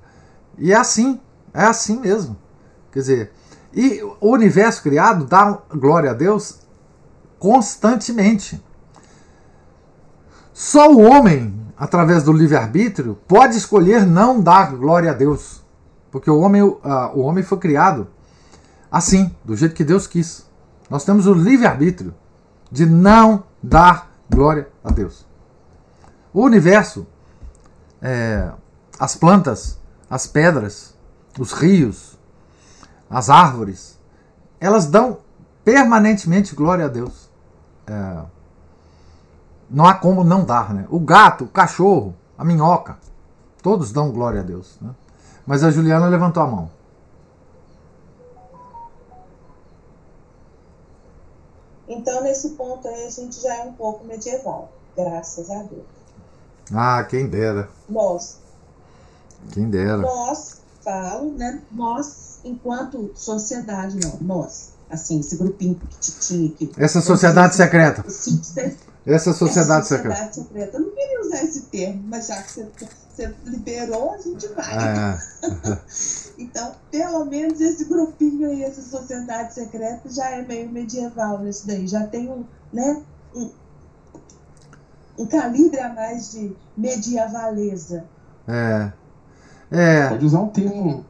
e 0.59 0.71
é 0.71 0.75
assim, 0.75 1.19
é 1.53 1.63
assim 1.63 1.99
mesmo. 1.99 2.37
Quer 2.91 2.99
dizer, 2.99 3.31
e 3.73 4.01
o 4.21 4.31
universo 4.31 4.81
criado 4.83 5.25
dá 5.25 5.59
glória 5.73 6.11
a 6.11 6.13
Deus 6.13 6.59
constantemente. 7.39 8.63
Só 10.53 10.91
o 10.91 11.01
homem, 11.01 11.59
através 11.77 12.23
do 12.23 12.31
livre-arbítrio, 12.31 13.17
pode 13.27 13.57
escolher 13.57 14.05
não 14.05 14.39
dar 14.39 14.75
glória 14.75 15.11
a 15.11 15.13
Deus. 15.13 15.63
Porque 16.11 16.29
o 16.29 16.39
homem, 16.39 16.61
uh, 16.61 16.79
o 17.15 17.21
homem 17.21 17.43
foi 17.43 17.57
criado 17.57 18.07
assim, 18.93 19.35
do 19.43 19.55
jeito 19.55 19.73
que 19.73 19.83
Deus 19.83 20.05
quis. 20.05 20.45
Nós 20.87 21.03
temos 21.03 21.25
o 21.25 21.33
livre-arbítrio 21.33 22.13
de 22.71 22.85
não 22.85 23.45
dar 23.61 24.11
glória 24.29 24.69
a 24.83 24.91
Deus. 24.91 25.25
O 26.31 26.43
universo, 26.43 27.07
é, 27.99 28.51
as 28.99 29.15
plantas, 29.15 29.79
as 30.07 30.27
pedras, 30.27 30.92
os 31.39 31.51
rios, 31.53 32.17
as 33.09 33.29
árvores, 33.29 33.99
elas 34.59 34.87
dão 34.87 35.17
permanentemente 35.63 36.55
glória 36.55 36.85
a 36.85 36.87
Deus. 36.87 37.29
É, 37.87 38.23
não 39.69 39.85
há 39.85 39.93
como 39.93 40.23
não 40.23 40.45
dar, 40.45 40.73
né? 40.73 40.85
O 40.89 40.99
gato, 40.99 41.45
o 41.45 41.47
cachorro, 41.47 42.15
a 42.37 42.43
minhoca, 42.43 42.97
todos 43.61 43.91
dão 43.91 44.11
glória 44.11 44.41
a 44.41 44.43
Deus. 44.43 44.77
Né? 44.81 44.91
Mas 45.45 45.63
a 45.63 45.71
Juliana 45.71 46.07
levantou 46.07 46.43
a 46.43 46.47
mão. 46.47 46.69
Então, 51.87 52.23
nesse 52.23 52.51
ponto 52.51 52.87
aí, 52.87 53.05
a 53.05 53.09
gente 53.09 53.41
já 53.41 53.55
é 53.55 53.63
um 53.63 53.73
pouco 53.73 54.05
medieval, 54.05 54.71
graças 54.95 55.49
a 55.49 55.63
Deus. 55.63 55.85
Ah, 56.73 57.03
quem 57.03 57.27
dera. 57.27 57.69
Nós. 57.89 58.39
Quem 59.51 59.69
dera. 59.69 59.97
Nós, 59.97 60.52
falo, 60.83 61.31
né? 61.31 61.61
Nós 61.71 62.33
enquanto 62.43 63.11
sociedade, 63.15 63.97
não, 64.03 64.17
nós, 64.21 64.73
assim, 64.89 65.19
esse 65.19 65.37
grupinho 65.37 65.79
tinha 65.99 66.49
aqui. 66.49 66.71
Essa 66.77 67.01
sociedade 67.01 67.55
secreta. 67.55 68.03
Essa 69.05 69.33
sociedade 69.33 69.87
secreta. 69.87 70.33
secreta. 70.33 70.77
Eu 70.77 70.81
não 70.81 70.91
queria 70.91 71.21
usar 71.21 71.43
esse 71.43 71.61
termo, 71.63 72.03
mas 72.05 72.27
já 72.27 72.41
que 72.41 72.51
você, 72.51 72.67
você 73.09 73.35
liberou, 73.45 74.13
a 74.13 74.17
gente 74.17 74.47
vai. 74.49 74.77
É. 74.77 75.79
então, 76.37 76.75
pelo 76.91 77.25
menos 77.25 77.59
esse 77.59 77.85
grupinho 77.85 78.49
aí, 78.49 78.63
essa 78.63 78.81
sociedade 78.81 79.53
secreta, 79.53 80.09
já 80.09 80.29
é 80.31 80.41
meio 80.41 80.69
medieval 80.69 81.39
nesse 81.39 81.65
daí. 81.65 81.87
Já 81.87 82.05
tem 82.07 82.29
um, 82.29 82.45
né, 82.71 83.01
um, 83.35 83.51
um 85.17 85.25
calibre 85.25 85.79
a 85.79 85.93
mais 85.93 86.31
de 86.31 86.55
medievaleza. 86.77 88.05
É. 88.47 88.91
É. 89.73 90.09
Pode 90.09 90.25
usar 90.25 90.39
um 90.39 90.49
termo 90.49 91.05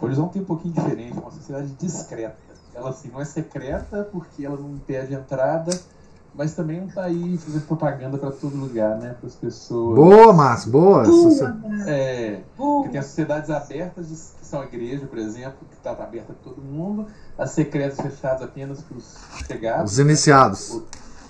Horizonte 0.00 0.34
tem 0.34 0.42
um 0.42 0.44
pouquinho 0.44 0.74
diferente, 0.74 1.18
uma 1.18 1.30
sociedade 1.30 1.68
discreta. 1.78 2.36
Ela 2.74 2.90
assim, 2.90 3.08
não 3.08 3.20
é 3.20 3.24
secreta 3.24 4.06
porque 4.12 4.44
ela 4.44 4.56
não 4.56 4.70
impede 4.72 5.14
a 5.14 5.18
entrada, 5.18 5.78
mas 6.34 6.54
também 6.54 6.80
não 6.80 6.88
está 6.88 7.04
aí 7.04 7.38
fazendo 7.38 7.66
propaganda 7.66 8.18
para 8.18 8.30
todo 8.30 8.54
lugar, 8.54 8.98
né? 8.98 9.16
Para 9.18 9.26
as 9.26 9.34
pessoas. 9.34 9.94
Boa, 9.94 10.32
Márcio, 10.34 10.70
boa. 10.70 11.02
boa 11.04 11.56
é, 11.86 12.40
porque 12.54 12.90
tem 12.90 13.00
as 13.00 13.06
sociedades 13.06 13.48
abertas, 13.48 14.34
que 14.38 14.46
são 14.46 14.60
a 14.60 14.64
igreja, 14.64 15.06
por 15.06 15.18
exemplo, 15.18 15.56
que 15.70 15.76
está 15.76 15.92
aberta 15.92 16.34
para 16.34 16.52
todo 16.52 16.60
mundo, 16.60 17.06
as 17.38 17.52
secretas 17.52 17.98
fechadas 17.98 18.42
apenas 18.42 18.82
para 18.82 18.98
os 18.98 19.16
chegados. 19.46 19.92
Os 19.92 19.98
iniciados. 19.98 20.82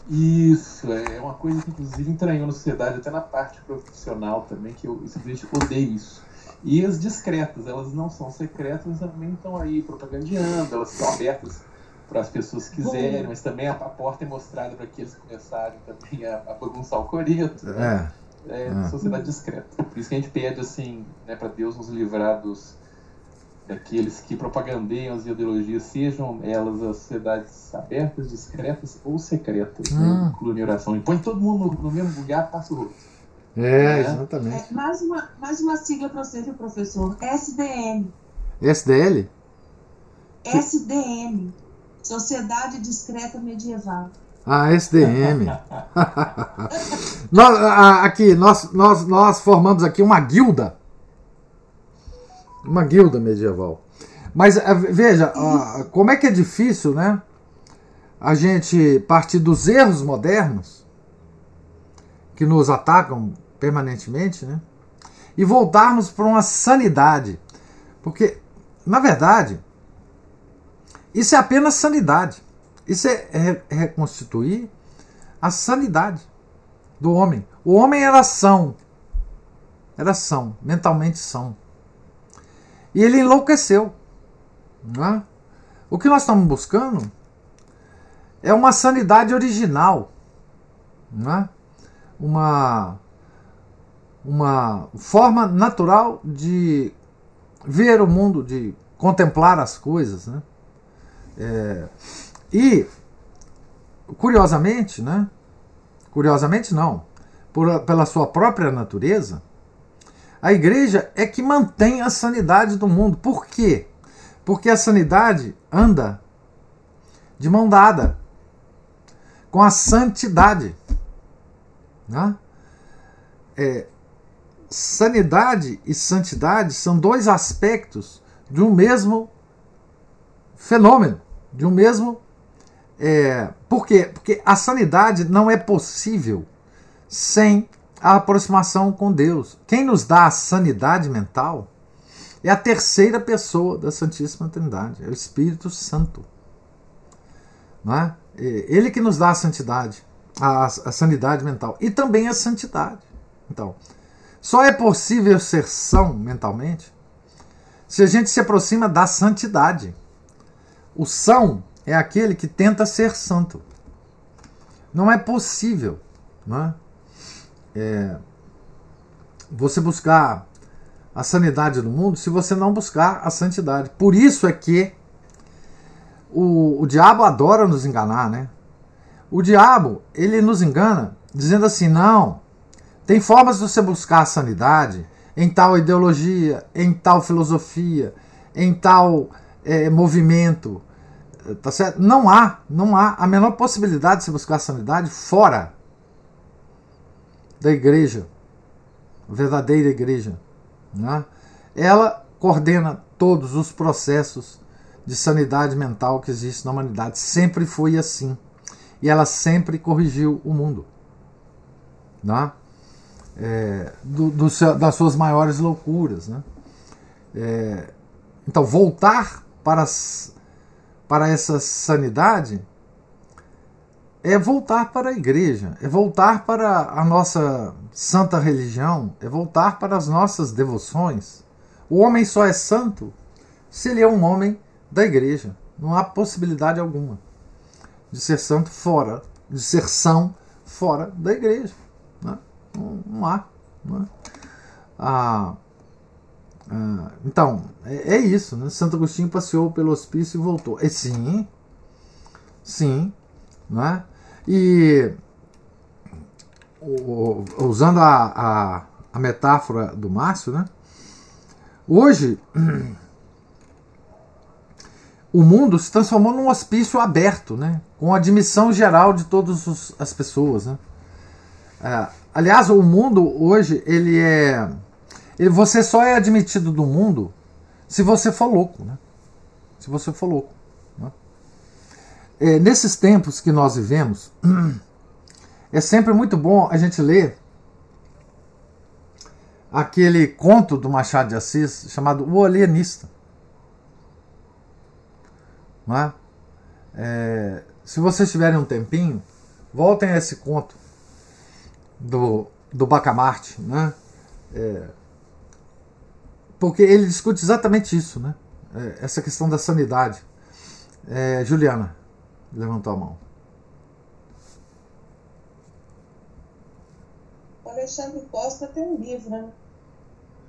Isso, 0.08 0.92
é 0.92 1.20
uma 1.20 1.34
coisa 1.34 1.60
que 1.62 1.70
inclusive 1.70 2.10
entranhou 2.10 2.46
na 2.46 2.52
sociedade, 2.52 2.98
até 2.98 3.10
na 3.10 3.20
parte 3.20 3.60
profissional 3.62 4.42
também, 4.48 4.72
que 4.72 4.86
eu 4.86 5.02
simplesmente 5.06 5.46
odeio 5.52 5.92
isso. 5.92 6.22
E 6.62 6.84
as 6.84 6.98
discretas, 7.00 7.66
elas 7.66 7.92
não 7.92 8.08
são 8.08 8.30
secretas, 8.30 8.86
mas 8.86 8.98
também 9.00 9.32
estão 9.32 9.56
aí 9.56 9.82
propagandeando, 9.82 10.74
elas 10.74 10.92
estão 10.92 11.12
abertas 11.12 11.60
para 12.08 12.20
as 12.20 12.28
pessoas 12.28 12.68
que 12.68 12.76
quiserem, 12.76 13.26
mas 13.26 13.40
também 13.40 13.68
a, 13.68 13.72
a 13.72 13.88
porta 13.88 14.24
é 14.24 14.28
mostrada 14.28 14.76
para 14.76 14.86
que 14.86 15.02
eles 15.02 15.14
começarem 15.16 15.78
também 15.84 16.24
a, 16.24 16.36
a 16.38 16.54
bagunçar 16.54 17.00
o 17.00 17.04
coreto. 17.04 17.66
Né? 17.66 18.10
É. 18.22 18.26
É, 18.48 18.66
é. 18.68 18.88
sociedade 18.88 19.24
discreta. 19.24 19.82
Por 19.82 19.98
isso 19.98 20.08
que 20.08 20.14
a 20.14 20.18
gente 20.18 20.30
pede 20.30 20.60
assim, 20.60 21.04
né, 21.26 21.34
para 21.34 21.48
Deus 21.48 21.76
nos 21.76 21.88
livrar 21.88 22.40
dos 22.40 22.76
daqueles 23.66 24.20
que 24.20 24.36
propagandeiam 24.36 25.16
as 25.16 25.26
ideologias, 25.26 25.82
sejam 25.84 26.40
elas 26.42 26.82
as 26.82 26.96
sociedades 26.96 27.74
abertas, 27.74 28.30
discretas 28.30 28.98
ou 29.04 29.18
secretas, 29.18 29.92
hum. 29.92 29.98
né? 29.98 30.32
incluem 30.32 30.62
oração. 30.62 30.96
E 30.96 31.00
põe 31.00 31.18
todo 31.18 31.40
mundo 31.40 31.66
no, 31.66 31.82
no 31.82 31.90
mesmo 31.90 32.20
lugar, 32.20 32.50
passa 32.50 32.72
o 32.72 32.76
rosto. 32.76 32.94
É, 33.56 34.00
exatamente. 34.00 34.70
É, 34.70 34.74
mais, 34.74 35.00
uma, 35.00 35.28
mais 35.40 35.60
uma 35.60 35.76
sigla 35.76 36.08
para 36.08 36.22
você, 36.22 36.42
viu, 36.42 36.54
professor? 36.54 37.16
SDM. 37.20 38.06
SDL? 38.60 39.28
SDM. 40.44 41.52
Sociedade 42.02 42.78
Discreta 42.80 43.38
Medieval. 43.38 44.10
Ah, 44.44 44.70
SDM. 44.72 45.46
nós, 47.32 47.58
aqui, 48.04 48.34
nós, 48.34 48.72
nós, 48.72 49.06
nós 49.06 49.40
formamos 49.40 49.82
aqui 49.82 50.02
uma 50.02 50.20
guilda. 50.20 50.76
Uma 52.66 52.84
guilda 52.84 53.20
medieval. 53.20 53.84
Mas 54.34 54.58
veja, 54.90 55.32
como 55.90 56.10
é 56.10 56.16
que 56.16 56.26
é 56.26 56.30
difícil, 56.30 56.92
né? 56.92 57.22
A 58.20 58.34
gente 58.34 59.00
partir 59.08 59.38
dos 59.38 59.68
erros 59.68 60.02
modernos 60.02 60.86
que 62.34 62.44
nos 62.44 62.68
atacam 62.68 63.32
permanentemente, 63.58 64.44
né? 64.44 64.60
E 65.36 65.44
voltarmos 65.44 66.10
para 66.10 66.24
uma 66.24 66.42
sanidade. 66.42 67.40
Porque, 68.02 68.38
na 68.86 69.00
verdade, 69.00 69.60
isso 71.14 71.34
é 71.34 71.38
apenas 71.38 71.74
sanidade. 71.74 72.42
Isso 72.86 73.08
é 73.08 73.62
reconstituir 73.68 74.70
a 75.40 75.50
sanidade. 75.50 76.26
do 77.00 77.12
homem. 77.12 77.46
O 77.64 77.74
homem 77.74 78.02
era 78.02 78.22
são. 78.22 78.74
Era 79.96 80.14
são, 80.14 80.56
mentalmente 80.62 81.18
são. 81.18 81.56
E 82.96 83.04
ele 83.04 83.20
enlouqueceu. 83.20 83.92
Né? 84.82 85.22
O 85.90 85.98
que 85.98 86.08
nós 86.08 86.22
estamos 86.22 86.48
buscando 86.48 87.12
é 88.42 88.54
uma 88.54 88.72
sanidade 88.72 89.34
original. 89.34 90.12
Né? 91.12 91.46
Uma, 92.18 92.98
uma 94.24 94.88
forma 94.96 95.46
natural 95.46 96.22
de 96.24 96.90
ver 97.66 98.00
o 98.00 98.06
mundo, 98.06 98.42
de 98.42 98.74
contemplar 98.96 99.58
as 99.58 99.76
coisas. 99.76 100.26
Né? 100.26 100.42
É, 101.36 101.88
e, 102.50 102.86
curiosamente, 104.16 105.02
né? 105.02 105.28
curiosamente 106.10 106.74
não, 106.74 107.04
por, 107.52 107.80
pela 107.80 108.06
sua 108.06 108.26
própria 108.26 108.72
natureza, 108.72 109.42
a 110.40 110.52
igreja 110.52 111.10
é 111.14 111.26
que 111.26 111.42
mantém 111.42 112.02
a 112.02 112.10
sanidade 112.10 112.76
do 112.76 112.86
mundo. 112.86 113.16
Por 113.16 113.46
quê? 113.46 113.86
Porque 114.44 114.70
a 114.70 114.76
sanidade 114.76 115.56
anda 115.72 116.20
de 117.38 117.48
mão 117.48 117.68
dada 117.68 118.18
com 119.50 119.62
a 119.62 119.70
santidade. 119.70 120.74
Né? 122.08 122.36
É, 123.56 123.86
sanidade 124.68 125.80
e 125.84 125.94
santidade 125.94 126.74
são 126.74 126.98
dois 126.98 127.26
aspectos 127.26 128.22
de 128.50 128.62
um 128.62 128.74
mesmo 128.74 129.30
fenômeno, 130.56 131.20
de 131.52 131.64
um 131.66 131.70
mesmo. 131.70 132.20
É, 132.98 133.52
por 133.68 133.86
quê? 133.86 134.10
Porque 134.12 134.42
a 134.44 134.56
sanidade 134.56 135.24
não 135.24 135.50
é 135.50 135.56
possível 135.56 136.46
sem 137.08 137.68
a 138.06 138.14
aproximação 138.14 138.92
com 138.92 139.10
Deus. 139.10 139.58
Quem 139.66 139.84
nos 139.84 140.04
dá 140.04 140.26
a 140.26 140.30
sanidade 140.30 141.10
mental 141.10 141.66
é 142.44 142.48
a 142.48 142.56
terceira 142.56 143.18
pessoa 143.18 143.76
da 143.76 143.90
Santíssima 143.90 144.48
Trindade, 144.48 145.02
é 145.02 145.08
o 145.08 145.12
Espírito 145.12 145.68
Santo. 145.70 146.24
Não 147.84 147.92
é? 147.92 148.14
ele 148.38 148.92
que 148.92 149.00
nos 149.00 149.18
dá 149.18 149.30
a 149.30 149.34
santidade, 149.34 150.04
a, 150.40 150.66
a 150.66 150.92
sanidade 150.92 151.44
mental 151.44 151.76
e 151.80 151.90
também 151.90 152.28
a 152.28 152.32
santidade. 152.32 153.00
Então, 153.50 153.74
só 154.40 154.62
é 154.62 154.70
possível 154.70 155.40
ser 155.40 155.66
são 155.66 156.14
mentalmente 156.14 156.94
se 157.88 158.04
a 158.04 158.06
gente 158.06 158.30
se 158.30 158.38
aproxima 158.38 158.88
da 158.88 159.08
santidade. 159.08 159.92
O 160.94 161.04
são 161.04 161.64
é 161.84 161.92
aquele 161.92 162.36
que 162.36 162.46
tenta 162.46 162.86
ser 162.86 163.16
santo. 163.16 163.60
Não 164.94 165.10
é 165.10 165.18
possível. 165.18 165.98
Não 166.46 166.66
é? 166.66 166.74
É, 167.76 168.16
você 169.50 169.80
buscar 169.80 170.46
a 171.14 171.22
sanidade 171.22 171.80
do 171.80 171.90
mundo 171.90 172.16
se 172.16 172.30
você 172.30 172.54
não 172.54 172.72
buscar 172.72 173.20
a 173.22 173.30
santidade. 173.30 173.90
Por 173.90 174.14
isso 174.14 174.46
é 174.46 174.52
que 174.52 174.92
o, 176.30 176.82
o 176.82 176.86
diabo 176.86 177.22
adora 177.22 177.66
nos 177.66 177.86
enganar, 177.86 178.28
né? 178.28 178.48
O 179.30 179.42
diabo, 179.42 180.02
ele 180.14 180.40
nos 180.40 180.62
engana 180.62 181.16
dizendo 181.34 181.66
assim: 181.66 181.88
não, 181.88 182.40
tem 183.06 183.20
formas 183.20 183.58
de 183.58 183.62
você 183.62 183.82
buscar 183.82 184.20
a 184.20 184.26
sanidade 184.26 185.06
em 185.36 185.48
tal 185.48 185.76
ideologia, 185.76 186.64
em 186.74 186.92
tal 186.92 187.20
filosofia, 187.20 188.14
em 188.54 188.72
tal 188.72 189.30
é, 189.64 189.90
movimento. 189.90 190.82
Tá 191.62 191.70
certo? 191.70 192.02
Não 192.02 192.28
há, 192.28 192.58
não 192.68 192.96
há 192.96 193.14
a 193.14 193.26
menor 193.26 193.52
possibilidade 193.52 194.20
de 194.20 194.24
você 194.24 194.30
buscar 194.32 194.56
a 194.56 194.58
sanidade 194.58 195.10
fora 195.10 195.75
da 197.60 197.70
igreja, 197.70 198.26
a 199.28 199.34
verdadeira 199.34 199.88
igreja. 199.88 200.38
Né? 200.94 201.24
Ela 201.74 202.24
coordena 202.38 203.02
todos 203.18 203.54
os 203.54 203.72
processos 203.72 204.60
de 205.04 205.14
sanidade 205.14 205.76
mental 205.76 206.20
que 206.20 206.30
existe 206.30 206.64
na 206.64 206.72
humanidade. 206.72 207.18
Sempre 207.18 207.64
foi 207.64 207.96
assim. 207.96 208.36
E 209.00 209.08
ela 209.08 209.24
sempre 209.24 209.78
corrigiu 209.78 210.40
o 210.44 210.52
mundo. 210.52 210.84
Né? 212.22 212.50
É, 213.36 213.92
do, 214.02 214.30
do, 214.30 214.48
das 214.78 214.94
suas 214.94 215.14
maiores 215.14 215.58
loucuras. 215.58 216.28
Né? 216.28 216.42
É, 217.34 217.90
então, 218.48 218.64
voltar 218.64 219.44
para, 219.62 219.84
para 221.06 221.28
essa 221.28 221.60
sanidade 221.60 222.60
é 224.26 224.36
voltar 224.36 224.90
para 224.90 225.10
a 225.10 225.12
igreja, 225.12 225.78
é 225.80 225.86
voltar 225.86 226.44
para 226.44 226.90
a 226.90 227.04
nossa 227.04 227.72
santa 227.92 228.40
religião, 228.40 229.14
é 229.20 229.28
voltar 229.28 229.78
para 229.78 229.96
as 229.96 230.08
nossas 230.08 230.50
devoções. 230.50 231.44
O 231.88 231.98
homem 231.98 232.24
só 232.24 232.44
é 232.44 232.52
santo 232.52 233.14
se 233.70 233.88
ele 233.88 234.00
é 234.00 234.08
um 234.08 234.24
homem 234.24 234.58
da 234.90 235.04
igreja. 235.04 235.56
Não 235.78 235.94
há 235.94 236.02
possibilidade 236.02 236.80
alguma 236.80 237.20
de 238.10 238.18
ser 238.18 238.38
santo 238.38 238.68
fora, 238.68 239.22
de 239.48 239.60
ser 239.60 239.88
são 239.88 240.34
fora 240.64 241.12
da 241.16 241.30
igreja. 241.30 241.74
Né? 242.20 242.36
Não, 242.76 243.02
não, 243.06 243.26
há. 243.26 243.44
Não 243.84 244.02
é? 244.02 244.06
ah, 244.98 245.54
ah, 246.68 247.10
então, 247.24 247.62
é, 247.84 248.16
é, 248.16 248.18
isso. 248.18 248.56
Né? 248.56 248.70
Santo 248.70 248.96
Agostinho 248.96 249.28
passeou 249.28 249.70
pelo 249.70 249.92
hospício 249.92 250.40
e 250.40 250.42
voltou. 250.42 250.80
E 250.80 250.90
sim, 250.90 251.46
sim, 252.64 253.12
não 253.70 253.84
é? 253.84 254.04
E 254.46 255.12
usando 257.58 257.98
a, 257.98 258.32
a, 258.34 258.82
a 259.12 259.18
metáfora 259.18 259.88
do 259.88 260.08
Márcio, 260.08 260.52
né? 260.52 260.66
Hoje 261.88 262.38
o 265.32 265.42
mundo 265.42 265.78
se 265.78 265.90
transformou 265.90 266.32
num 266.32 266.48
hospício 266.48 267.00
aberto, 267.00 267.56
né? 267.56 267.80
com 267.98 268.14
admissão 268.14 268.72
geral 268.72 269.12
de 269.12 269.24
todas 269.24 269.94
as 269.98 270.12
pessoas. 270.12 270.66
Né? 270.66 270.78
É, 271.82 272.06
aliás, 272.34 272.70
o 272.70 272.82
mundo 272.82 273.42
hoje 273.42 273.82
ele 273.86 274.18
é. 274.18 274.68
Ele, 275.38 275.48
você 275.48 275.82
só 275.82 276.02
é 276.02 276.14
admitido 276.14 276.72
do 276.72 276.86
mundo 276.86 277.32
se 277.88 278.02
você 278.02 278.32
for 278.32 278.46
louco. 278.46 278.84
Né? 278.84 278.98
Se 279.78 279.90
você 279.90 280.12
for 280.12 280.26
louco 280.26 280.55
é, 282.38 282.58
nesses 282.58 282.96
tempos 282.96 283.40
que 283.40 283.50
nós 283.50 283.76
vivemos, 283.76 284.30
é 285.72 285.80
sempre 285.80 286.12
muito 286.12 286.36
bom 286.36 286.68
a 286.70 286.76
gente 286.76 287.00
ler 287.00 287.38
aquele 289.72 290.28
conto 290.28 290.76
do 290.76 290.88
Machado 290.88 291.30
de 291.30 291.34
Assis 291.34 291.86
chamado 291.88 292.28
O 292.30 292.44
Alienista. 292.44 293.08
Não 295.86 295.96
é? 295.96 296.12
É, 296.94 297.62
se 297.84 298.00
vocês 298.00 298.30
tiverem 298.30 298.58
um 298.58 298.64
tempinho, 298.64 299.22
voltem 299.72 300.10
a 300.10 300.16
esse 300.16 300.36
conto 300.36 300.74
do, 301.98 302.46
do 302.72 302.86
Bacamarte, 302.86 303.60
né? 303.60 303.94
É, 304.54 304.88
porque 306.58 306.82
ele 306.82 307.06
discute 307.06 307.42
exatamente 307.44 307.96
isso, 307.96 308.18
né? 308.18 308.34
É, 308.74 309.04
essa 309.04 309.22
questão 309.22 309.48
da 309.48 309.58
sanidade. 309.58 310.22
É, 311.08 311.44
Juliana 311.44 311.94
levantou 312.56 312.92
a 312.92 312.96
mão. 312.96 313.18
O 317.64 317.68
Alexandre 317.68 318.26
Costa 318.32 318.66
tem 318.68 318.82
um 318.82 318.96
livro, 318.96 319.30
né? 319.30 319.48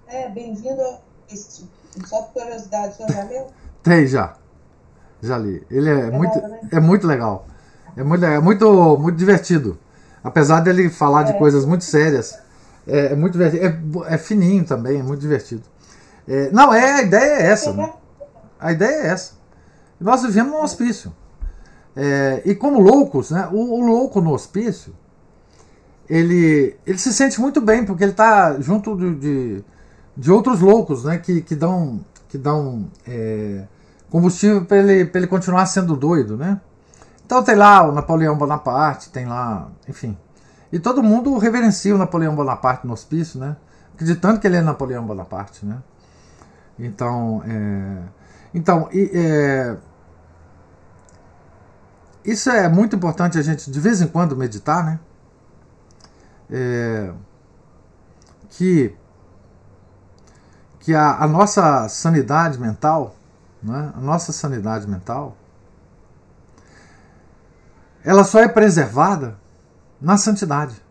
É, 0.08 0.30
bem-vindo 0.30 0.82
ao 0.82 1.02
este. 1.32 1.70
Só 2.06 2.22
por 2.24 2.42
curiosidade, 2.42 2.94
o 2.94 2.98
senhor 2.98 3.12
já 3.12 3.24
leu? 3.24 3.48
Tem, 3.84 4.08
já. 4.08 4.36
Já 5.22 5.38
li. 5.38 5.66
Ele 5.70 5.90
é, 5.90 6.08
é 6.08 6.12
muito, 6.12 6.42
né? 6.42 6.60
é 6.72 6.80
muito 6.80 7.08
legal. 7.08 7.48
É 7.96 8.04
muito, 8.04 8.26
é 8.26 8.40
muito, 8.40 8.98
muito 8.98 9.18
divertido. 9.18 9.80
Apesar 10.24 10.60
dele 10.60 10.90
falar 10.90 11.22
é. 11.22 11.32
de 11.32 11.38
coisas 11.38 11.66
muito 11.66 11.84
sérias, 11.84 12.38
é, 12.86 13.08
é 13.08 13.16
muito 13.16 13.34
divertido. 13.34 14.06
É, 14.06 14.14
é, 14.14 14.18
fininho 14.18 14.66
também, 14.66 15.00
é 15.00 15.04
muito 15.04 15.20
divertido. 15.20 15.64
É, 16.28 16.52
não, 16.52 16.74
é, 16.74 16.94
a 16.94 17.02
ideia 17.02 17.42
é 17.42 17.46
essa. 17.48 17.74
Né? 17.74 17.92
A 18.60 18.72
ideia 18.72 19.04
é 19.04 19.08
essa. 19.08 19.34
Nós 20.00 20.22
vivemos 20.22 20.52
num 20.52 20.62
hospício. 20.62 21.12
É, 22.00 22.44
e 22.46 22.54
como 22.54 22.80
loucos, 22.80 23.32
né, 23.32 23.50
o, 23.52 23.80
o, 23.80 23.84
louco 23.84 24.22
no 24.22 24.32
hospício, 24.32 24.94
ele, 26.08 26.78
ele 26.86 26.98
se 27.00 27.12
sente 27.12 27.42
muito 27.42 27.60
bem, 27.60 27.84
porque 27.84 28.04
ele 28.04 28.12
está 28.12 28.62
junto 28.62 28.96
de, 28.96 29.16
de, 29.16 29.64
de, 30.16 30.32
outros 30.32 30.62
loucos 30.62 31.06
né, 31.06 31.18
que, 31.18 31.42
que 31.42 31.56
dão, 31.56 32.00
que 32.30 32.38
dão 32.38 32.86
é, 33.08 33.64
combustível 34.12 34.64
para 34.64 34.78
ele, 34.78 35.10
ele 35.12 35.26
continuar 35.26 35.66
sendo 35.66 35.96
doido. 35.96 36.38
Né? 36.38 36.62
Então 37.26 37.42
tem 37.44 37.56
lá 37.56 37.90
o 37.90 37.92
Napoleão 37.92 38.38
Bonaparte, 38.38 39.10
tem 39.10 39.26
lá, 39.26 39.68
enfim. 39.90 40.16
E 40.72 40.78
todo 40.78 41.02
mundo 41.02 41.36
reverencia 41.40 41.96
o 41.96 41.98
Napoleão 41.98 42.36
Bonaparte 42.36 42.86
no 42.86 42.94
hospício, 42.94 43.40
né? 43.40 43.56
acreditando 43.96 44.40
que 44.40 44.46
ele 44.46 44.58
é 44.58 44.62
Napoleão 44.62 45.04
Bonaparte. 45.04 45.66
Né? 45.66 45.80
Então, 46.78 47.42
é, 47.44 47.98
então 48.54 48.88
e, 48.94 49.10
é, 49.16 49.78
isso 52.28 52.50
é 52.50 52.70
muito 52.70 52.96
importante 52.96 53.40
a 53.40 53.42
gente 53.42 53.72
de 53.72 53.80
vez 53.80 54.02
em 54.02 54.08
quando 54.08 54.36
meditar, 54.38 54.86
né? 54.86 55.00
é, 56.50 57.12
que, 58.50 58.96
que 60.80 60.94
a, 60.94 61.24
a 61.24 61.28
nossa 61.28 61.88
sanidade 61.90 62.60
mental, 62.60 63.16
né, 63.62 63.92
a 63.96 64.00
nossa 64.00 64.32
sanidade 64.32 64.88
mental, 64.88 65.36
ela 68.04 68.24
só 68.24 68.40
é 68.40 68.48
preservada 68.48 69.38
na 70.00 70.18
santidade. 70.18 70.82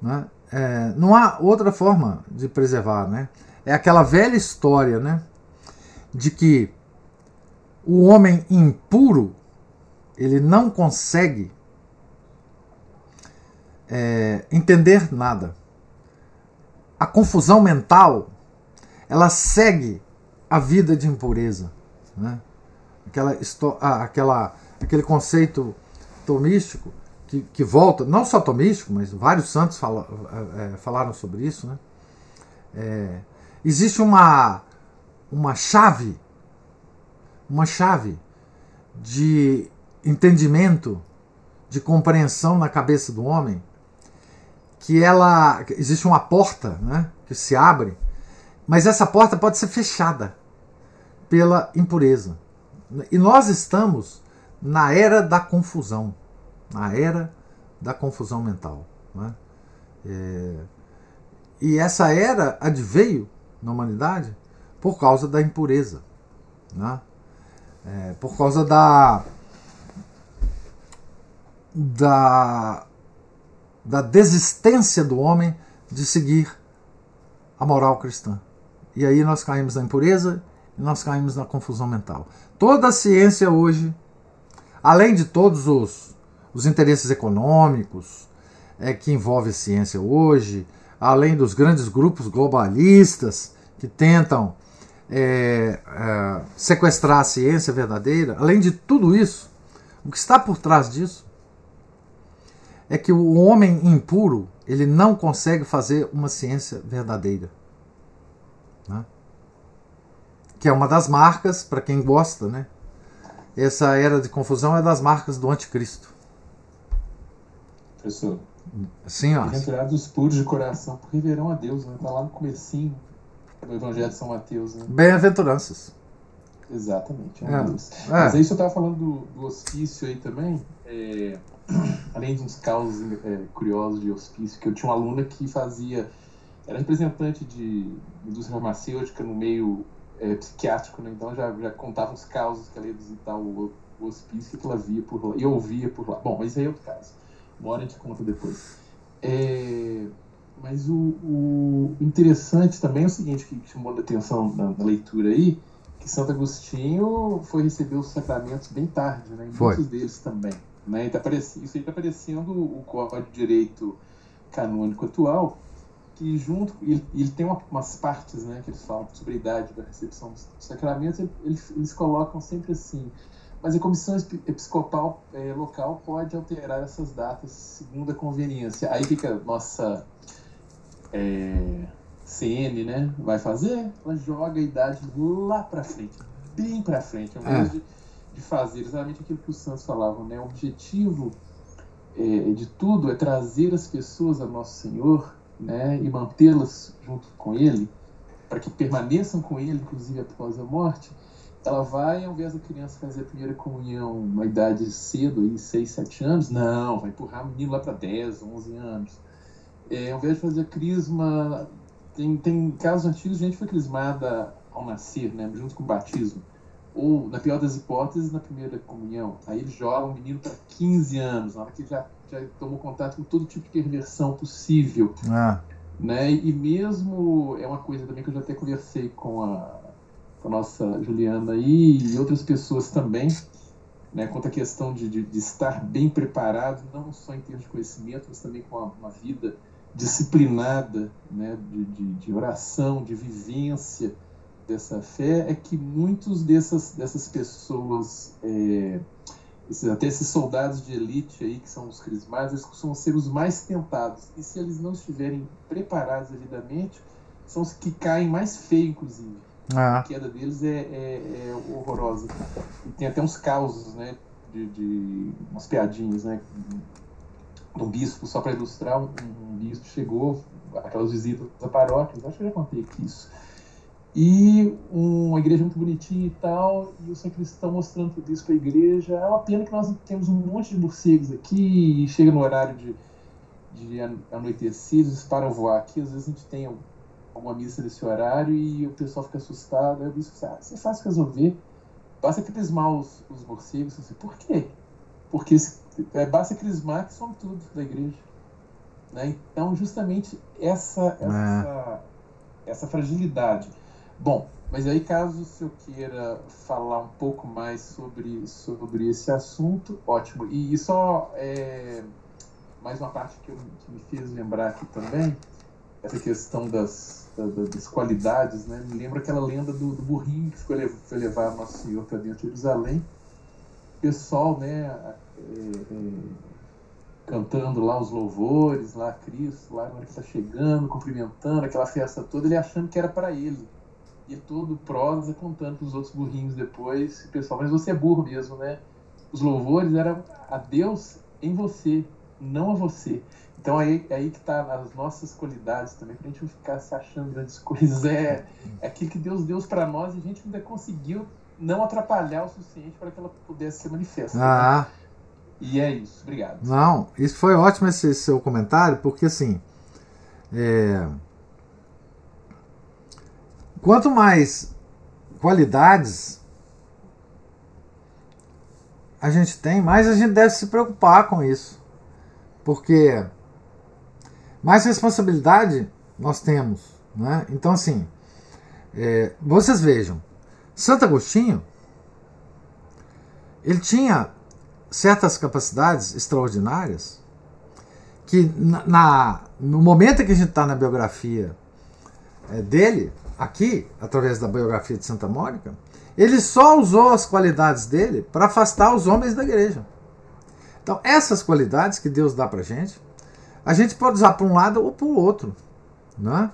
Né? 0.00 0.24
É, 0.50 0.92
não 0.96 1.14
há 1.14 1.38
outra 1.38 1.70
forma 1.70 2.24
de 2.30 2.48
preservar, 2.48 3.06
né? 3.08 3.28
É 3.64 3.72
aquela 3.72 4.02
velha 4.02 4.36
história, 4.36 4.98
né? 4.98 5.22
De 6.12 6.30
que 6.30 6.72
o 7.84 8.04
homem 8.04 8.44
impuro 8.50 9.34
ele 10.16 10.40
não 10.40 10.70
consegue 10.70 11.50
é, 13.88 14.44
entender 14.50 15.12
nada. 15.12 15.54
A 16.98 17.06
confusão 17.06 17.60
mental 17.60 18.30
ela 19.08 19.28
segue 19.28 20.00
a 20.48 20.58
vida 20.58 20.96
de 20.96 21.06
impureza, 21.06 21.72
né? 22.16 22.40
Aquela, 23.06 23.36
aquela, 23.80 24.54
aquele 24.80 25.02
conceito 25.02 25.74
tomístico 26.24 26.92
que, 27.26 27.42
que, 27.52 27.64
volta, 27.64 28.04
não 28.04 28.24
só 28.24 28.40
tomístico, 28.40 28.92
mas 28.92 29.12
vários 29.12 29.48
santos 29.50 29.78
fala, 29.78 30.06
é, 30.56 30.76
falaram 30.76 31.12
sobre 31.12 31.44
isso, 31.44 31.66
né? 31.66 31.78
É, 32.74 33.18
existe 33.64 34.00
uma, 34.00 34.62
uma 35.30 35.54
chave, 35.54 36.18
uma 37.52 37.66
chave 37.66 38.18
de 38.96 39.70
entendimento, 40.02 41.02
de 41.68 41.82
compreensão 41.82 42.58
na 42.58 42.66
cabeça 42.66 43.12
do 43.12 43.24
homem, 43.24 43.62
que 44.78 45.04
ela 45.04 45.62
existe 45.68 46.06
uma 46.06 46.18
porta, 46.18 46.78
né, 46.80 47.10
que 47.26 47.34
se 47.34 47.54
abre, 47.54 47.96
mas 48.66 48.86
essa 48.86 49.06
porta 49.06 49.36
pode 49.36 49.58
ser 49.58 49.66
fechada 49.66 50.34
pela 51.28 51.70
impureza. 51.76 52.38
E 53.10 53.18
nós 53.18 53.48
estamos 53.48 54.22
na 54.60 54.94
era 54.94 55.20
da 55.20 55.38
confusão, 55.38 56.14
na 56.72 56.94
era 56.94 57.34
da 57.78 57.92
confusão 57.92 58.42
mental. 58.42 58.86
Né? 59.14 59.34
É... 60.06 60.56
E 61.60 61.78
essa 61.78 62.12
era 62.12 62.56
adveio 62.60 63.28
na 63.62 63.72
humanidade 63.72 64.34
por 64.80 64.98
causa 64.98 65.28
da 65.28 65.40
impureza, 65.40 66.02
né? 66.74 67.00
É, 67.84 68.14
por 68.20 68.36
causa 68.36 68.64
da 68.64 69.24
da, 71.74 72.86
da 73.84 74.02
desistência 74.02 75.02
do 75.02 75.18
homem 75.18 75.56
de 75.90 76.04
seguir 76.04 76.50
a 77.58 77.64
moral 77.64 77.98
cristã. 77.98 78.40
E 78.94 79.06
aí 79.06 79.24
nós 79.24 79.42
caímos 79.42 79.74
na 79.74 79.82
impureza 79.82 80.42
e 80.78 80.82
nós 80.82 81.02
caímos 81.02 81.36
na 81.36 81.44
confusão 81.44 81.86
mental. 81.86 82.28
Toda 82.58 82.88
a 82.88 82.92
ciência 82.92 83.50
hoje, 83.50 83.94
além 84.82 85.14
de 85.14 85.24
todos 85.24 85.66
os, 85.66 86.14
os 86.52 86.66
interesses 86.66 87.10
econômicos 87.10 88.28
é, 88.78 88.92
que 88.92 89.12
envolve 89.12 89.50
a 89.50 89.54
ciência 89.54 90.00
hoje, 90.00 90.66
além 91.00 91.36
dos 91.36 91.54
grandes 91.54 91.88
grupos 91.88 92.28
globalistas 92.28 93.54
que 93.78 93.88
tentam 93.88 94.54
é, 95.14 95.78
é, 95.86 96.42
sequestrar 96.56 97.20
a 97.20 97.24
ciência 97.24 97.70
verdadeira, 97.70 98.34
além 98.38 98.58
de 98.58 98.70
tudo 98.70 99.14
isso, 99.14 99.50
o 100.02 100.10
que 100.10 100.16
está 100.16 100.38
por 100.38 100.56
trás 100.56 100.90
disso 100.90 101.26
é 102.88 102.96
que 102.96 103.12
o 103.12 103.34
homem 103.34 103.86
impuro 103.86 104.48
ele 104.66 104.86
não 104.86 105.14
consegue 105.14 105.64
fazer 105.64 106.08
uma 106.12 106.28
ciência 106.28 106.80
verdadeira. 106.82 107.50
Né? 108.88 109.04
Que 110.58 110.68
é 110.68 110.72
uma 110.72 110.88
das 110.88 111.08
marcas, 111.08 111.62
para 111.62 111.80
quem 111.80 112.00
gosta, 112.00 112.48
né? 112.48 112.66
Essa 113.54 113.96
era 113.96 114.18
de 114.18 114.30
confusão 114.30 114.74
é 114.74 114.80
das 114.80 115.00
marcas 115.00 115.36
do 115.36 115.50
anticristo. 115.50 116.14
Professor. 117.96 118.38
Sim, 119.06 119.36
ó. 119.36 119.42
Bem-aventurados 119.42 120.06
puros 120.06 120.36
de 120.36 120.44
coração, 120.44 120.96
porque 120.96 121.20
verão 121.20 121.50
a 121.50 121.54
Deus, 121.54 121.84
né? 121.84 121.96
Tá 122.00 122.10
lá 122.10 122.22
no 122.22 122.30
comecinho 122.30 122.94
do 123.66 123.74
Evangelho 123.74 124.08
de 124.08 124.14
São 124.14 124.28
Mateus, 124.28 124.74
né? 124.74 124.84
Bem-aventuranças. 124.88 125.92
Exatamente, 126.70 127.44
é, 127.44 127.48
é. 127.48 127.50
Mas 128.08 128.34
aí 128.34 128.42
você 128.42 128.54
estava 128.54 128.70
falando 128.70 128.96
do, 128.96 129.26
do 129.34 129.46
hospício 129.46 130.08
aí 130.08 130.16
também. 130.16 130.64
É 130.86 131.38
além 132.14 132.34
de 132.34 132.42
uns 132.42 132.56
causos 132.56 133.12
é, 133.24 133.44
curiosos 133.54 134.00
de 134.00 134.10
hospício, 134.10 134.60
que 134.60 134.68
eu 134.68 134.74
tinha 134.74 134.90
uma 134.90 134.98
aluna 134.98 135.24
que 135.24 135.46
fazia, 135.48 136.10
era 136.66 136.78
representante 136.78 137.44
de 137.44 137.92
indústria 138.24 138.52
farmacêutica 138.52 139.22
no 139.22 139.34
meio 139.34 139.84
é, 140.18 140.34
psiquiátrico, 140.34 141.02
né? 141.02 141.10
então 141.14 141.34
já, 141.34 141.52
já 141.52 141.70
contava 141.70 142.12
uns 142.12 142.24
causos 142.24 142.68
que 142.68 142.78
ela 142.78 142.86
ia 142.86 142.92
visitar 142.92 143.36
o, 143.36 143.72
o 144.00 144.06
hospício 144.06 144.58
que 144.58 144.66
ela 144.66 144.76
via 144.76 145.02
por 145.02 145.24
lá, 145.24 145.34
e 145.36 145.44
ouvia 145.44 145.88
por 145.88 146.08
lá. 146.08 146.18
Bom, 146.18 146.36
mas 146.38 146.56
aí 146.56 146.64
é 146.64 146.68
outro 146.68 146.82
caso. 146.82 147.12
Uma 147.60 147.72
hora 147.72 147.84
a 147.84 147.86
gente 147.86 147.98
conta 147.98 148.22
depois. 148.22 148.76
É, 149.20 150.06
mas 150.62 150.88
o, 150.88 150.94
o, 150.94 151.96
interessante 152.00 152.80
também 152.80 153.02
é 153.02 153.06
o 153.06 153.10
seguinte, 153.10 153.44
que 153.44 153.60
chamou 153.66 153.94
a 153.96 154.00
atenção 154.00 154.54
na, 154.54 154.70
na 154.70 154.84
leitura 154.84 155.30
aí, 155.30 155.60
que 155.98 156.08
Santo 156.08 156.32
Agostinho 156.32 157.40
foi 157.44 157.64
receber 157.64 157.96
os 157.96 158.08
sacramentos 158.08 158.68
bem 158.68 158.86
tarde, 158.86 159.30
né? 159.30 159.50
E 159.52 159.62
muitos 159.62 159.86
deles 159.86 160.18
também. 160.18 160.52
Né? 160.86 161.08
Tá 161.08 161.20
isso 161.30 161.58
aí 161.58 161.80
está 161.80 161.92
parecendo 161.92 162.52
o 162.52 162.82
Código 162.84 163.30
de 163.30 163.40
Direito 163.40 163.96
Canônico 164.50 165.06
atual, 165.06 165.58
que 166.14 166.36
junto 166.38 166.74
ele, 166.82 167.04
ele 167.14 167.30
tem 167.30 167.46
uma, 167.46 167.60
umas 167.70 167.96
partes 167.96 168.44
né, 168.44 168.62
que 168.64 168.70
eles 168.70 168.82
falam 168.84 169.08
sobre 169.12 169.34
a 169.34 169.36
idade 169.36 169.72
da 169.74 169.82
recepção 169.82 170.32
dos 170.32 170.48
sacramentos, 170.58 171.20
eles, 171.44 171.70
eles 171.70 171.92
colocam 171.92 172.40
sempre 172.40 172.72
assim. 172.72 173.10
Mas 173.62 173.76
a 173.76 173.78
comissão 173.78 174.16
episcopal 174.46 175.22
é, 175.32 175.54
local 175.54 176.02
pode 176.04 176.34
alterar 176.34 176.82
essas 176.82 177.12
datas 177.12 177.52
segundo 177.52 178.10
a 178.10 178.14
conveniência. 178.14 178.92
Aí 178.92 179.04
fica 179.04 179.34
nossa 179.44 180.04
é, 181.12 181.86
CN, 182.24 182.84
né? 182.84 183.14
Vai 183.18 183.38
fazer? 183.38 183.90
Ela 184.04 184.16
joga 184.16 184.60
a 184.60 184.62
idade 184.62 185.00
lá 185.16 185.62
para 185.62 185.84
frente, 185.84 186.16
bem 186.56 186.82
para 186.82 187.00
frente, 187.00 187.36
ao 187.36 187.44
invés 187.44 187.68
é. 187.68 187.72
de 187.72 187.82
de 188.34 188.40
fazer 188.40 188.80
exatamente 188.80 189.20
aquilo 189.20 189.38
que 189.38 189.50
os 189.50 189.56
santos 189.56 189.84
falavam, 189.84 190.24
né? 190.24 190.38
O 190.40 190.44
objetivo 190.44 191.30
é, 192.16 192.52
de 192.52 192.66
tudo 192.66 193.10
é 193.10 193.14
trazer 193.14 193.74
as 193.74 193.86
pessoas 193.86 194.40
a 194.40 194.46
Nosso 194.46 194.80
Senhor, 194.80 195.34
né? 195.60 195.98
E 196.02 196.08
mantê-las 196.08 196.94
junto 197.04 197.28
com 197.36 197.54
Ele, 197.54 197.88
para 198.48 198.60
que 198.60 198.70
permaneçam 198.70 199.40
com 199.40 199.58
Ele, 199.58 199.72
inclusive 199.72 200.20
após 200.20 200.58
a 200.58 200.64
morte. 200.64 201.10
Ela 201.64 201.82
vai, 201.82 202.24
ao 202.24 202.32
invés 202.32 202.54
da 202.54 202.58
criança 202.58 202.98
fazer 202.98 203.20
a 203.20 203.24
primeira 203.24 203.54
comunhão 203.54 204.26
na 204.26 204.44
idade 204.44 204.90
cedo, 204.90 205.42
aí 205.42 205.56
6, 205.56 205.90
7 205.90 206.24
anos, 206.24 206.50
não, 206.50 206.98
vai 206.98 207.10
empurrar 207.10 207.44
o 207.44 207.50
menino 207.50 207.70
lá 207.70 207.78
para 207.78 207.92
10, 207.92 208.42
11 208.42 208.76
anos. 208.76 209.20
É, 209.94 210.10
ao 210.10 210.18
invés 210.18 210.34
de 210.34 210.40
fazer 210.40 210.60
a 210.62 210.64
crisma, 210.64 211.68
tem, 212.14 212.36
tem 212.36 212.70
casos 212.72 213.06
antigos, 213.06 213.38
gente 213.38 213.56
foi 213.56 213.68
crismada 213.68 214.54
ao 214.72 214.84
nascer, 214.84 215.32
né? 215.34 215.50
Junto 215.54 215.74
com 215.74 215.82
o 215.82 215.86
batismo 215.86 216.42
ou, 216.94 217.28
na 217.28 217.38
pior 217.38 217.58
das 217.58 217.76
hipóteses, 217.76 218.32
na 218.32 218.40
primeira 218.40 218.78
comunhão. 218.78 219.36
Aí 219.46 219.60
ele 219.60 219.70
joga 219.70 220.06
um 220.06 220.14
menino 220.14 220.38
para 220.38 220.52
15 220.68 221.18
anos, 221.18 221.54
na 221.54 221.62
hora 221.62 221.72
que 221.72 221.84
já, 221.84 222.06
já 222.30 222.40
tomou 222.58 222.78
contato 222.78 223.16
com 223.16 223.22
todo 223.22 223.44
tipo 223.44 223.64
de 223.64 223.70
perversão 223.70 224.34
possível. 224.34 225.14
Ah. 225.28 225.60
Né? 225.98 226.30
E 226.30 226.52
mesmo, 226.52 227.56
é 227.58 227.66
uma 227.66 227.78
coisa 227.78 228.06
também 228.06 228.22
que 228.22 228.30
eu 228.30 228.34
já 228.34 228.40
até 228.40 228.54
conversei 228.54 229.08
com 229.08 229.42
a, 229.42 229.80
com 230.40 230.48
a 230.48 230.50
nossa 230.50 231.02
Juliana 231.02 231.52
aí 231.52 231.98
e 231.98 232.18
outras 232.18 232.42
pessoas 232.42 232.90
também, 232.90 233.28
né, 234.12 234.26
quanto 234.26 234.48
à 234.48 234.50
questão 234.50 234.92
de, 234.92 235.08
de, 235.08 235.22
de, 235.22 235.38
estar 235.38 235.82
bem 235.82 236.08
preparado, 236.08 236.82
não 236.92 237.12
só 237.12 237.34
em 237.34 237.40
termos 237.40 237.64
de 237.64 237.70
conhecimento, 237.70 238.26
mas 238.28 238.40
também 238.40 238.62
com 238.68 238.76
uma, 238.76 238.92
uma 239.00 239.10
vida 239.10 239.56
disciplinada 239.94 241.10
né, 241.30 241.58
de, 241.70 241.84
de, 241.84 242.12
de 242.14 242.32
oração, 242.32 243.02
de 243.02 243.14
vivência, 243.14 244.14
dessa 244.66 245.00
fé 245.02 245.50
é 245.50 245.54
que 245.54 245.76
muitos 245.76 246.42
dessas, 246.42 246.92
dessas 246.92 247.28
pessoas, 247.28 248.34
é, 248.42 249.00
esses, 249.70 249.88
até 249.88 250.06
esses 250.06 250.28
soldados 250.28 250.84
de 250.84 250.94
elite 250.94 251.44
aí, 251.44 251.58
que 251.58 251.68
são 251.68 251.88
os 251.88 252.00
crismados, 252.00 252.52
eles 252.52 252.64
costumam 252.64 252.94
ser 252.94 253.14
os 253.14 253.28
mais 253.28 253.62
tentados. 253.62 254.24
E 254.36 254.42
se 254.42 254.58
eles 254.58 254.80
não 254.80 254.92
estiverem 254.92 255.48
preparados 255.68 256.30
devidamente, 256.30 257.00
são 257.46 257.62
os 257.62 257.72
que 257.72 257.90
caem 257.90 258.28
mais 258.28 258.56
feio, 258.56 258.88
inclusive. 258.88 259.36
Ah. 259.74 259.98
A 259.98 260.02
queda 260.02 260.28
deles 260.28 260.62
é, 260.62 260.68
é, 260.68 261.50
é, 261.50 261.74
horrorosa. 261.74 262.26
E 262.86 262.90
tem 262.90 263.08
até 263.08 263.22
uns 263.22 263.36
causos, 263.36 263.94
né? 263.94 264.16
De, 264.52 264.66
de 264.66 265.32
umas 265.50 265.66
piadinhas, 265.66 266.24
né? 266.24 266.40
Um 267.78 267.88
bispo, 267.88 268.26
só 268.26 268.40
para 268.40 268.52
ilustrar, 268.52 269.00
um, 269.00 269.08
um 269.42 269.56
bispo 269.56 269.86
chegou, 269.86 270.44
aquelas 270.74 271.10
visitas 271.10 271.46
a 271.62 271.68
paróquias, 271.68 272.24
acho 272.24 272.36
que 272.36 272.42
eu 272.42 272.48
já 272.48 272.52
contei 272.52 272.80
aqui 272.80 273.04
isso 273.04 273.30
e 274.14 274.78
uma 274.90 275.38
igreja 275.38 275.62
muito 275.62 275.78
bonitinha 275.78 276.26
e 276.26 276.30
tal, 276.30 276.92
e 277.00 277.10
o 277.10 277.16
sacristão 277.16 277.72
mostrando 277.72 278.12
tudo 278.14 278.30
isso 278.30 278.44
para 278.44 278.54
a 278.54 278.56
igreja. 278.56 279.14
É 279.14 279.26
uma 279.26 279.38
pena 279.38 279.64
que 279.64 279.72
nós 279.72 279.92
temos 280.04 280.28
um 280.28 280.34
monte 280.34 280.74
de 280.74 280.80
morcegos 280.80 281.32
aqui, 281.32 282.04
e 282.04 282.08
chega 282.08 282.30
no 282.30 282.40
horário 282.40 282.76
de, 282.76 282.94
de 283.74 284.00
anoitecidos 284.30 285.24
para 285.24 285.48
voar 285.48 285.78
aqui. 285.78 286.00
Às 286.00 286.12
vezes 286.12 286.28
a 286.28 286.30
gente 286.30 286.44
tem 286.46 286.70
uma 287.34 287.54
missa 287.54 287.82
nesse 287.82 288.04
horário 288.04 288.54
e 288.54 288.86
o 288.86 288.90
pessoal 288.90 289.24
fica 289.24 289.38
assustado. 289.38 290.02
Aí 290.02 290.08
o 290.08 290.12
bispo 290.12 290.34
ah, 290.44 290.58
você 290.60 290.74
é 290.74 290.76
fácil 290.76 291.04
resolver. 291.04 291.56
Basta 292.20 292.42
crismar 292.42 292.92
os, 292.92 293.24
os 293.30 293.44
morcegos. 293.46 293.98
Por 294.18 294.36
quê? 294.36 294.66
Porque 295.30 295.56
é, 296.14 296.26
basta 296.26 296.54
crismar 296.54 297.06
que 297.06 297.14
são 297.14 297.32
tudo 297.32 297.60
da 297.74 297.82
igreja. 297.82 298.16
Né? 299.12 299.36
Então, 299.52 299.76
justamente 299.76 300.38
essa, 300.60 301.16
essa, 301.20 302.02
é. 302.66 302.70
essa 302.70 302.86
fragilidade. 302.86 303.68
Bom, 304.18 304.48
mas 304.70 304.86
aí 304.86 305.00
caso 305.00 305.46
eu 305.60 305.70
queira 305.84 306.40
falar 306.66 307.00
um 307.00 307.08
pouco 307.18 307.46
mais 307.46 307.80
sobre, 307.80 308.46
sobre 308.46 309.08
esse 309.08 309.30
assunto, 309.30 309.98
ótimo. 310.06 310.46
E 310.46 310.76
só 310.78 311.30
é, 311.34 312.02
mais 312.82 313.00
uma 313.00 313.10
parte 313.10 313.38
que, 313.40 313.50
eu, 313.50 313.56
que 313.56 313.92
me 313.92 314.00
fez 314.10 314.30
lembrar 314.32 314.68
aqui 314.68 314.86
também, 314.86 315.36
essa 316.02 316.18
questão 316.18 316.68
das, 316.68 317.28
das 317.70 317.86
qualidades, 317.86 318.66
né? 318.66 318.84
Me 318.88 318.98
lembra 318.98 319.20
aquela 319.20 319.44
lenda 319.44 319.72
do, 319.72 319.94
do 319.94 320.02
burrinho 320.02 320.50
que 320.50 320.58
foi, 320.58 320.88
foi 320.88 321.18
levar 321.18 321.54
Nosso 321.54 321.78
Senhor 321.78 322.04
para 322.04 322.18
dentro 322.18 322.38
de 322.38 322.42
Jerusalém. 322.44 323.04
O 323.98 324.00
pessoal, 324.00 324.58
né, 324.58 324.80
é, 324.80 324.84
é, 324.84 325.16
cantando 327.26 327.84
lá 327.84 328.00
os 328.00 328.10
louvores, 328.10 328.94
lá 328.94 329.12
Cristo, 329.12 329.74
lá 329.74 329.88
na 329.88 329.94
hora 329.94 330.04
que 330.04 330.10
está 330.10 330.22
chegando, 330.22 330.88
cumprimentando, 330.88 331.64
aquela 331.64 331.86
festa 331.86 332.22
toda, 332.22 332.46
ele 332.46 332.56
achando 332.56 332.88
que 332.88 332.98
era 332.98 333.08
para 333.08 333.32
ele. 333.32 333.68
E 334.28 334.36
todo 334.36 334.76
prosa 334.78 335.34
contando 335.34 335.78
para 335.78 335.86
os 335.86 335.94
outros 335.94 336.14
burrinhos 336.14 336.54
depois. 336.54 337.28
Pessoal, 337.32 337.60
mas 337.60 337.70
você 337.70 337.90
é 337.90 337.94
burro 337.94 338.22
mesmo, 338.22 338.56
né? 338.56 338.78
Os 339.32 339.40
louvores 339.40 339.94
eram 339.94 340.22
a 340.50 340.58
Deus 340.58 341.18
em 341.40 341.54
você, 341.54 342.04
não 342.40 342.72
a 342.72 342.74
você. 342.74 343.22
Então 343.58 343.78
aí, 343.78 344.04
aí 344.10 344.30
que 344.30 344.40
tá 344.40 344.62
as 344.74 344.92
nossas 344.94 345.34
qualidades 345.34 345.94
também, 345.94 346.16
pra 346.16 346.28
gente 346.28 346.42
não 346.42 346.48
ficar 346.48 346.80
se 346.80 346.94
achando 346.94 347.32
grandes 347.32 347.58
coisas. 347.60 348.04
É, 348.04 348.44
é 348.80 348.86
aquilo 348.86 349.10
que 349.10 349.18
Deus 349.18 349.44
deu 349.44 349.60
para 349.62 349.86
nós 349.86 350.14
e 350.14 350.18
a 350.18 350.20
gente 350.20 350.42
ainda 350.44 350.60
conseguiu 350.60 351.26
não 351.58 351.82
atrapalhar 351.82 352.44
o 352.44 352.48
suficiente 352.48 352.96
para 352.98 353.10
que 353.10 353.20
ela 353.20 353.30
pudesse 353.46 353.80
ser 353.80 353.90
manifesta. 353.90 354.38
Ah. 354.40 354.80
Né? 354.80 355.01
E 355.64 355.80
é 355.80 355.92
isso, 355.92 356.22
obrigado. 356.24 356.58
Não, 356.66 357.06
isso 357.16 357.36
foi 357.36 357.54
ótimo 357.54 357.88
esse 357.88 358.12
seu 358.16 358.40
comentário, 358.40 358.98
porque 358.98 359.26
assim. 359.26 359.60
É... 360.52 361.08
Quanto 363.80 364.10
mais 364.10 364.74
qualidades 365.40 366.40
a 369.20 369.30
gente 369.30 369.56
tem, 369.58 369.80
mais 369.80 370.08
a 370.08 370.14
gente 370.14 370.32
deve 370.32 370.50
se 370.50 370.66
preocupar 370.66 371.28
com 371.28 371.44
isso. 371.44 371.80
Porque 372.64 373.24
mais 374.60 374.84
responsabilidade 374.84 375.88
nós 376.18 376.40
temos. 376.40 376.80
Né? 377.14 377.46
Então, 377.50 377.72
assim, 377.72 378.06
é, 378.94 379.32
vocês 379.40 379.80
vejam, 379.80 380.20
Santo 380.74 381.04
Agostinho, 381.04 381.62
ele 383.62 383.78
tinha 383.78 384.30
certas 384.92 385.38
capacidades 385.38 386.14
extraordinárias 386.14 387.20
que 388.26 388.52
na, 388.56 388.86
na 388.86 389.40
no 389.58 389.80
momento 389.80 390.24
que 390.24 390.32
a 390.32 390.34
gente 390.34 390.50
está 390.50 390.66
na 390.66 390.74
biografia 390.74 391.56
é, 392.50 392.62
dele, 392.62 393.12
aqui, 393.38 393.86
através 394.00 394.38
da 394.38 394.46
biografia 394.46 394.96
de 394.96 395.04
Santa 395.04 395.26
Mônica, 395.26 395.74
ele 396.16 396.40
só 396.40 396.78
usou 396.78 397.10
as 397.10 397.26
qualidades 397.26 397.86
dele 397.86 398.26
para 398.32 398.46
afastar 398.46 398.94
os 398.94 399.06
homens 399.06 399.34
da 399.34 399.42
igreja. 399.42 399.84
Então, 400.82 401.00
essas 401.04 401.42
qualidades 401.42 401.98
que 401.98 402.08
Deus 402.08 402.34
dá 402.34 402.46
para 402.46 402.62
gente, 402.62 403.00
a 403.64 403.72
gente 403.72 403.94
pode 403.94 404.16
usar 404.16 404.32
para 404.34 404.46
um 404.46 404.54
lado 404.54 404.82
ou 404.82 404.92
para 404.92 405.06
o 405.06 405.16
outro. 405.16 405.54
Né? 406.18 406.50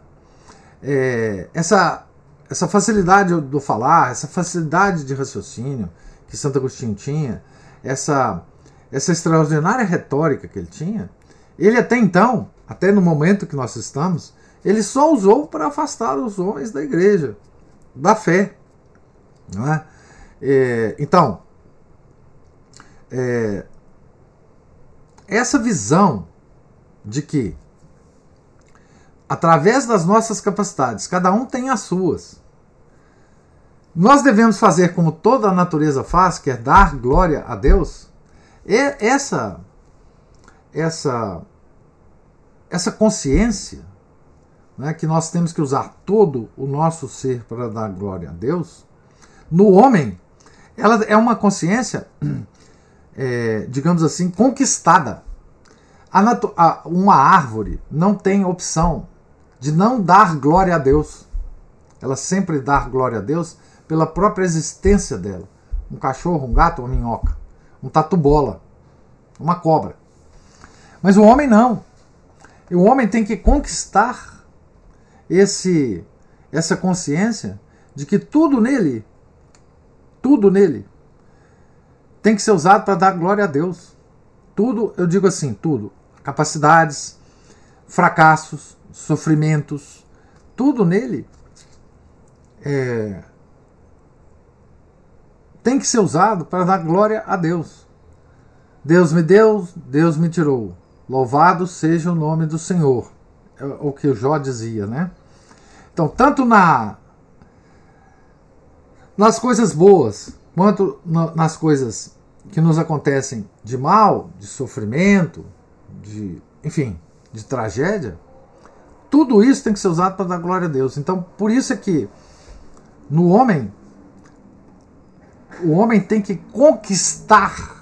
É, 0.83 1.49
essa, 1.55 2.07
essa 2.49 2.69
facilidade 2.69 3.41
do 3.41 3.61
falar, 3.61 4.13
essa 4.13 4.29
facilidade 4.29 5.05
de 5.05 5.15
raciocínio 5.15 5.89
que 6.29 6.37
Santo 6.37 6.59
Agostinho 6.59 6.95
tinha, 6.95 7.43
essa, 7.83 8.43
essa 8.91 9.13
extraordinária 9.13 9.85
retórica 9.85 10.49
que 10.49 10.59
ele 10.59 10.69
tinha, 10.69 11.11
ele 11.59 11.77
até 11.79 11.97
então, 11.97 12.51
até 12.67 12.93
no 12.93 13.01
momento 13.01 13.47
que 13.47 13.57
nós 13.57 13.77
estamos, 13.77 14.35
ele 14.65 14.83
só 14.83 15.13
usou 15.13 15.47
para 15.47 15.67
afastar 15.67 16.17
os 16.17 16.39
homens 16.39 16.71
da 16.71 16.83
igreja, 16.83 17.37
da 17.95 18.15
fé. 18.15 18.55
Não 19.55 19.73
é? 19.73 19.85
É, 20.41 20.97
então, 20.99 21.43
é, 23.11 23.67
essa 25.27 25.59
visão 25.59 26.27
de 27.05 27.23
que, 27.23 27.57
através 29.29 29.87
das 29.87 30.05
nossas 30.05 30.41
capacidades, 30.41 31.07
cada 31.07 31.33
um 31.33 31.45
tem 31.45 31.71
as 31.71 31.81
suas, 31.81 32.41
nós 33.99 34.23
devemos 34.23 34.61
fazer 34.61 34.95
como 34.95 35.11
toda 35.11 35.49
a 35.49 35.53
natureza 35.53 36.05
faz, 36.05 36.39
que 36.39 36.49
é 36.49 36.57
dar 36.57 36.95
glória 36.95 37.45
a 37.49 37.57
Deus. 37.57 38.09
E 38.65 38.77
essa, 39.01 39.59
essa, 40.73 41.43
essa 42.71 42.93
consciência 42.93 43.81
né, 44.79 44.95
que 44.95 45.05
nós 45.05 45.33
temos 45.33 45.53
que 45.53 45.61
usar 45.61 45.97
todo 46.07 46.49
o 46.57 46.65
nosso 46.65 47.09
ser 47.09 47.43
para 47.43 47.69
dar 47.69 47.89
glória 47.89 48.29
a 48.31 48.33
Deus, 48.33 48.87
no 49.51 49.73
homem, 49.73 50.17
ela 50.77 51.03
é 51.03 51.17
uma 51.17 51.35
consciência, 51.35 52.07
é, 53.19 53.67
digamos 53.69 54.05
assim, 54.05 54.31
conquistada. 54.31 55.25
A 56.13 56.21
a, 56.57 56.83
uma 56.85 57.17
árvore 57.17 57.83
não 57.91 58.15
tem 58.15 58.45
opção 58.45 59.09
de 59.59 59.73
não 59.73 60.01
dar 60.01 60.37
glória 60.37 60.77
a 60.77 60.79
Deus. 60.79 61.27
Ela 62.01 62.15
sempre 62.15 62.61
dá 62.61 62.79
glória 62.83 63.19
a 63.19 63.21
Deus 63.21 63.59
pela 63.89 64.07
própria 64.07 64.45
existência 64.45 65.19
dela. 65.19 65.49
Um 65.91 65.97
cachorro, 65.97 66.47
um 66.47 66.53
gato, 66.53 66.83
uma 66.83 66.89
minhoca, 66.89 67.37
um 67.83 67.89
tatu-bola, 67.89 68.61
uma 69.41 69.57
cobra. 69.57 69.97
Mas 71.03 71.17
o 71.17 71.23
homem 71.23 71.49
não. 71.49 71.83
E 72.71 72.77
o 72.77 72.83
homem 72.83 73.09
tem 73.09 73.25
que 73.25 73.37
conquistar 73.37 74.45
esse 75.29 76.05
essa 76.53 76.77
consciência 76.77 77.61
de 77.95 78.07
que 78.07 78.19
tudo 78.19 78.61
nele, 78.61 79.05
tudo 80.23 80.51
nele, 80.51 80.87
tem 82.23 82.35
que 82.35 82.43
ser 82.43 82.53
usado 82.53 82.85
para 82.85 82.95
dar 82.95 83.13
glória 83.13 83.45
a 83.45 83.47
Deus. 83.47 83.97
Tudo, 84.55 84.95
eu 84.97 85.07
digo 85.07 85.27
assim, 85.27 85.53
tudo 85.53 85.93
capacidades, 86.29 87.19
fracassos, 87.87 88.77
sofrimentos, 88.93 90.05
tudo 90.55 90.85
nele 90.85 91.27
é, 92.63 93.23
tem 95.69 95.79
que 95.79 95.87
ser 95.87 95.99
usado 95.99 96.47
para 96.47 96.65
dar 96.65 96.79
glória 96.79 97.23
a 97.27 97.37
Deus. 97.37 97.87
Deus 98.83 99.13
me 99.13 99.23
deu, 99.23 99.69
Deus 99.77 100.17
me 100.17 100.31
tirou. 100.31 100.75
Louvado 101.07 101.67
seja 101.67 102.11
o 102.11 102.15
nome 102.15 102.47
do 102.47 102.59
Senhor. 102.59 103.13
É 103.61 103.67
o 103.67 103.93
que 103.93 104.09
o 104.09 104.15
Jó 104.15 104.39
dizia, 104.39 104.87
né? 104.87 105.11
Então, 105.93 106.09
tanto 106.09 106.47
na 106.47 106.97
nas 109.15 109.39
coisas 109.39 109.75
boas, 109.75 110.33
quanto 110.55 110.99
nas 111.05 111.55
coisas 111.55 112.17
que 112.51 112.63
nos 112.63 112.79
acontecem 112.79 113.47
de 113.63 113.77
mal, 113.77 114.31
de 114.39 114.47
sofrimento, 114.47 115.45
de, 116.01 116.41
enfim, 116.65 116.99
de 117.31 117.45
tragédia, 117.45 118.19
tudo 119.11 119.45
isso 119.45 119.63
tem 119.63 119.75
que 119.75 119.81
ser 119.81 119.89
usado 119.89 120.17
para 120.17 120.25
dar 120.25 120.39
glória 120.39 120.67
a 120.67 120.71
Deus. 120.71 120.97
Então, 120.97 121.27
por 121.37 121.51
isso 121.51 121.75
é 121.75 121.77
que 121.77 122.09
no 123.11 123.29
homem, 123.29 123.71
o 125.63 125.71
homem 125.71 126.01
tem 126.01 126.21
que 126.21 126.37
conquistar 126.37 127.79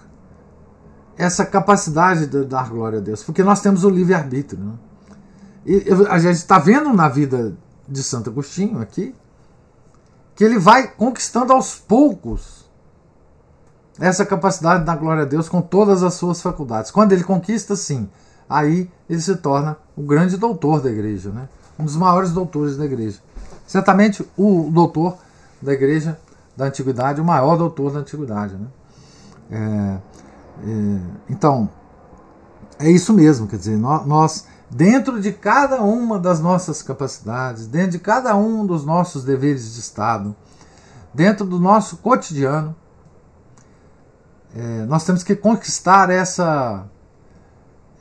essa 1.16 1.47
capacidade 1.47 2.27
de 2.27 2.44
dar 2.44 2.69
glória 2.69 2.98
a 2.98 3.03
Deus, 3.03 3.23
porque 3.23 3.43
nós 3.43 3.61
temos 3.61 3.85
o 3.85 3.90
livre-arbítrio. 3.90 4.62
Né? 4.62 4.73
E 5.65 5.85
a 6.09 6.19
gente 6.19 6.36
está 6.36 6.59
vendo 6.59 6.93
na 6.93 7.09
vida 7.09 7.57
de 7.89 8.03
Santo 8.03 8.31
Agostinho 8.31 8.81
aqui 8.81 9.15
que 10.35 10.44
ele 10.44 10.59
vai 10.59 10.86
conquistando 10.86 11.53
aos 11.53 11.74
poucos 11.74 12.66
essa 13.98 14.27
capacidade 14.27 14.85
da 14.85 14.94
glória 14.94 15.23
a 15.23 15.27
Deus 15.27 15.48
com 15.48 15.62
todas 15.62 16.03
as 16.03 16.15
suas 16.15 16.43
faculdades. 16.43 16.90
Quando 16.90 17.12
ele 17.12 17.24
conquista, 17.24 17.74
sim, 17.74 18.09
aí 18.48 18.90
ele 19.09 19.20
se 19.20 19.35
torna 19.36 19.78
o 19.97 20.03
grande 20.03 20.36
doutor 20.36 20.82
da 20.82 20.90
igreja, 20.90 21.31
né? 21.31 21.48
um 21.78 21.85
dos 21.85 21.97
maiores 21.97 22.32
doutores 22.32 22.77
da 22.77 22.85
igreja. 22.85 23.19
Certamente 23.66 24.28
o 24.36 24.69
doutor 24.70 25.16
da 25.61 25.73
igreja 25.73 26.19
da 26.57 26.66
antiguidade, 26.66 27.20
o 27.20 27.24
maior 27.24 27.57
doutor 27.57 27.93
da 27.93 28.01
antiguidade. 28.01 28.55
Né? 28.55 28.66
É, 29.51 29.99
é, 30.65 31.01
então, 31.28 31.69
é 32.78 32.91
isso 32.91 33.12
mesmo, 33.12 33.47
quer 33.47 33.57
dizer, 33.57 33.77
nós, 33.77 34.47
dentro 34.70 35.20
de 35.20 35.33
cada 35.33 35.83
uma 35.83 36.19
das 36.19 36.41
nossas 36.41 36.83
capacidades, 36.83 37.66
dentro 37.66 37.93
de 37.93 37.99
cada 37.99 38.35
um 38.37 38.66
dos 38.66 38.85
nossos 38.85 39.24
deveres 39.24 39.74
de 39.74 39.81
Estado, 39.81 40.35
dentro 41.12 41.47
do 41.47 41.59
nosso 41.59 41.99
cotidiano, 41.99 42.74
é, 44.55 44.87
nós 44.87 45.05
temos 45.05 45.23
que 45.23 45.37
conquistar 45.37 46.09
essa 46.11 46.87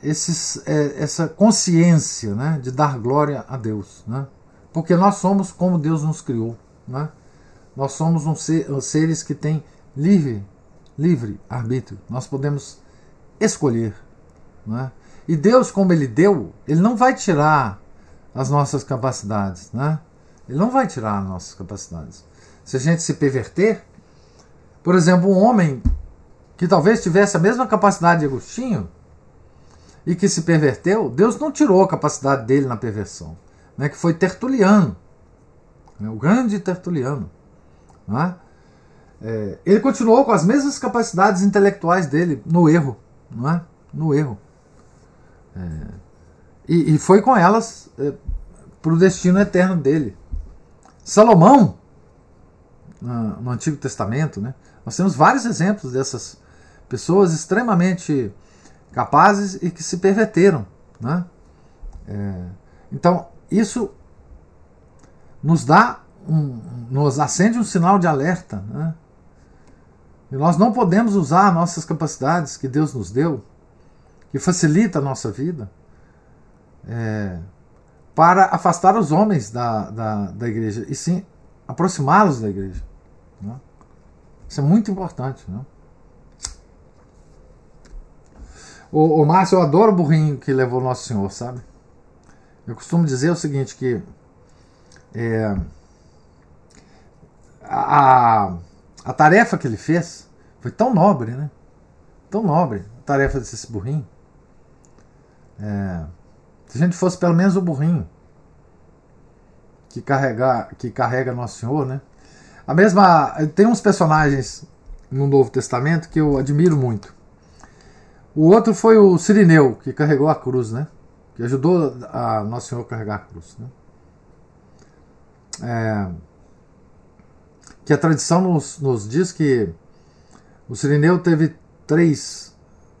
esses, 0.02 0.62
é, 0.66 1.02
essa 1.02 1.28
consciência 1.28 2.34
né, 2.34 2.60
de 2.62 2.70
dar 2.70 2.98
glória 2.98 3.44
a 3.48 3.56
Deus. 3.56 4.04
Né? 4.06 4.26
Porque 4.72 4.94
nós 4.94 5.16
somos 5.16 5.50
como 5.50 5.78
Deus 5.78 6.02
nos 6.02 6.20
criou. 6.20 6.56
Né? 6.86 7.08
Nós 7.76 7.92
somos 7.92 8.26
um 8.26 8.34
ser, 8.34 8.66
seres 8.80 9.22
que 9.22 9.34
têm 9.34 9.62
livre, 9.96 10.44
livre 10.98 11.38
arbítrio. 11.48 11.98
Nós 12.08 12.26
podemos 12.26 12.78
escolher. 13.38 13.94
Né? 14.66 14.90
E 15.28 15.36
Deus, 15.36 15.70
como 15.70 15.92
Ele 15.92 16.06
deu, 16.06 16.52
Ele 16.66 16.80
não 16.80 16.96
vai 16.96 17.14
tirar 17.14 17.80
as 18.34 18.48
nossas 18.48 18.82
capacidades. 18.82 19.70
Né? 19.72 20.00
Ele 20.48 20.58
não 20.58 20.70
vai 20.70 20.86
tirar 20.86 21.18
as 21.18 21.28
nossas 21.28 21.54
capacidades. 21.54 22.24
Se 22.64 22.76
a 22.76 22.80
gente 22.80 23.02
se 23.02 23.14
perverter, 23.14 23.84
por 24.82 24.94
exemplo, 24.94 25.28
um 25.28 25.38
homem 25.38 25.82
que 26.56 26.66
talvez 26.66 27.02
tivesse 27.02 27.36
a 27.36 27.40
mesma 27.40 27.66
capacidade 27.66 28.20
de 28.20 28.26
Agostinho 28.26 28.88
e 30.06 30.14
que 30.14 30.28
se 30.28 30.42
perverteu, 30.42 31.10
Deus 31.10 31.38
não 31.38 31.52
tirou 31.52 31.82
a 31.82 31.88
capacidade 31.88 32.46
dele 32.46 32.66
na 32.66 32.76
perversão, 32.76 33.36
né, 33.76 33.88
que 33.88 33.96
foi 33.96 34.14
Tertuliano, 34.14 34.96
né, 35.98 36.08
o 36.08 36.16
grande 36.16 36.58
Tertuliano. 36.60 37.30
Né? 38.06 38.34
É, 39.22 39.58
ele 39.64 39.80
continuou 39.80 40.24
com 40.24 40.32
as 40.32 40.44
mesmas 40.44 40.78
capacidades 40.78 41.42
intelectuais 41.42 42.06
dele 42.06 42.42
no 42.44 42.68
erro, 42.68 42.96
não 43.30 43.48
é? 43.48 43.62
no 43.92 44.14
erro. 44.14 44.38
É, 45.56 45.88
e, 46.68 46.94
e, 46.94 46.98
foi 46.98 47.22
com 47.22 47.36
elas 47.36 47.88
é, 47.98 48.12
para 48.82 48.92
o 48.92 48.98
destino 48.98 49.38
eterno 49.38 49.76
dele. 49.76 50.16
Salomão, 51.02 51.78
no, 53.00 53.50
Antigo 53.50 53.76
Testamento, 53.76 54.40
né, 54.40 54.54
nós 54.84 54.96
temos 54.96 55.14
vários 55.14 55.46
exemplos 55.46 55.92
dessas 55.92 56.38
pessoas 56.88 57.32
extremamente 57.32 58.32
capazes 58.92 59.62
e 59.62 59.70
que 59.70 59.82
se 59.82 59.98
perverteram. 59.98 60.66
Né? 61.00 61.24
É, 62.08 62.44
então, 62.92 63.28
isso 63.50 63.90
nos 65.42 65.64
dá 65.64 66.00
um, 66.28 66.60
nos 66.90 67.18
acende 67.18 67.58
um 67.58 67.64
sinal 67.64 67.98
de 67.98 68.06
alerta. 68.06 68.62
Né? 68.68 68.94
E 70.30 70.36
nós 70.36 70.56
não 70.56 70.72
podemos 70.72 71.14
usar 71.14 71.52
nossas 71.52 71.84
capacidades 71.84 72.56
que 72.56 72.68
Deus 72.68 72.94
nos 72.94 73.10
deu, 73.10 73.44
que 74.32 74.38
facilita 74.38 74.98
a 74.98 75.02
nossa 75.02 75.30
vida, 75.30 75.70
é, 76.88 77.38
para 78.14 78.46
afastar 78.46 78.96
os 78.96 79.12
homens 79.12 79.50
da, 79.50 79.90
da, 79.90 80.26
da 80.32 80.48
igreja, 80.48 80.84
e 80.88 80.94
sim 80.94 81.24
aproximá-los 81.66 82.40
da 82.40 82.48
igreja. 82.48 82.82
Né? 83.40 83.54
Isso 84.48 84.60
é 84.60 84.64
muito 84.64 84.90
importante. 84.90 85.44
Né? 85.48 85.60
O, 88.90 89.22
o 89.22 89.26
Márcio, 89.26 89.58
eu 89.58 89.62
adoro 89.62 89.92
o 89.92 89.94
burrinho 89.94 90.38
que 90.38 90.52
levou 90.52 90.80
Nosso 90.80 91.06
Senhor, 91.06 91.30
sabe? 91.30 91.60
Eu 92.66 92.74
costumo 92.74 93.04
dizer 93.04 93.30
o 93.30 93.36
seguinte, 93.36 93.76
que 93.76 94.02
é, 95.14 95.56
a, 97.68 98.56
a 99.04 99.12
tarefa 99.12 99.58
que 99.58 99.66
ele 99.66 99.76
fez 99.76 100.28
foi 100.60 100.70
tão 100.70 100.92
nobre, 100.94 101.32
né? 101.32 101.50
Tão 102.30 102.42
nobre 102.42 102.84
a 102.98 103.02
tarefa 103.02 103.38
desse 103.38 103.70
burrinho. 103.70 104.06
É, 105.60 106.04
se 106.66 106.78
a 106.78 106.80
gente 106.80 106.96
fosse 106.96 107.16
pelo 107.16 107.34
menos 107.34 107.56
o 107.56 107.60
burrinho 107.60 108.08
que 109.88 110.02
carrega, 110.02 110.68
que 110.76 110.90
carrega 110.90 111.32
Nosso 111.32 111.58
Senhor, 111.58 111.86
né? 111.86 112.00
A 112.66 112.74
mesma. 112.74 113.32
Tem 113.54 113.66
uns 113.66 113.80
personagens 113.80 114.64
no 115.10 115.26
Novo 115.26 115.50
Testamento 115.50 116.08
que 116.08 116.20
eu 116.20 116.36
admiro 116.36 116.76
muito. 116.76 117.14
O 118.34 118.50
outro 118.50 118.74
foi 118.74 118.98
o 118.98 119.16
Sirineu, 119.16 119.76
que 119.76 119.92
carregou 119.92 120.28
a 120.28 120.34
cruz, 120.34 120.72
né? 120.72 120.86
Que 121.34 121.42
ajudou 121.44 121.96
a 122.12 122.44
Nosso 122.44 122.68
Senhor 122.68 122.82
a 122.82 122.84
carregar 122.84 123.14
a 123.14 123.18
cruz. 123.20 123.56
Né? 123.58 123.66
É, 125.62 126.08
que 127.84 127.92
a 127.92 127.98
tradição 127.98 128.40
nos, 128.40 128.78
nos 128.78 129.08
diz 129.08 129.32
que 129.32 129.68
o 130.68 130.74
Sirineu 130.74 131.18
teve 131.18 131.56
três 131.86 132.54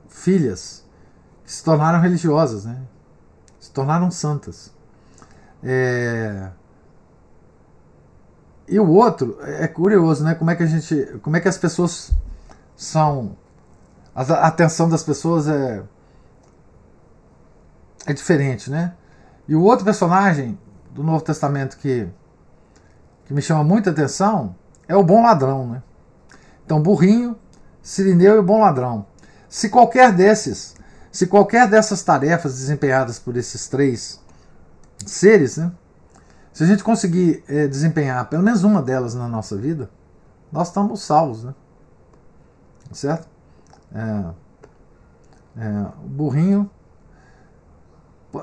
filhas 0.08 0.84
que 1.44 1.52
se 1.52 1.62
tornaram 1.62 2.00
religiosas, 2.00 2.64
né? 2.64 2.80
Se 3.58 3.70
tornaram 3.70 4.10
santas. 4.10 4.72
É, 5.62 6.50
e 8.68 8.78
o 8.78 8.88
outro 8.88 9.38
é 9.40 9.66
curioso, 9.68 10.24
né? 10.24 10.34
Como 10.34 10.50
é 10.50 10.56
que 10.56 10.62
a 10.62 10.66
gente, 10.66 11.18
como 11.22 11.36
é 11.36 11.40
que 11.40 11.48
as 11.48 11.58
pessoas 11.58 12.12
são 12.76 13.36
a 14.14 14.46
atenção 14.46 14.88
das 14.88 15.02
pessoas 15.02 15.46
é 15.46 15.82
é 18.06 18.12
diferente, 18.12 18.70
né? 18.70 18.94
E 19.48 19.54
o 19.54 19.62
outro 19.62 19.84
personagem 19.84 20.58
do 20.90 21.02
Novo 21.02 21.22
Testamento 21.22 21.76
que 21.76 22.08
que 23.26 23.34
me 23.34 23.42
chama 23.42 23.62
muita 23.62 23.90
atenção 23.90 24.54
é 24.88 24.96
o 24.96 25.02
bom 25.02 25.22
ladrão, 25.22 25.66
né? 25.68 25.82
Então, 26.64 26.80
burrinho, 26.80 27.36
sirineu 27.82 28.38
e 28.38 28.42
bom 28.42 28.60
ladrão. 28.60 29.06
Se 29.48 29.68
qualquer 29.68 30.12
desses, 30.12 30.74
se 31.12 31.26
qualquer 31.26 31.68
dessas 31.68 32.02
tarefas 32.02 32.54
desempenhadas 32.54 33.18
por 33.18 33.36
esses 33.36 33.68
três 33.68 34.20
seres, 35.04 35.56
né? 35.56 35.72
Se 36.52 36.64
a 36.64 36.66
gente 36.66 36.82
conseguir 36.82 37.44
é, 37.48 37.66
desempenhar 37.66 38.28
pelo 38.30 38.42
menos 38.42 38.64
uma 38.64 38.80
delas 38.80 39.14
na 39.14 39.28
nossa 39.28 39.56
vida, 39.56 39.90
nós 40.50 40.68
estamos 40.68 41.02
salvos, 41.02 41.44
né? 41.44 41.54
Certo? 42.92 43.28
É, 43.94 44.24
é, 45.58 45.86
o 46.04 46.08
burrinho, 46.08 46.70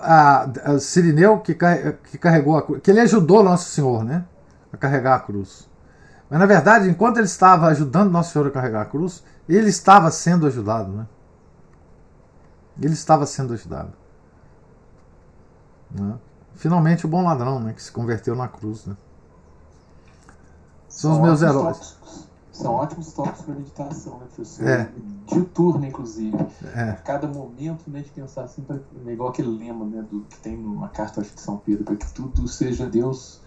a, 0.02 0.50
a 0.64 0.80
Sirineu 0.80 1.40
que, 1.40 1.56
que 1.56 2.18
carregou 2.18 2.58
a 2.58 2.80
que 2.80 2.90
ele 2.90 3.00
ajudou 3.02 3.44
Nosso 3.44 3.70
Senhor, 3.70 4.04
né, 4.04 4.26
a 4.74 4.78
carregar 4.78 5.16
a 5.16 5.20
cruz. 5.20 5.70
Mas 6.30 6.40
na 6.40 6.46
verdade, 6.46 6.90
enquanto 6.90 7.18
ele 7.18 7.28
estava 7.28 7.68
ajudando 7.68 8.12
Nosso 8.12 8.34
Senhor 8.34 8.48
a 8.48 8.52
carregar 8.52 8.82
a 8.82 8.86
cruz, 8.86 9.24
ele 9.48 9.70
estava 9.70 10.10
sendo 10.10 10.48
ajudado, 10.48 10.92
né? 10.92 11.08
Ele 12.82 12.94
estava 12.94 13.26
sendo 13.26 13.54
ajudado. 13.54 13.94
Né? 15.92 16.16
Finalmente 16.56 17.06
o 17.06 17.10
bom 17.10 17.24
ladrão, 17.24 17.60
né, 17.60 17.74
que 17.74 17.84
se 17.84 17.92
converteu 17.92 18.36
na 18.36 18.48
cruz, 18.48 18.86
né? 18.86 18.98
São 20.88 21.14
os 21.14 21.20
meus 21.20 21.42
heróis. 21.42 21.98
São 22.52 22.74
ótimos 22.74 23.12
toques 23.14 23.42
para 23.42 23.56
meditação, 23.56 24.20
né, 24.20 24.26
professor? 24.28 24.68
É. 24.68 24.92
Diuturna, 25.28 25.88
inclusive. 25.88 26.38
É. 26.76 26.92
A 26.92 26.96
cada 26.98 27.28
momento, 27.28 27.90
né, 27.90 28.02
de 28.02 28.10
pensar 28.12 28.44
assim, 28.44 28.62
pra, 28.62 28.78
é 29.06 29.12
igual 29.12 29.30
aquele 29.30 29.50
lema, 29.50 29.86
né, 29.86 30.04
do, 30.04 30.22
que 30.22 30.38
tem 30.38 30.56
numa 30.56 30.88
carta 30.90 31.22
acho, 31.22 31.34
de 31.34 31.42
São 31.42 31.58
Pedro, 31.58 31.84
para 31.84 31.96
que 31.96 32.14
tudo 32.14 32.48
seja 32.48 32.88
Deus, 32.88 33.42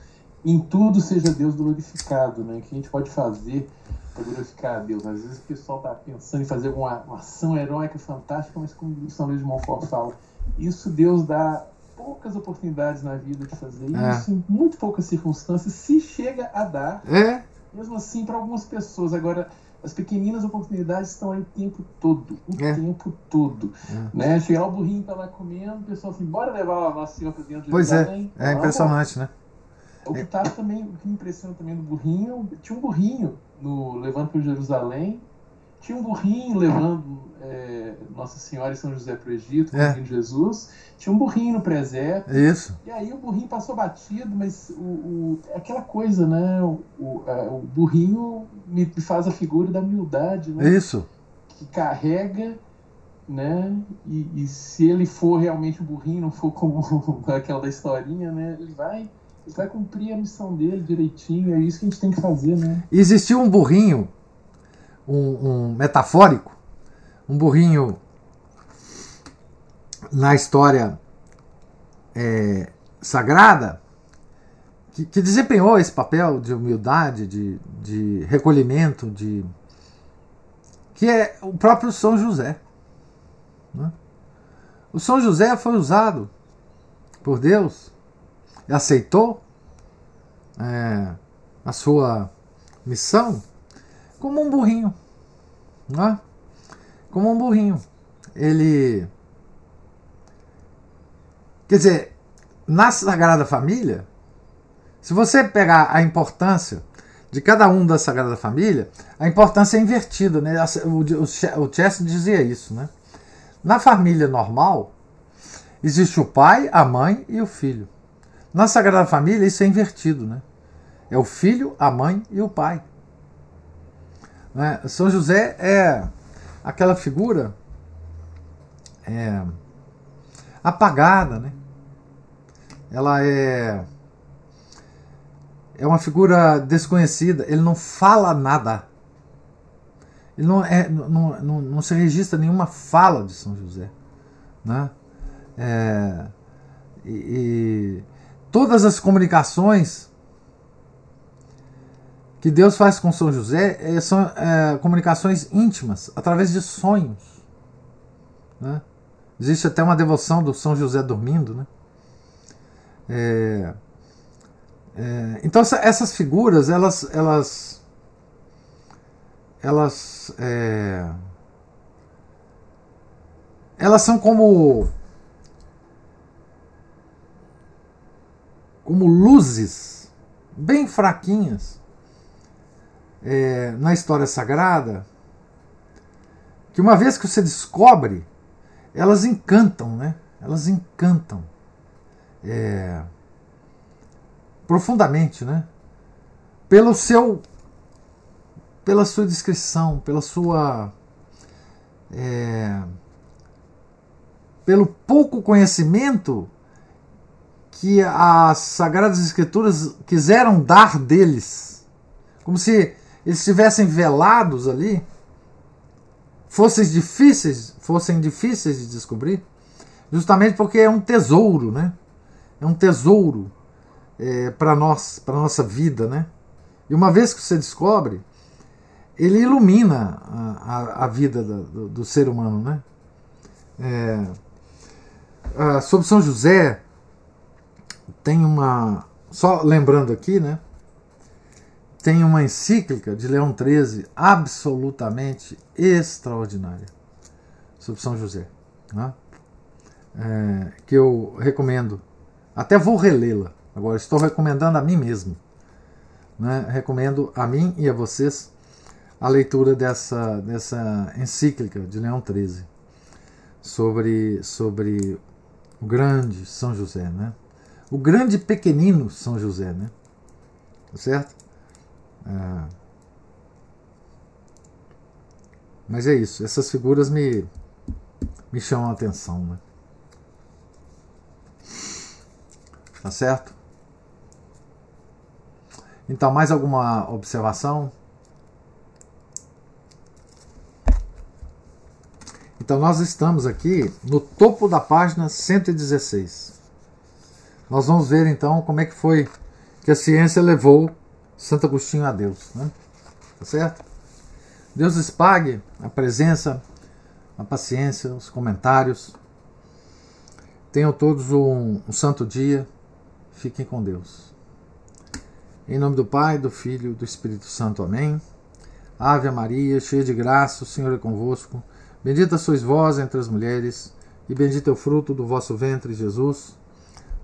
em 0.44 0.58
tudo 0.60 1.00
seja 1.00 1.32
Deus 1.32 1.54
glorificado, 1.54 2.44
né? 2.44 2.60
Que 2.60 2.74
a 2.74 2.78
gente 2.78 2.90
pode 2.90 3.10
fazer 3.10 3.68
para 4.14 4.24
glorificar 4.24 4.76
a 4.76 4.78
Deus. 4.80 5.06
Às 5.06 5.22
vezes 5.22 5.38
o 5.38 5.42
pessoal 5.42 5.78
está 5.78 5.94
pensando 5.94 6.42
em 6.42 6.46
fazer 6.46 6.68
uma, 6.68 7.00
uma 7.00 7.16
ação 7.16 7.56
heróica 7.56 7.98
fantástica, 7.98 8.58
mas 8.58 8.72
como 8.72 9.10
São 9.10 9.26
Luís 9.26 9.40
de 9.40 9.44
Montfort 9.44 9.86
fala, 9.86 10.12
isso 10.58 10.90
Deus 10.90 11.24
dá 11.24 11.66
poucas 11.96 12.36
oportunidades 12.36 13.02
na 13.02 13.16
vida 13.16 13.46
de 13.46 13.56
fazer 13.56 13.86
é. 13.94 14.10
isso, 14.10 14.30
em 14.30 14.44
muito 14.48 14.76
poucas 14.76 15.06
circunstâncias, 15.06 15.72
se 15.72 16.00
chega 16.00 16.50
a 16.52 16.64
dar. 16.64 17.02
É 17.06 17.42
mesmo 17.76 17.96
assim, 17.96 18.24
para 18.24 18.36
algumas 18.36 18.64
pessoas. 18.64 19.12
Agora, 19.12 19.48
as 19.84 19.92
pequeninas 19.92 20.42
oportunidades 20.42 21.10
estão 21.10 21.32
aí 21.32 21.40
o 21.40 21.44
tempo 21.44 21.84
todo. 22.00 22.38
O 22.48 22.64
é. 22.64 22.74
tempo 22.74 23.12
todo. 23.28 23.72
É. 23.90 24.16
Né? 24.16 24.40
Chegar 24.40 24.66
o 24.66 24.72
burrinho 24.72 25.02
tá 25.02 25.14
lá 25.14 25.28
comendo, 25.28 25.76
o 25.76 25.82
pessoal 25.82 26.12
assim, 26.12 26.24
bora 26.24 26.52
levar 26.52 26.90
a 26.90 26.94
nossa 26.94 27.18
senhora 27.18 27.36
para 27.36 27.44
dentro 27.44 27.64
de 27.64 27.70
Pois 27.70 27.92
é, 27.92 28.28
é 28.38 28.52
impressionante, 28.52 29.18
né? 29.18 29.28
O 30.10 30.14
que, 30.14 30.24
tá 30.24 30.42
também, 30.42 30.82
o 30.82 30.92
que 30.94 31.06
me 31.06 31.14
impressiona 31.14 31.54
também 31.54 31.74
do 31.74 31.82
burrinho, 31.82 32.48
tinha 32.62 32.78
um 32.78 32.80
burrinho 32.80 33.38
no 33.60 33.96
Levando 33.96 34.28
para 34.28 34.40
Jerusalém, 34.40 35.20
tinha 35.80 35.96
um 35.96 36.02
burrinho 36.02 36.58
levando 36.58 37.20
é, 37.40 37.94
Nossa 38.14 38.38
Senhora 38.38 38.72
e 38.72 38.76
São 38.76 38.92
José 38.92 39.14
para 39.14 39.30
o 39.30 39.32
Egito, 39.32 39.76
é. 39.76 39.92
de 39.92 40.04
Jesus. 40.04 40.70
Tinha 40.98 41.14
um 41.14 41.18
burrinho 41.18 41.54
no 41.54 41.60
presépio. 41.60 42.36
Isso. 42.36 42.78
E 42.84 42.90
aí 42.90 43.12
o 43.12 43.18
burrinho 43.18 43.46
passou 43.46 43.76
batido, 43.76 44.34
mas 44.34 44.70
o, 44.70 44.82
o 44.82 45.38
aquela 45.54 45.82
coisa, 45.82 46.26
né? 46.26 46.62
O, 46.62 46.80
o, 46.98 47.22
a, 47.26 47.42
o, 47.52 47.60
burrinho 47.60 48.46
me 48.66 48.86
faz 48.86 49.28
a 49.28 49.30
figura 49.30 49.70
da 49.70 49.80
humildade, 49.80 50.50
né? 50.50 50.68
Isso. 50.70 51.06
Que 51.50 51.66
carrega, 51.66 52.58
né? 53.28 53.76
E, 54.06 54.42
e 54.42 54.48
se 54.48 54.88
ele 54.88 55.06
for 55.06 55.38
realmente 55.38 55.80
o 55.80 55.84
burrinho, 55.84 56.22
não 56.22 56.30
for 56.30 56.50
como 56.50 56.80
aquela 57.28 57.60
da 57.60 57.68
historinha, 57.68 58.32
né? 58.32 58.56
Ele 58.58 58.72
vai 58.72 59.08
vai 59.54 59.68
cumprir 59.68 60.12
a 60.12 60.16
missão 60.16 60.54
dele 60.54 60.82
direitinho. 60.82 61.54
É 61.54 61.58
isso 61.60 61.80
que 61.80 61.86
a 61.86 61.88
gente 61.90 62.00
tem 62.00 62.10
que 62.10 62.20
fazer, 62.20 62.56
né? 62.56 62.82
Existiu 62.90 63.40
um 63.40 63.48
burrinho 63.48 64.08
um, 65.06 65.16
um 65.16 65.74
metafórico, 65.74 66.56
um 67.28 67.38
burrinho 67.38 67.98
na 70.12 70.34
história 70.34 70.98
é, 72.14 72.70
sagrada 73.00 73.80
que, 74.92 75.04
que, 75.04 75.22
desempenhou 75.22 75.78
esse 75.78 75.92
papel 75.92 76.40
de 76.40 76.54
humildade, 76.54 77.26
de, 77.26 77.58
de 77.82 78.24
recolhimento, 78.24 79.10
de 79.10 79.44
que 80.94 81.08
é 81.08 81.38
o 81.42 81.52
próprio 81.52 81.92
São 81.92 82.16
José. 82.16 82.58
Né? 83.74 83.92
O 84.92 84.98
São 84.98 85.20
José 85.20 85.56
foi 85.56 85.76
usado 85.76 86.30
por 87.22 87.38
Deus 87.38 87.92
aceitou 88.72 89.42
é, 90.58 91.14
a 91.64 91.72
sua 91.72 92.30
missão 92.84 93.42
como 94.18 94.42
um 94.42 94.50
burrinho. 94.50 94.94
Né? 95.88 96.18
Como 97.10 97.30
um 97.30 97.38
burrinho. 97.38 97.80
Ele. 98.34 99.06
Quer 101.68 101.76
dizer, 101.76 102.16
na 102.66 102.90
Sagrada 102.90 103.44
Família, 103.44 104.06
se 105.00 105.12
você 105.12 105.44
pegar 105.44 105.88
a 105.92 106.02
importância 106.02 106.82
de 107.30 107.40
cada 107.40 107.68
um 107.68 107.86
da 107.86 107.98
Sagrada 107.98 108.36
Família, 108.36 108.90
a 109.18 109.28
importância 109.28 109.76
é 109.76 109.80
invertida. 109.80 110.40
Né? 110.40 110.54
O, 110.84 111.66
Chester 111.72 112.06
dizia 112.06 112.42
isso. 112.42 112.74
Né? 112.74 112.88
Na 113.62 113.78
família 113.78 114.28
normal, 114.28 114.92
existe 115.82 116.20
o 116.20 116.24
pai, 116.24 116.68
a 116.72 116.84
mãe 116.84 117.24
e 117.28 117.40
o 117.40 117.46
filho. 117.46 117.88
Na 118.56 118.66
Sagrada 118.66 119.04
Família, 119.04 119.46
isso 119.46 119.62
é 119.62 119.66
invertido. 119.66 120.26
Né? 120.26 120.40
É 121.10 121.18
o 121.18 121.24
filho, 121.24 121.76
a 121.78 121.90
mãe 121.90 122.22
e 122.30 122.40
o 122.40 122.48
pai. 122.48 122.82
Né? 124.54 124.80
São 124.86 125.10
José 125.10 125.54
é 125.58 126.08
aquela 126.64 126.96
figura 126.96 127.54
é, 129.06 129.42
apagada, 130.64 131.38
né? 131.38 131.52
Ela 132.90 133.22
é 133.22 133.84
é 135.76 135.86
uma 135.86 135.98
figura 135.98 136.58
desconhecida. 136.58 137.44
Ele 137.46 137.60
não 137.60 137.74
fala 137.74 138.32
nada. 138.32 138.84
Ele 140.38 140.46
não, 140.46 140.64
é, 140.64 140.88
não, 140.88 141.42
não, 141.42 141.60
não 141.60 141.82
se 141.82 141.94
registra 141.94 142.38
nenhuma 142.38 142.66
fala 142.66 143.22
de 143.22 143.34
São 143.34 143.54
José, 143.54 143.90
né? 144.64 144.88
É, 145.58 146.26
e, 147.04 147.10
e 147.10 148.15
todas 148.56 148.86
as 148.86 148.98
comunicações 148.98 150.10
que 152.40 152.50
Deus 152.50 152.74
faz 152.74 152.98
com 152.98 153.12
São 153.12 153.30
José 153.30 153.76
é, 153.82 154.00
são 154.00 154.32
é, 154.34 154.78
comunicações 154.78 155.52
íntimas, 155.52 156.10
através 156.16 156.54
de 156.54 156.62
sonhos. 156.62 157.22
Né? 158.58 158.80
Existe 159.38 159.66
até 159.66 159.82
uma 159.82 159.94
devoção 159.94 160.42
do 160.42 160.54
São 160.54 160.74
José 160.74 161.02
dormindo. 161.02 161.54
Né? 161.54 161.66
É, 163.10 163.74
então 165.44 165.60
essas 165.60 166.16
figuras, 166.16 166.70
elas, 166.70 167.06
elas, 167.12 167.82
elas, 169.62 170.34
elas 173.76 174.00
são 174.00 174.18
como 174.18 174.88
como 178.86 179.04
luzes 179.04 180.08
bem 180.56 180.86
fraquinhas 180.86 181.80
é, 183.20 183.72
na 183.72 183.92
história 183.92 184.26
sagrada 184.26 185.04
que 186.72 186.80
uma 186.80 186.96
vez 186.96 187.18
que 187.18 187.26
você 187.26 187.42
descobre, 187.42 188.24
elas 188.94 189.24
encantam, 189.24 189.96
né? 189.96 190.14
Elas 190.40 190.68
encantam 190.68 191.42
é, 192.44 193.02
profundamente, 194.66 195.44
né? 195.44 195.66
Pelo 196.68 196.94
seu, 196.94 197.40
pela 198.84 199.04
sua 199.04 199.26
descrição, 199.26 200.00
pela 200.00 200.20
sua, 200.20 200.92
é, 202.12 202.82
pelo 204.64 204.86
pouco 204.86 205.40
conhecimento 205.42 206.48
que 207.80 208.00
as 208.02 208.58
Sagradas 208.58 209.18
Escrituras 209.18 209.96
quiseram 210.06 210.62
dar 210.62 210.98
deles, 210.98 211.84
como 212.42 212.56
se 212.56 212.94
eles 213.24 213.38
estivessem 213.38 213.86
velados 213.86 214.66
ali, 214.66 215.04
fossem 216.48 216.88
difíceis, 216.88 217.76
fossem 217.80 218.18
difíceis 218.18 218.78
de 218.78 218.86
descobrir, 218.86 219.44
justamente 220.10 220.56
porque 220.56 220.78
é 220.78 220.88
um 220.88 221.00
tesouro, 221.00 221.70
né? 221.70 221.92
É 222.60 222.64
um 222.64 222.72
tesouro 222.72 223.52
é, 224.18 224.50
para 224.52 224.74
nós, 224.74 225.18
para 225.18 225.34
nossa 225.34 225.62
vida, 225.62 226.06
né? 226.06 226.26
E 226.88 226.94
uma 226.94 227.12
vez 227.12 227.34
que 227.34 227.42
você 227.42 227.56
descobre, 227.56 228.22
ele 229.18 229.40
ilumina 229.40 230.22
a, 230.24 230.50
a, 230.76 231.04
a 231.04 231.06
vida 231.08 231.42
do, 231.42 231.88
do, 231.88 232.04
ser 232.06 232.26
humano, 232.26 232.62
né? 232.62 232.82
É, 233.78 234.26
ah, 235.56 235.80
sobre 235.82 236.06
São 236.06 236.22
José 236.22 236.80
tem 238.22 238.44
uma, 238.44 239.06
só 239.30 239.62
lembrando 239.62 240.12
aqui, 240.12 240.40
né? 240.40 240.58
tem 242.06 242.22
uma 242.22 242.40
encíclica 242.40 243.16
de 243.16 243.26
Leão 243.26 243.52
XIII 243.52 244.06
absolutamente 244.14 245.58
extraordinária 245.76 246.86
sobre 247.80 248.00
São 248.00 248.16
José, 248.16 248.46
né? 248.92 249.12
é, 250.16 250.72
que 250.86 250.94
eu 250.94 251.34
recomendo. 251.40 252.00
Até 252.54 252.78
vou 252.78 252.94
relê-la. 252.94 253.52
Agora 253.74 253.96
estou 253.96 254.20
recomendando 254.20 254.78
a 254.78 254.82
mim 254.82 254.96
mesmo. 254.96 255.36
Né? 256.38 256.64
Recomendo 256.68 257.32
a 257.34 257.44
mim 257.44 257.74
e 257.76 257.88
a 257.88 257.92
vocês 257.92 258.52
a 259.20 259.28
leitura 259.28 259.74
dessa, 259.74 260.40
dessa 260.42 261.12
encíclica 261.16 261.80
de 261.80 261.98
Leão 261.98 262.22
XIII 262.24 262.64
sobre, 263.60 264.42
sobre 264.44 265.18
o 265.80 265.86
grande 265.86 266.46
São 266.46 266.72
José, 266.72 267.08
né? 267.10 267.32
O 267.90 267.98
grande 267.98 268.38
pequenino 268.38 269.08
São 269.10 269.38
José, 269.38 269.72
né? 269.72 269.90
Certo? 270.94 271.34
Ah. 272.24 272.68
Mas 275.88 276.06
é 276.06 276.14
isso, 276.14 276.44
essas 276.44 276.70
figuras 276.70 277.08
me, 277.08 277.46
me 278.50 278.60
chamam 278.60 278.90
a 278.90 278.92
atenção. 278.92 279.38
Né? 279.44 279.58
Tá 283.02 283.10
certo? 283.10 283.54
Então, 286.08 286.32
mais 286.32 286.50
alguma 286.50 287.08
observação? 287.10 287.92
Então, 292.60 292.80
nós 292.80 292.98
estamos 292.98 293.46
aqui 293.46 293.92
no 294.02 294.18
topo 294.18 294.66
da 294.66 294.80
página 294.80 295.28
116. 295.28 296.55
Nós 297.68 297.86
vamos 297.86 298.08
ver 298.08 298.26
então 298.26 298.62
como 298.62 298.80
é 298.80 298.84
que 298.84 298.94
foi 298.94 299.28
que 299.82 299.90
a 299.90 299.94
ciência 299.96 300.40
levou 300.40 300.90
Santo 301.36 301.66
Agostinho 301.66 302.04
a 302.04 302.12
Deus. 302.12 302.50
Né? 302.54 302.70
Tá 303.38 303.44
certo? 303.44 303.84
Deus 304.74 304.96
lhes 304.96 305.10
pague 305.10 305.60
a 305.80 305.88
presença, 305.88 306.62
a 307.36 307.44
paciência, 307.44 308.14
os 308.14 308.28
comentários. 308.28 309.14
Tenham 310.72 310.92
todos 310.92 311.32
um, 311.32 311.80
um 311.88 311.92
santo 311.92 312.24
dia. 312.24 312.66
Fiquem 313.32 313.66
com 313.66 313.82
Deus. 313.82 314.34
Em 315.68 315.78
nome 315.78 315.96
do 315.96 316.04
Pai, 316.04 316.38
do 316.38 316.50
Filho 316.50 316.92
e 316.92 316.94
do 316.94 317.04
Espírito 317.04 317.46
Santo. 317.46 317.82
Amém. 317.82 318.20
Ave 318.98 319.30
Maria, 319.30 319.78
cheia 319.78 320.02
de 320.02 320.14
graça, 320.14 320.64
o 320.64 320.66
Senhor 320.66 320.94
é 320.94 320.96
convosco. 320.98 321.62
Bendita 322.02 322.38
sois 322.38 322.62
vós 322.62 322.98
entre 322.98 323.20
as 323.20 323.28
mulheres, 323.28 323.92
e 324.28 324.34
bendito 324.34 324.70
é 324.70 324.72
o 324.72 324.76
fruto 324.76 325.12
do 325.12 325.26
vosso 325.26 325.56
ventre, 325.56 325.92
Jesus. 325.92 326.55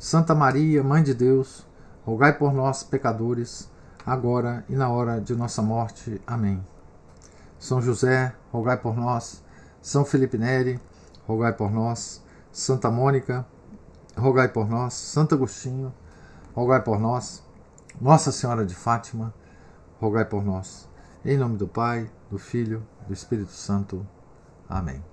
Santa 0.03 0.35
Maria, 0.35 0.83
Mãe 0.83 1.01
de 1.01 1.15
Deus, 1.15 1.65
rogai 2.05 2.37
por 2.37 2.53
nós, 2.53 2.83
pecadores, 2.83 3.71
agora 4.05 4.65
e 4.69 4.75
na 4.75 4.91
hora 4.91 5.21
de 5.21 5.33
nossa 5.33 5.63
morte. 5.63 6.21
Amém. 6.27 6.61
São 7.57 7.81
José, 7.81 8.35
rogai 8.51 8.77
por 8.77 8.97
nós. 8.97 9.45
São 9.81 10.05
Felipe 10.05 10.37
Neri, 10.37 10.81
rogai 11.25 11.53
por 11.53 11.71
nós. 11.71 12.21
Santa 12.51 12.91
Mônica, 12.91 13.47
rogai 14.17 14.49
por 14.49 14.69
nós. 14.69 14.93
Santo 14.95 15.37
Agostinho, 15.37 15.95
rogai 16.53 16.83
por 16.83 16.99
nós. 16.99 17.41
Nossa 18.01 18.33
Senhora 18.33 18.67
de 18.67 18.75
Fátima, 18.75 19.33
rogai 20.01 20.25
por 20.25 20.45
nós. 20.45 20.89
Em 21.25 21.39
nome 21.39 21.57
do 21.57 21.69
Pai, 21.69 22.11
do 22.29 22.41
Filho, 22.41 22.85
do 23.07 23.13
Espírito 23.13 23.53
Santo. 23.53 24.05
Amém. 24.69 25.12